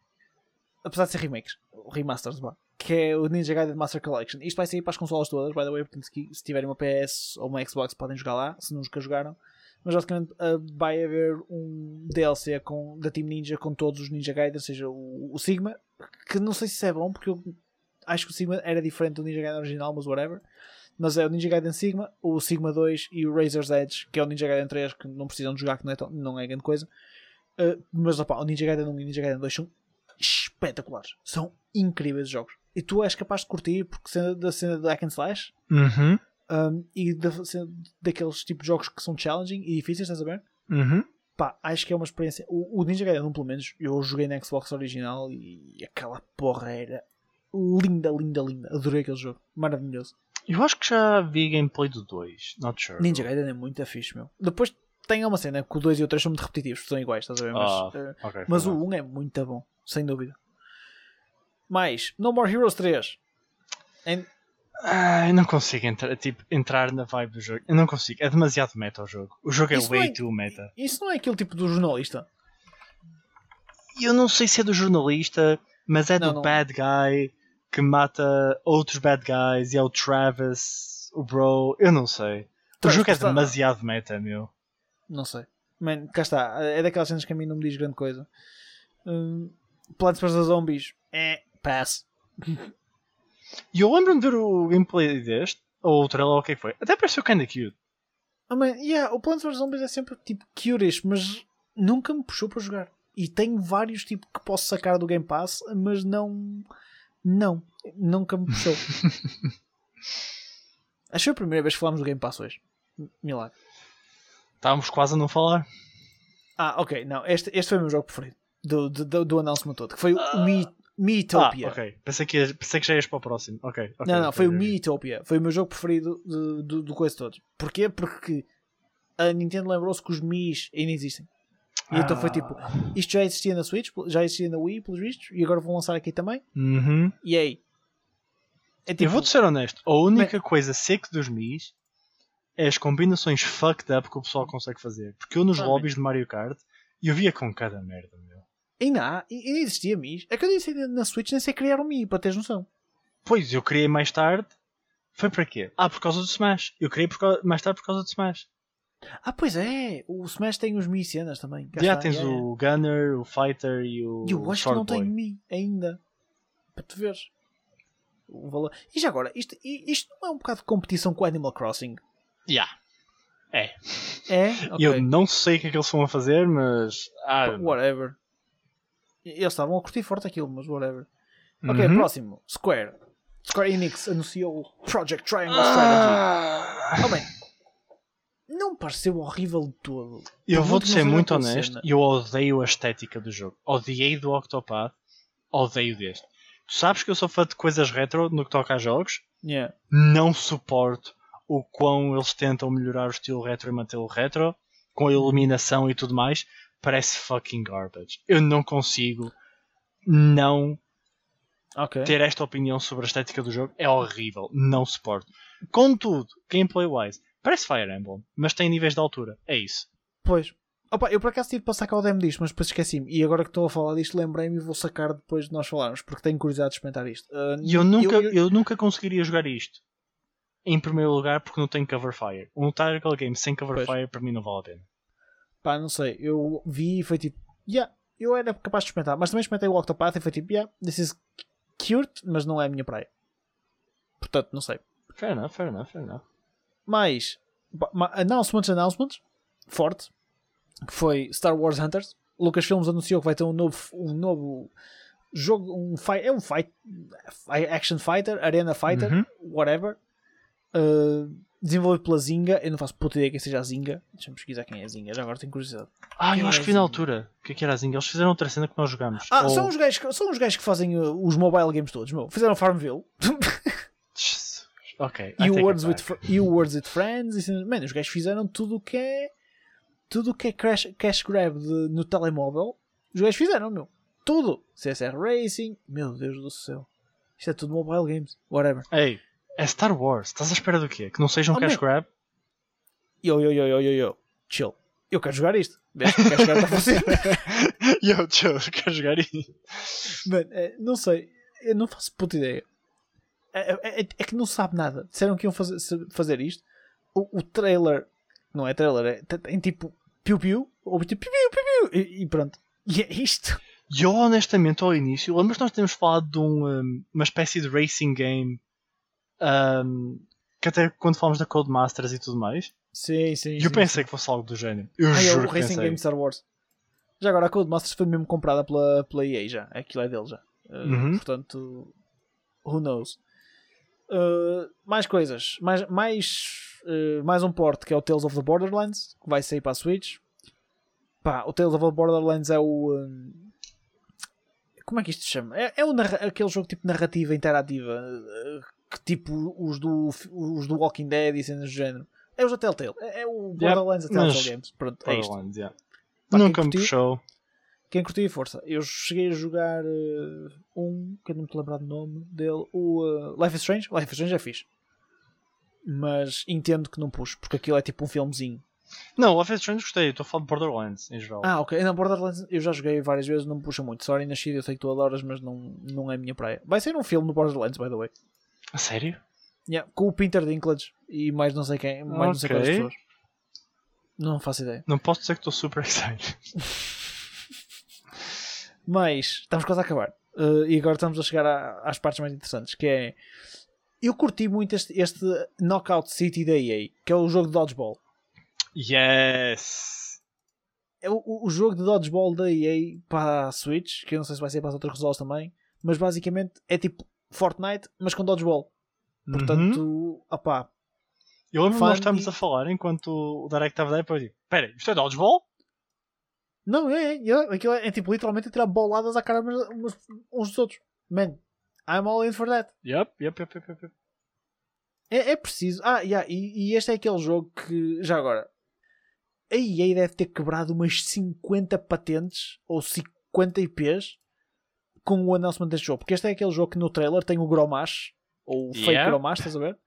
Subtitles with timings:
[0.85, 1.57] Apesar de ser remakes,
[1.91, 2.55] remasters, vá.
[2.77, 4.39] Que é o Ninja Gaiden Master Collection.
[4.41, 5.83] Isto vai sair para as consolas todas, by the way.
[5.83, 8.55] Portanto, se tiverem uma PS ou uma Xbox, podem jogar lá.
[8.59, 9.35] Se nunca jogaram.
[9.83, 14.33] Mas basicamente uh, vai haver um DLC com, da Team Ninja com todos os Ninja
[14.33, 15.75] Gaiden, seja o, o Sigma,
[16.27, 17.43] que não sei se é bom, porque eu
[18.07, 20.41] acho que o Sigma era diferente do Ninja Gaiden original, mas whatever.
[20.97, 24.23] Mas é o Ninja Gaiden Sigma, o Sigma 2 e o Razor's Edge, que é
[24.23, 26.47] o Ninja Gaiden 3, que não precisam de jogar, que não é, tão- não é
[26.47, 26.87] grande coisa.
[27.59, 29.69] Uh, mas opa, o Ninja Gaiden 1 e o Ninja Gaiden 2 são
[30.19, 31.11] espetaculares.
[31.23, 32.53] São incríveis os jogos.
[32.75, 36.19] E tu és capaz de curtir porque cena da cena do Hack and Slash Uhum.
[36.51, 37.29] um, e da,
[38.01, 40.41] daqueles tipos de jogos que são challenging e difíceis, estás a ver?
[40.69, 41.03] Uhum.
[41.37, 42.45] Pá, acho que é uma experiência.
[42.47, 46.71] O, o Ninja Gaiden 1, pelo menos, eu joguei na Xbox original e aquela porra
[46.71, 47.03] era
[47.53, 48.69] linda, linda, linda.
[48.73, 49.39] Adorei aquele jogo.
[49.55, 50.15] Maravilhoso.
[50.47, 52.55] Eu acho que já vi gameplay do 2.
[52.61, 53.01] Not sure.
[53.01, 54.29] Ninja Gaiden é muito fixe, meu.
[54.39, 54.73] Depois
[55.07, 57.41] tem uma cena que o 2 e o 3 são muito repetitivos, são iguais, estás
[57.41, 57.53] a ver?
[57.53, 58.85] Mas, Ah, eh, ok, mas foi o mal.
[58.87, 60.33] 1 é muito bom, sem dúvida.
[61.69, 63.17] Mais, No More Heroes 3.
[64.05, 64.25] Em-
[64.83, 67.63] Ah, eu não consigo entrar, tipo, entrar na vibe do jogo.
[67.67, 68.21] Eu não consigo.
[68.21, 69.35] É demasiado meta o jogo.
[69.41, 70.71] O jogo é Isso way não é- too meta.
[70.77, 72.27] Isso não é aquele tipo do jornalista?
[74.01, 75.57] Eu não sei se é do jornalista,
[75.87, 76.41] mas é Não, do não.
[76.41, 77.33] bad guy
[77.71, 81.75] que mata outros bad guys e é o Travis, o bro.
[81.79, 82.47] Eu não sei.
[82.83, 84.49] O jogo é demasiado meta, meu.
[85.09, 85.45] Não sei.
[85.79, 86.61] Man, cá está.
[86.61, 88.27] É daquelas cenas que a mim não me diz grande coisa.
[89.05, 89.49] Hum,
[89.97, 90.93] Plants vs Zombies.
[91.11, 91.41] É.
[91.61, 92.05] Pass.
[93.73, 96.55] E eu lembro-me de ver o gameplay deste, ou o trailer, ou o que é
[96.55, 96.75] foi.
[96.81, 97.75] Até pareceu kinda cute.
[98.49, 102.47] Ah, man, yeah, o Plants vs Zombies é sempre tipo curious, mas nunca me puxou
[102.49, 102.91] para jogar.
[103.15, 106.63] E tenho vários tipo que posso sacar do Game Pass, mas não.
[107.23, 107.63] Não.
[107.95, 108.73] Nunca me puxou.
[111.11, 112.61] Acho que foi a primeira vez que falámos do Game Pass hoje.
[113.23, 113.57] Milagre.
[114.55, 115.65] Estávamos quase a não falar.
[116.57, 117.05] Ah, ok.
[117.05, 118.35] Não, este, este foi o meu jogo preferido.
[118.65, 119.93] Do, do, do, do announcement todo.
[119.93, 120.43] Que foi o Ah.
[120.45, 121.67] Me, Meetopia.
[121.67, 121.95] Ah, ok.
[122.05, 123.59] Pensei que, ias- pensei que já ias para o próximo.
[123.61, 123.83] Ok.
[123.99, 124.51] ok, não, não, foi o.
[124.51, 125.21] Miitopia.
[125.25, 127.37] Foi o meu jogo preferido de- do, do coisa todo.
[127.57, 127.89] Porquê?
[127.89, 128.45] Porque
[129.17, 131.27] a Nintendo lembrou-se que os Miis ainda existem.
[131.91, 132.33] E então foi Ah.
[132.33, 132.55] tipo,
[132.95, 135.95] isto já existia na Switch, já existia na Wii, pelos vistos, e agora vão lançar
[135.95, 136.41] aqui também.
[136.55, 137.11] Uhum.
[137.23, 137.59] E aí?
[138.87, 141.73] É tipo, Eu vou-te ser honesto, a única coisa seca dos Mis
[142.57, 145.13] é as combinações fucked up que o pessoal consegue fazer.
[145.19, 146.57] Porque eu nos Ah, lobbies de Mario Kart
[147.03, 148.34] eu via com cada merda, meu.
[148.81, 150.25] Ainda há, ainda existia Mi.
[150.29, 152.65] É que eu disse ainda na Switch nem sei criar um Mi, para teres noção.
[153.23, 154.47] Pois, eu criei mais tarde.
[155.13, 155.71] Foi para quê?
[155.77, 156.73] Ah, por causa do Smash.
[156.79, 158.47] Eu criei causa- mais tarde por causa do Smash.
[159.23, 161.69] Ah, pois é, o Smash tem os Mi cenas também.
[161.75, 162.45] Já está, tens yeah, yeah.
[162.47, 164.97] o Gunner, o Fighter e o eu acho que Sword não Boy.
[164.99, 165.99] tenho Mi ainda.
[166.73, 167.29] Para tu veres.
[168.27, 168.71] O valor.
[168.93, 171.95] E já agora, isto, isto não é um bocado de competição com o Animal Crossing?
[172.49, 172.71] Yeah.
[173.53, 173.73] É.
[174.29, 174.51] É?
[174.77, 177.09] E Eu não sei o que é que eles vão fazer, mas.
[177.25, 178.15] Ah, Whatever.
[179.25, 181.05] Eles estavam a curtir forte aquilo, mas whatever.
[181.67, 181.95] Ok, Uhum.
[181.95, 182.41] próximo.
[182.47, 182.93] Square.
[183.49, 186.07] Square Enix anunciou o Project Triangle Strategy.
[186.09, 187.23] Ah, Oh, bem,
[188.47, 190.23] não pareceu horrível de todo.
[190.47, 191.81] eu vou-te ser muito honesto, cena.
[191.83, 193.57] eu odeio a estética do jogo.
[193.65, 194.93] Odiei do Octopath,
[195.51, 196.25] odeio deste.
[196.67, 199.21] Tu sabes que eu sou fã de coisas retro no que toca a jogos?
[199.43, 199.73] Yeah.
[199.91, 201.13] Não suporto
[201.47, 204.55] o quão eles tentam melhorar o estilo retro e mantê-lo retro,
[204.93, 206.45] com a iluminação e tudo mais.
[206.85, 208.19] Parece fucking garbage.
[208.27, 209.31] Eu não consigo
[210.05, 210.77] não
[211.75, 212.03] Ok.
[212.03, 213.73] ter esta opinião sobre a estética do jogo.
[213.77, 214.49] É horrível.
[214.53, 215.31] Não suporto.
[215.71, 219.37] Contudo, gameplay-wise, parece Fire Emblem, mas tem níveis de altura.
[219.47, 219.87] É isso.
[220.23, 220.53] Pois.
[220.91, 223.11] Opa, eu por acaso tive para sacar o demo disto, mas depois esqueci-me.
[223.11, 226.01] E agora que estou a falar disto, lembrei-me e vou sacar depois de nós falarmos,
[226.03, 227.27] porque tenho curiosidade de experimentar isto.
[227.35, 229.79] Ah, E eu nunca, eu- eu, nunca conseguiria jogar isto.
[230.63, 232.49] Em primeiro lugar, porque não tem cover fire.
[232.55, 233.87] Um Tactical game sem cover Pois.
[233.87, 234.81] fire para mim não vale a pena.
[235.65, 236.15] Pá, não sei.
[236.19, 237.37] Eu vi e foi tipo,
[237.67, 240.71] yeah, eu era capaz de experimentar, mas também experimentei o Octopath e foi tipo, yeah,
[240.83, 241.19] this is
[241.77, 243.07] cute, mas não é a minha praia.
[244.19, 244.79] Portanto, não sei.
[245.15, 246.21] Fair enough, fair enough, fair enough.
[246.85, 247.39] Mais
[248.13, 249.21] announcements, announcements,
[249.67, 250.11] forte,
[250.85, 252.15] que foi Star Wars Hunters.
[252.39, 254.69] Lucasfilms anunciou que vai ter um novo, um novo
[255.33, 256.71] jogo, um fight, é um fight,
[257.31, 259.25] fi- action fighter, arena fighter, Uhum.
[259.41, 259.97] whatever.
[260.75, 262.59] Uh, desenvolvido pela Zynga.
[262.63, 264.01] Eu não faço puta ideia quem seja a Zynga.
[264.13, 265.87] Deixa-me pesquisar quem é a Zynga, já agora tenho curiosidade.
[266.19, 266.81] Ah, eu Quem acho é que vi na Zinga?
[266.81, 267.31] altura.
[267.39, 267.95] O que é que era a Zinga?
[267.95, 269.25] Eles fizeram outra cena que nós jogámos.
[269.31, 271.91] Ah, Ou- são, os gajos, que- são os gajos que fazem uh, os mobile games
[271.91, 272.29] todos, meu.
[272.29, 273.03] Fizeram Farmville
[274.15, 274.67] Jesus.
[274.99, 275.35] Ok.
[275.39, 277.47] e, Words it with, e Words with Friends.
[277.47, 279.29] E, man, os gajos fizeram tudo o que é.
[280.07, 282.77] Tudo o que é crash, cash grab de- no telemóvel.
[283.13, 283.89] Os gajos fizeram, meu.
[284.23, 284.63] Tudo.
[284.75, 285.75] CSR Racing.
[285.87, 286.87] Meu Deus do céu.
[287.37, 288.37] Isto é tudo mobile games.
[288.49, 288.83] Whatever.
[288.91, 289.19] Ei,
[289.57, 290.27] é Star Wars.
[290.29, 291.09] Estás à espera do quê?
[291.09, 292.05] Que não seja um Oh, cash grab?
[293.23, 294.17] Yo, yo, yo, yo, yo, yo.
[294.49, 294.73] Chill.
[295.11, 295.79] Eu quero jogar isto.
[295.93, 297.03] Vês que o cash grab está funcionar.
[298.03, 299.55] Yo, eu quero jogar isso.
[300.27, 301.29] Mano, é, não sei,
[301.63, 302.63] eu não faço puta ideia.
[303.53, 305.07] É, é- é- é que não sabe nada.
[305.09, 305.77] Disseram que iam fazer,
[306.11, 306.63] fazer isto.
[307.13, 308.05] O, o trailer,
[308.53, 312.59] não é trailer, é, tem- tipo piu-piu, ou tipo piu-piu, piu-piu, e, e pronto.
[312.85, 313.59] E é isto.
[313.95, 317.61] E eu, honestamente, ao início, lembras que nós tínhamos falado de um, um, uma espécie
[317.61, 318.59] de racing game
[319.41, 320.19] um,
[320.61, 323.57] que até quando falamos da Codemasters e tudo mais, Sim, sim.
[323.61, 324.89] eu pensei que fosse algo do género.
[324.97, 325.83] Eu Ah, é juro o que Racing pensei.
[325.83, 326.43] Game Star Wars.
[327.19, 329.63] Já agora a Codemasters foi mesmo comprada pela, pela EA já.
[329.71, 330.41] Aquilo é dele já.
[330.65, 331.11] Uh, Uhum.
[331.17, 331.93] Portanto,
[332.65, 333.19] who knows.
[334.09, 335.57] Uh, mais coisas.
[335.61, 339.41] Mais, mais, uh, mais um porte que é o Tales of the Borderlands, que vai
[339.43, 340.17] sair para a Switch.
[341.23, 342.93] Pá, o Tales of the Borderlands é o.
[342.95, 343.33] um,
[344.85, 345.57] como é que isto se chama?
[345.59, 348.01] É, é o aquele jogo tipo narrativa interativa.
[348.89, 352.07] Que tipo os do, os do Walking Dead e cenas do género.
[352.37, 352.93] É os da Telltale.
[352.99, 354.71] É, é o Borderlands da Telltale Games.
[354.71, 355.29] Pronto, é isto.
[355.29, 355.75] Borderlands, yeah.
[356.29, 356.81] Pá, Nunca me curtiu?
[356.81, 357.21] puxou.
[357.89, 358.61] Quem curtia força?
[358.65, 363.03] Eu cheguei a jogar uh, um que eu não me lembrar do nome dele, o
[363.03, 363.87] uh, Life is Strange.
[363.91, 364.65] Life is Strange é fixe,
[365.85, 368.61] mas entendo que não puxo porque aquilo é tipo um filmezinho.
[369.17, 370.09] Não, Life is Strange gostei.
[370.09, 371.41] Estou a falar de Borderlands em geral.
[371.45, 371.81] Ah, ok.
[371.81, 374.03] Não, Borderlands eu já joguei várias vezes, não me puxa muito.
[374.03, 376.61] Sorry, nascido, eu sei que tu adoras, mas não, não é a minha praia.
[376.65, 378.09] Vai ser um filme no Borderlands, by the way.
[378.75, 379.17] A sério?
[379.69, 382.93] Yeah, com o Peter Dinklage e mais não sei quem, mais não sei quantas pessoas.
[384.19, 384.83] Não faço ideia.
[384.85, 386.37] Não posso dizer que estou super excited.
[388.85, 390.13] Mas estamos quase a acabar.
[390.37, 392.75] Uh, e agora estamos a chegar à- às partes mais interessantes.
[392.75, 393.15] Que é.
[394.01, 395.19] Eu curti muito este, este
[395.59, 397.97] Knockout City da EA, que é o jogo de dodgeball.
[398.75, 400.21] Yes!
[401.01, 404.25] É o, o- o jogo de dodgeball da EA para a Switch, que eu não
[404.25, 408.13] sei se vai ser para as outras consoles também, mas basicamente é tipo Fortnite, mas
[408.13, 408.71] com dodgeball.
[409.29, 410.21] Portanto, Uhum.
[410.29, 410.69] opá,
[411.51, 414.35] Eu lembro que nós estávamos e- a falar enquanto o Direct estava daí depois digo:
[414.49, 415.41] Pera, isto é Dodgeball?
[416.65, 419.97] Não, é, é, é, aquilo é, é tipo literalmente tirar boladas à cara umas-
[420.33, 420.79] uns dos outros.
[421.09, 421.37] Man,
[421.87, 422.71] I'm all in for that.
[422.83, 423.93] Yep, yep, yep, yep, yep.
[425.09, 425.81] É, é preciso.
[425.83, 428.49] Ah, yeah, e, e este é aquele jogo que, já agora,
[429.51, 434.17] a EA deve ter quebrado umas 50 patentes ou 50 IPs
[435.05, 435.99] com o announcement deste jogo.
[435.99, 438.11] Porque este é aquele jogo que no trailer tem o Gromash,
[438.45, 439.09] ou o fake Yeah.
[439.09, 439.77] Gromash, estás a ver?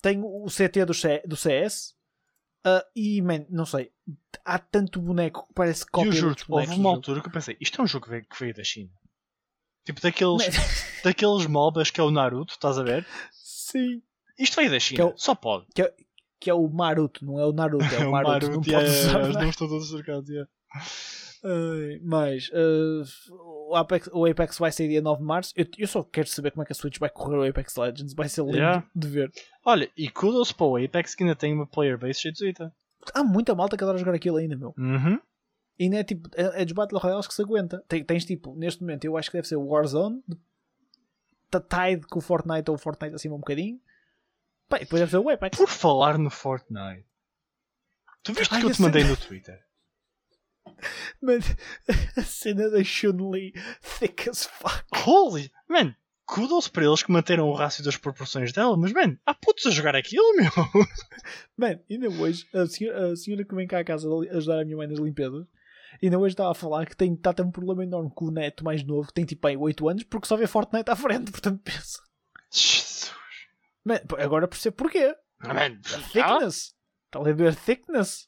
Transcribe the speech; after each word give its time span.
Tem 0.00 0.20
o 0.22 0.46
CT 0.46 0.84
do, 0.86 0.94
C- 0.94 1.22
do 1.26 1.36
CS. 1.36 1.94
ah, 2.64 2.84
e, 2.96 3.20
man, 3.20 3.44
não 3.50 3.66
sei. 3.66 3.90
Há 4.44 4.58
tanto 4.58 5.00
boneco 5.02 5.46
que 5.48 5.52
parece 5.54 5.84
cópia 5.86 6.08
eu 6.08 6.12
de 6.12 6.16
juro, 6.18 6.36
houve 6.48 6.74
uma 6.74 6.90
altura 6.90 7.20
que 7.20 7.28
eu 7.28 7.32
pensei, 7.32 7.56
isto 7.60 7.80
é 7.80 7.84
um 7.84 7.86
jogo 7.86 8.04
que 8.06 8.10
veio, 8.10 8.24
que 8.24 8.38
veio 8.40 8.54
da 8.54 8.64
China. 8.64 8.90
Tipo 9.84 10.00
daqueles, 10.00 10.46
Man, 10.46 10.52
daqueles 11.04 11.46
MOBAs 11.46 11.90
que 11.90 12.00
é 12.00 12.04
o 12.04 12.10
Naruto, 12.10 12.52
estás 12.54 12.78
a 12.78 12.82
ver? 12.84 13.06
Sim. 13.32 14.00
Isto 14.38 14.56
veio 14.56 14.70
da 14.70 14.78
China, 14.80 14.96
Que 14.96 15.02
é 15.02 15.04
o- 15.04 15.16
só 15.18 15.34
pode. 15.34 15.66
Que 16.40 16.50
é 16.50 16.54
o 16.54 16.68
Maruto, 16.68 17.24
não 17.24 17.38
é 17.38 17.46
o 17.46 17.52
Naruto, 17.52 17.84
é 17.94 17.98
o 18.06 18.10
Maruto. 18.10 18.46
não 18.50 18.62
yeah, 18.62 18.62
pode 18.62 18.70
yeah, 18.70 18.88
usar, 18.88 19.08
yeah, 19.10 19.20
os 19.22 19.28
não 19.28 19.34
é? 19.34 19.38
nomes 19.42 19.50
estão 19.50 19.68
todos 19.68 19.90
trocados, 19.90 20.28
yeah. 20.28 20.50
Mas 22.02 22.48
uh, 22.50 23.02
o, 23.70 23.74
Apex, 23.76 24.08
o 24.12 24.24
Apex 24.26 24.58
vai 24.58 24.70
sair 24.70 24.88
dia 24.88 25.02
9 25.02 25.20
de 25.20 25.26
março. 25.26 25.52
Eu, 25.56 25.66
eu 25.78 25.86
só 25.86 26.02
quero 26.04 26.28
saber 26.28 26.50
como 26.52 26.62
é 26.62 26.66
que 26.66 26.72
a 26.72 26.74
Switch 26.74 26.98
vai 26.98 27.10
correr 27.10 27.36
o 27.38 27.48
Apex 27.48 27.76
Legends. 27.76 28.14
Vai 28.14 28.28
ser 28.28 28.42
lindo 28.42 28.56
Yeah. 28.58 28.86
de 28.94 29.08
ver. 29.08 29.30
Olha, 29.64 29.90
e 29.96 30.08
kudos 30.08 30.52
para 30.52 30.66
o 30.66 30.76
Apex 30.76 31.14
que 31.14 31.24
ainda 31.24 31.34
tem 31.36 31.52
uma 31.52 31.66
player 31.66 31.98
base 31.98 32.20
cheia. 32.20 32.72
Há 33.14 33.24
muita 33.24 33.54
malta 33.54 33.76
que 33.76 33.82
adora 33.82 33.98
jogar 33.98 34.14
aquilo 34.14 34.36
ainda, 34.36 34.56
meu. 34.56 34.72
Uhum. 34.78 35.18
E 35.78 35.88
não 35.88 35.98
é 35.98 36.04
tipo, 36.04 36.28
é, 36.36 36.62
é 36.62 36.64
dos 36.64 36.74
Battle 36.74 37.00
Royales 37.00 37.26
que 37.26 37.34
se 37.34 37.42
aguenta. 37.42 37.82
Tem- 37.88 38.04
tens 38.04 38.24
tipo, 38.24 38.54
neste 38.54 38.80
momento, 38.80 39.04
eu 39.04 39.16
acho 39.16 39.30
que 39.30 39.36
deve 39.38 39.48
ser 39.48 39.56
o 39.56 39.66
Warzone, 39.66 40.22
tá 41.50 41.60
tied 41.60 42.04
com 42.06 42.18
o 42.18 42.22
Fortnite 42.22 42.70
ou 42.70 42.76
o 42.76 42.78
Fortnite 42.78 43.14
acima 43.16 43.34
um 43.34 43.38
bocadinho. 43.38 43.80
Pá, 44.68 44.76
e 44.76 44.80
depois 44.80 45.00
deve 45.00 45.10
ser 45.10 45.18
o 45.18 45.28
Apex. 45.28 45.58
Por 45.58 45.68
falar 45.68 46.18
no 46.18 46.30
Fortnite, 46.30 47.04
tu 48.22 48.32
viste 48.32 48.54
o 48.54 48.60
que 48.60 48.66
eu 48.66 48.70
te 48.70 48.80
mandei 48.82 49.02
no 49.02 49.16
Twitter? 49.16 49.58
Mas 51.20 51.44
a 52.16 52.22
cena 52.22 52.68
da 52.70 52.82
Chun-Li 52.82 53.52
thick 53.98 54.28
as 54.28 54.44
fuck. 54.44 54.84
Holy, 55.06 55.50
man, 55.68 55.94
kudos 56.26 56.68
para 56.68 56.84
eles 56.84 57.02
que 57.02 57.12
manteram 57.12 57.48
o 57.48 57.54
rácio 57.54 57.84
das 57.84 57.96
proporções 57.96 58.52
dela, 58.52 58.76
mas 58.76 58.92
man, 58.92 59.16
há 59.26 59.34
putos 59.34 59.66
a 59.66 59.70
jogar 59.70 59.94
aquilo, 59.94 60.36
meu. 60.36 60.50
Mano, 61.56 61.80
ainda 61.90 62.08
hoje, 62.08 62.46
a 62.54 62.66
senhora, 62.66 63.12
a 63.12 63.16
senhora 63.16 63.44
que 63.44 63.54
vem 63.54 63.66
cá 63.66 63.80
à 63.80 63.84
casa 63.84 64.08
ajudar 64.30 64.60
a 64.60 64.64
minha 64.64 64.76
mãe 64.76 64.86
nas 64.86 64.98
limpezas, 64.98 65.46
ainda 66.02 66.18
hoje 66.18 66.32
estava 66.32 66.50
a 66.50 66.54
falar 66.54 66.86
que 66.86 66.96
tem, 66.96 67.14
está 67.14 67.30
a 67.30 67.34
ter 67.34 67.42
um 67.42 67.50
problema 67.50 67.84
enorme 67.84 68.10
com 68.14 68.26
o 68.26 68.30
neto 68.30 68.64
mais 68.64 68.82
novo, 68.82 69.08
que 69.08 69.14
tem 69.14 69.24
tipo 69.24 69.46
aí 69.46 69.56
8 69.56 69.88
anos, 69.88 70.02
porque 70.04 70.26
só 70.26 70.36
vê 70.36 70.46
Fortnite 70.46 70.90
à 70.90 70.96
frente, 70.96 71.30
portanto 71.32 71.60
pensa. 71.62 72.00
Jesus. 72.50 73.12
Man, 73.84 74.00
agora 74.18 74.48
percebo 74.48 74.76
porquê. 74.76 75.14
Man, 75.40 75.78
ah, 75.84 75.98
Thickness. 76.12 76.74
Está 77.06 77.18
a 77.18 77.32
ver 77.32 77.54
thickness. 77.54 78.26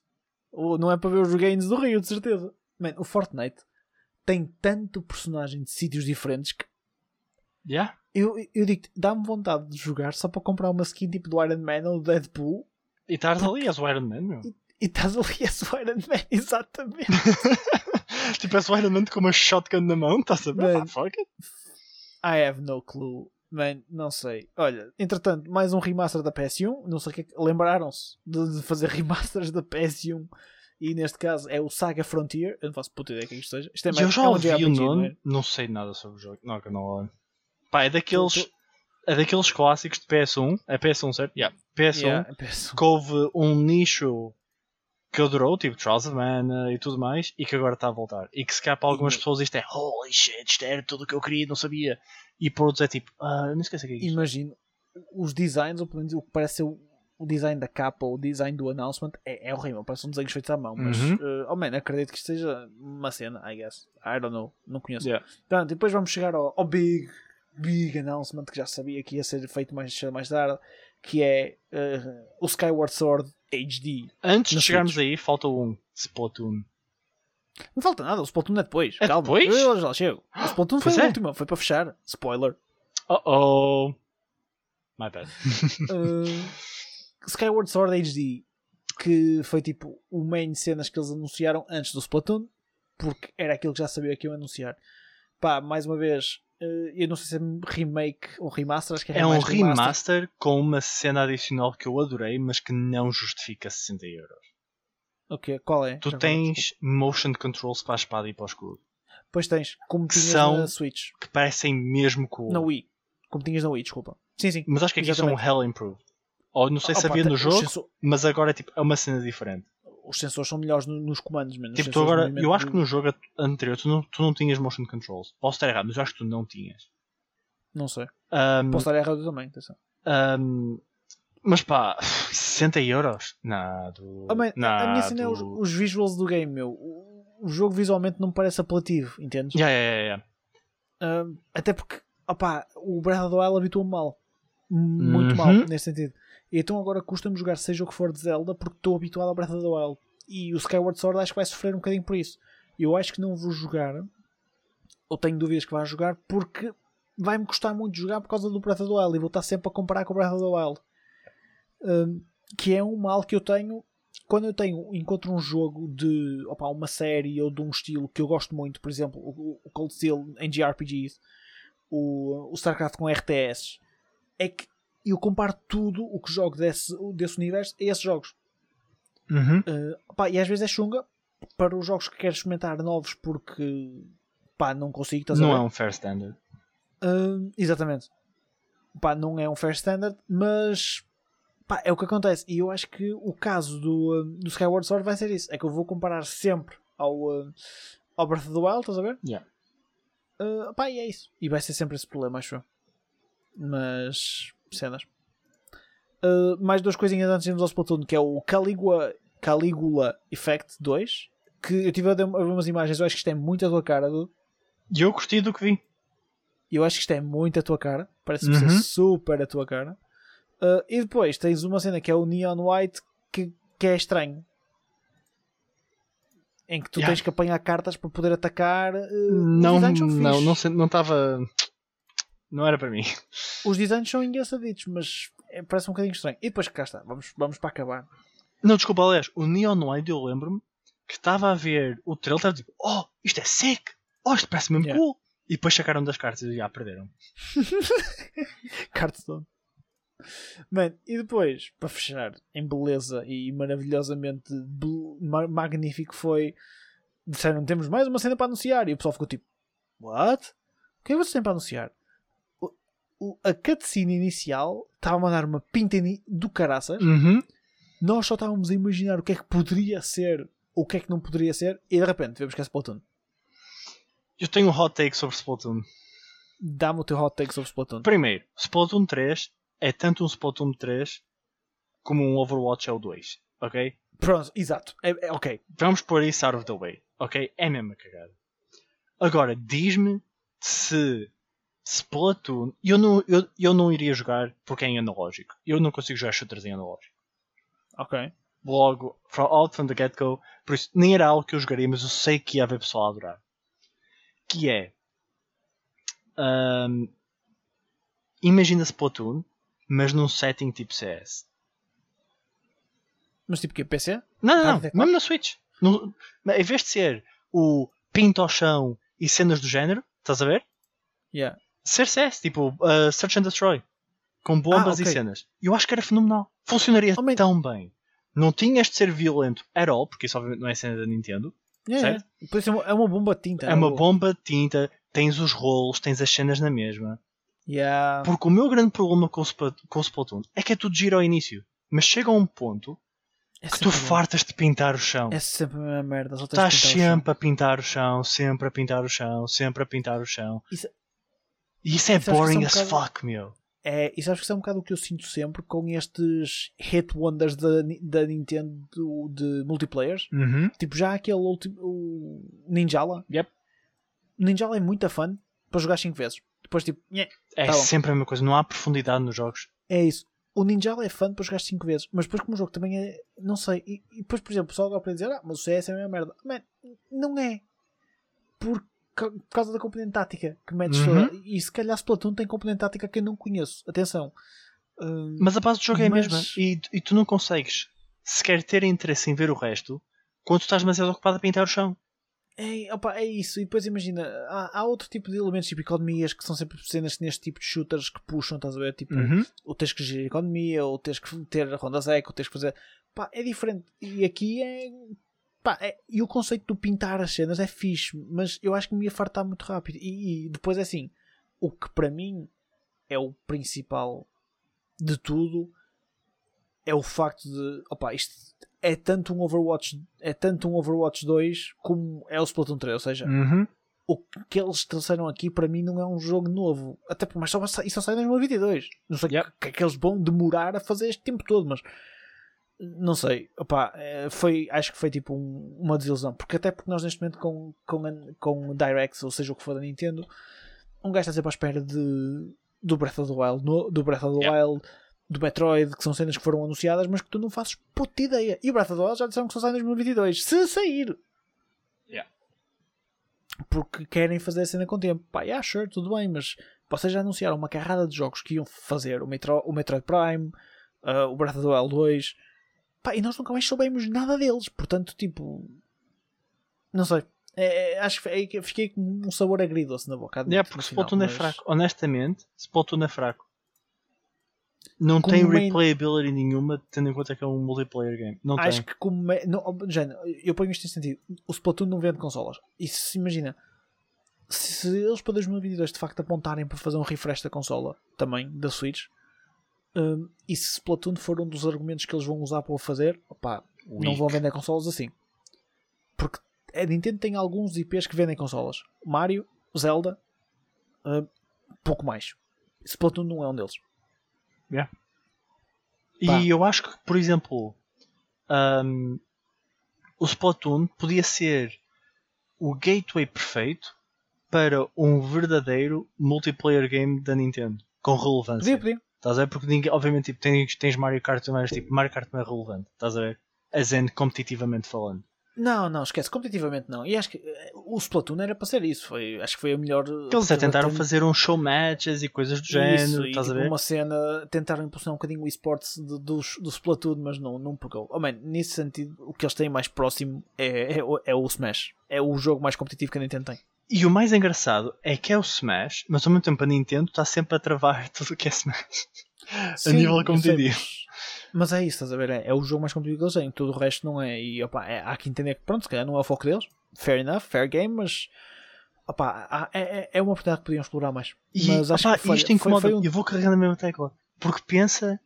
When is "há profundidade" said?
368.56-369.22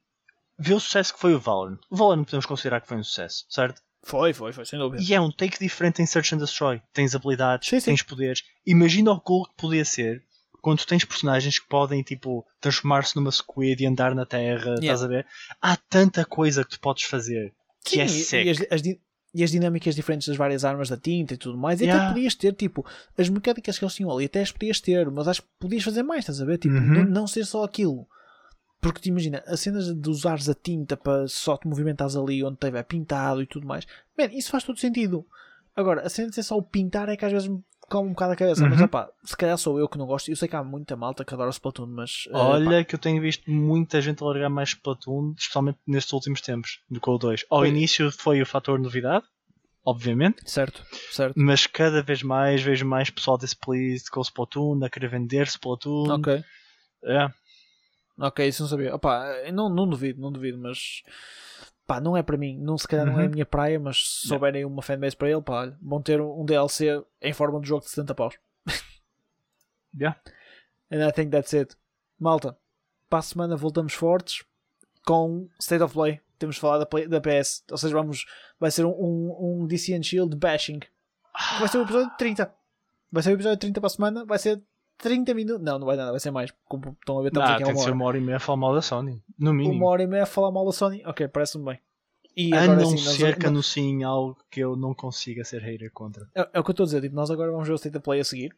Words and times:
vê 0.58 0.74
o 0.74 0.80
sucesso 0.80 1.14
que 1.14 1.20
foi 1.20 1.34
o 1.34 1.38
Valorant. 1.40 1.78
O 1.90 1.96
Valorant 1.96 2.24
podemos 2.24 2.46
considerar 2.46 2.80
que 2.80 2.88
foi 2.88 2.96
um 2.96 3.04
sucesso, 3.04 3.44
certo? 3.48 3.80
Foi, 4.02 4.32
foi, 4.32 4.52
foi, 4.52 4.64
sem 4.64 4.78
dúvida. 4.78 5.02
E 5.02 5.12
é 5.14 5.20
um 5.20 5.30
take 5.30 5.58
diferente 5.58 6.00
em 6.02 6.06
Search 6.06 6.34
and 6.34 6.38
Destroy. 6.38 6.80
Tens 6.92 7.14
habilidades, 7.14 7.68
Sim, 7.68 7.78
sim. 7.80 7.86
tens 7.86 8.02
poderes. 8.02 8.42
Imagina 8.66 9.12
o 9.12 9.20
cool 9.20 9.44
que 9.46 9.54
podia 9.56 9.84
ser 9.84 10.24
quando 10.60 10.84
tens 10.84 11.04
personagens 11.04 11.58
que 11.58 11.68
podem, 11.68 12.02
tipo, 12.02 12.44
transformar-se 12.60 13.14
numa 13.16 13.30
squid 13.30 13.82
e 13.82 13.86
andar 13.86 14.14
na 14.14 14.26
terra, 14.26 14.74
estás 14.74 15.02
a 15.02 15.06
ver? 15.06 15.26
Há 15.60 15.76
tanta 15.76 16.24
coisa 16.24 16.64
que 16.64 16.70
tu 16.70 16.80
podes 16.80 17.04
fazer 17.04 17.52
que 17.84 17.90
Sim, 17.92 18.00
é 18.00 18.04
e- 18.04 18.08
sick. 18.08 18.44
e, 18.46 18.50
as 18.50 18.82
e 19.34 19.44
as 19.44 19.50
dinâmicas 19.50 19.94
diferentes 19.94 20.26
das 20.26 20.36
várias 20.38 20.64
armas 20.64 20.88
da 20.88 20.96
tinta 20.96 21.34
e 21.34 21.36
tudo 21.36 21.56
mais. 21.58 21.80
E 21.80 21.84
Yeah. 21.84 22.02
até 22.02 22.12
podias 22.14 22.34
ter, 22.34 22.54
tipo, 22.54 22.84
as 23.16 23.28
mecânicas 23.28 23.78
que 23.78 23.84
eles 23.84 23.94
tinham 23.94 24.10
ali, 24.10 24.24
até 24.24 24.40
as 24.40 24.50
podias 24.50 24.80
ter, 24.80 25.08
mas 25.10 25.28
acho 25.28 25.42
que 25.42 25.48
podias 25.60 25.84
fazer 25.84 26.02
mais, 26.02 26.20
estás 26.20 26.40
a 26.40 26.44
ver? 26.46 26.58
Tipo, 26.58 26.74
Uhum. 26.74 26.94
não, 26.94 27.04
não 27.04 27.26
ser 27.26 27.44
só 27.44 27.62
aquilo. 27.62 28.06
Porque 28.80 29.00
te 29.00 29.08
imagina, 29.10 29.42
as 29.46 29.60
cenas 29.60 29.94
de 29.94 30.08
usares 30.08 30.48
a 30.48 30.54
tinta 30.54 30.96
para 30.96 31.26
só 31.28 31.56
te 31.56 31.66
movimentares 31.68 32.16
ali 32.16 32.42
onde 32.42 32.54
estiver 32.54 32.82
pintado 32.84 33.42
e 33.42 33.46
tudo 33.46 33.66
mais, 33.66 33.86
man, 34.16 34.26
isso 34.32 34.50
faz 34.50 34.64
todo 34.64 34.78
sentido. 34.78 35.26
Agora, 35.76 36.02
a 36.02 36.08
cena 36.08 36.28
de 36.30 36.34
ser 36.34 36.42
só 36.44 36.56
o 36.56 36.62
pintar 36.62 37.08
é 37.08 37.16
que 37.16 37.24
às 37.24 37.32
vezes 37.32 37.50
me 37.88 37.90
come 37.90 38.08
um 38.08 38.12
bocado 38.12 38.32
a 38.32 38.36
cabeça, 38.36 38.66
mas 38.68 38.78
Uhum. 38.78 38.84
opá, 38.84 39.08
se 39.24 39.36
calhar 39.36 39.56
sou 39.56 39.78
eu 39.78 39.88
que 39.88 39.96
não 39.98 40.06
gosto. 40.06 40.30
Eu 40.30 40.36
sei 40.36 40.46
que 40.46 40.54
há 40.56 40.62
muita 40.62 40.94
malta 40.94 41.24
que 41.24 41.32
adora 41.32 41.50
Splatoon, 41.50 41.86
mas 41.86 42.24
eh, 42.28 42.32
Olha 42.36 42.84
que 42.84 42.94
eu 42.94 42.98
tenho 42.98 43.20
visto 43.20 43.50
muita 43.50 44.00
gente 44.00 44.22
largar 44.22 44.50
mais 44.50 44.70
Splatoon, 44.70 45.34
especialmente 45.36 45.78
nestes 45.86 46.12
últimos 46.12 46.40
tempos, 46.40 46.80
do 46.90 47.00
que 47.00 47.10
o 47.10 47.18
2. 47.18 47.46
Ao 47.50 47.64
início 47.66 48.12
foi 48.12 48.42
o 48.42 48.46
fator 48.46 48.78
novidade, 48.78 49.24
obviamente, 49.84 50.48
certo, 50.48 50.84
certo. 51.10 51.34
mas 51.36 51.66
cada 51.66 52.02
vez 52.02 52.22
mais 52.22 52.62
vejo 52.62 52.84
mais 52.86 53.08
pessoal 53.10 53.38
displeased 53.38 54.10
com 54.10 54.20
o 54.20 54.22
Splatoon, 54.22 54.84
a 54.84 54.90
querer 54.90 55.08
vender 55.08 55.46
Splatoon. 55.46 56.12
Ok. 56.12 56.44
É. 57.04 57.30
Ok, 58.20 58.46
isso 58.46 58.62
não 58.62 58.68
sabia. 58.68 58.94
Opá, 58.94 59.26
eu 59.46 59.52
não, 59.52 59.68
não 59.68 59.88
duvido, 59.88 60.20
não 60.20 60.32
duvido, 60.32 60.58
mas 60.58 61.02
pá, 61.88 62.00
não 62.00 62.16
é 62.16 62.22
para 62.22 62.36
mim. 62.36 62.56
Não, 62.58 62.78
se 62.78 62.86
calhar 62.86 63.04
não 63.06 63.18
é 63.18 63.22
a 63.22 63.24
Uhum. 63.24 63.30
minha 63.32 63.46
praia, 63.46 63.80
mas 63.80 63.96
se 64.20 64.28
souberem 64.28 64.64
uma 64.64 64.82
fanbase 64.82 65.16
para 65.16 65.28
ele, 65.30 65.42
pá, 65.42 65.72
vão 65.82 66.00
ter 66.00 66.20
um 66.20 66.44
DLC 66.44 67.02
em 67.20 67.32
forma 67.32 67.60
de 67.60 67.66
jogo 67.68 67.82
de 67.82 67.90
70 67.90 68.14
paus. 68.14 68.38
Yeah. 69.98 70.20
And 70.90 71.06
I 71.06 71.12
think 71.12 71.30
that's 71.30 71.52
it. 71.54 71.74
Malta, 72.20 72.56
para 73.08 73.18
a 73.20 73.22
semana 73.22 73.56
voltamos 73.56 73.94
fortes 73.94 74.44
com 75.04 75.48
State 75.60 75.82
of 75.82 75.94
Play. 75.94 76.20
Temos 76.38 76.56
de 76.56 76.60
falar 76.60 76.78
da, 76.78 76.86
Play- 76.86 77.08
da 77.08 77.20
PS. 77.20 77.64
Ou 77.70 77.76
seja, 77.78 77.94
vamos, 77.94 78.26
vai 78.60 78.70
ser 78.70 78.84
um, 78.84 78.90
um, 78.90 79.62
um 79.62 79.66
DC 79.66 79.94
and 79.94 80.02
Shield 80.02 80.36
bashing. 80.36 80.80
Vai 81.58 81.68
ser 81.68 81.78
o 81.78 81.82
episódio 81.82 82.10
30. 82.16 82.54
Vai 83.10 83.22
ser 83.22 83.30
o 83.30 83.32
episódio 83.34 83.58
30 83.58 83.80
para 83.80 83.86
a 83.86 83.90
semana. 83.90 84.24
Vai 84.24 84.38
ser 84.38 84.62
30 84.98 85.32
minutos. 85.34 85.62
Não, 85.64 85.78
não 85.78 85.86
vai 85.86 85.96
nada, 85.96 86.10
vai 86.10 86.20
ser 86.20 86.30
mais. 86.30 86.52
Como 86.66 86.96
estão 87.00 87.18
a 87.18 87.22
ver, 87.22 87.28
estamos 87.28 87.48
Não, 87.48 87.54
aqui 87.54 87.64
tem 87.64 87.72
uma 87.72 87.78
ser 87.80 87.86
hora. 87.86 87.94
uma 87.94 88.04
hora 88.04 88.18
e 88.18 88.20
meia 88.20 88.36
a 88.36 88.40
falar 88.40 88.56
mal 88.58 88.74
da 88.74 88.82
Sony. 88.82 89.22
No 89.38 89.54
mínimo. 89.54 89.76
Uma 89.76 89.86
hora 89.90 90.02
e 90.02 90.06
meia 90.06 90.24
a 90.24 90.26
falar 90.26 90.50
mal 90.50 90.66
da 90.66 90.72
Sony. 90.72 91.02
Ok, 91.06 91.26
parece-me 91.28 91.64
bem. 91.64 91.80
E 92.36 92.54
a 92.54 92.62
agora 92.62 92.80
não 92.80 92.86
sim, 92.96 93.04
nós- 93.04 93.16
ser 93.16 93.34
que 93.36 93.42
nós- 93.44 93.50
anunciem 93.52 94.04
algo 94.04 94.36
que 94.50 94.60
eu 94.60 94.76
não 94.76 94.94
consiga 94.94 95.44
ser 95.44 95.60
hater 95.62 95.90
contra. 95.92 96.28
é, 96.34 96.48
é 96.52 96.60
o 96.60 96.64
que 96.64 96.70
eu 96.70 96.72
estou 96.72 96.84
a 96.84 96.86
dizer. 96.86 97.00
Tipo, 97.00 97.14
nós 97.16 97.30
agora 97.30 97.50
vamos 97.50 97.66
ver 97.66 97.72
o 97.72 97.76
State 97.76 97.96
of 97.96 98.04
Play 98.04 98.20
a 98.20 98.24
seguir. 98.24 98.54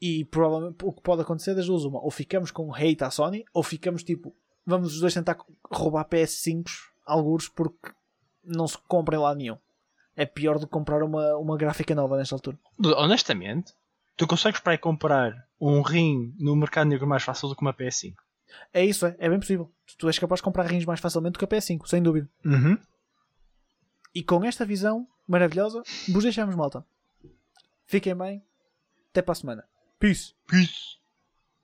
E 0.00 0.24
provavelmente 0.26 0.76
o 0.84 0.92
que 0.92 1.00
pode 1.00 1.22
acontecer 1.22 1.54
das 1.54 1.66
duas, 1.66 1.84
uma, 1.84 1.98
ou 2.02 2.10
ficamos 2.10 2.50
com 2.50 2.74
hate 2.74 3.02
à 3.02 3.10
Sony, 3.10 3.44
ou 3.54 3.62
ficamos 3.62 4.02
tipo, 4.02 4.34
vamos 4.66 4.92
os 4.94 5.00
dois 5.00 5.14
tentar 5.14 5.38
roubar 5.70 6.04
PS5 6.06 6.64
alguns 7.06 7.48
porque 7.48 7.90
não 8.44 8.66
se 8.68 8.76
comprem 8.86 9.18
lá 9.18 9.34
nenhum. 9.34 9.56
É 10.14 10.26
pior 10.26 10.58
do 10.58 10.66
que 10.66 10.72
comprar 10.72 11.02
uma, 11.02 11.36
uma 11.36 11.56
gráfica 11.56 11.94
nova 11.94 12.16
nesta 12.18 12.34
altura. 12.34 12.58
Honestamente, 12.98 13.72
tu 14.16 14.26
consegues 14.26 14.60
para 14.60 14.72
aí 14.72 14.78
comprar 14.78 15.46
um 15.60 15.82
rim 15.82 16.34
no 16.38 16.56
mercado 16.56 16.88
negro 16.88 17.06
mais 17.06 17.22
fácil 17.22 17.48
do 17.48 17.56
que 17.56 17.62
uma 17.62 17.74
PS5. 17.74 18.14
É 18.72 18.84
isso, 18.84 19.06
é, 19.06 19.16
é 19.18 19.28
bem 19.28 19.38
possível. 19.38 19.70
Tu 19.98 20.06
és 20.08 20.18
capaz 20.18 20.38
de 20.38 20.44
comprar 20.44 20.66
rins 20.66 20.84
mais 20.84 21.00
facilmente 21.00 21.34
do 21.34 21.38
que 21.38 21.44
a 21.44 21.48
PS5, 21.48 21.86
sem 21.86 22.02
dúvida. 22.02 22.28
Uhum. 22.44 22.78
E 24.14 24.22
com 24.22 24.44
esta 24.44 24.64
visão 24.64 25.06
maravilhosa, 25.28 25.82
vos 26.08 26.22
deixamos 26.22 26.54
malta. 26.54 26.84
Fiquem 27.86 28.16
bem. 28.16 28.42
Até 29.10 29.22
para 29.22 29.32
a 29.32 29.36
semana. 29.36 29.64
Peace. 29.98 30.34
Peace. 30.46 30.96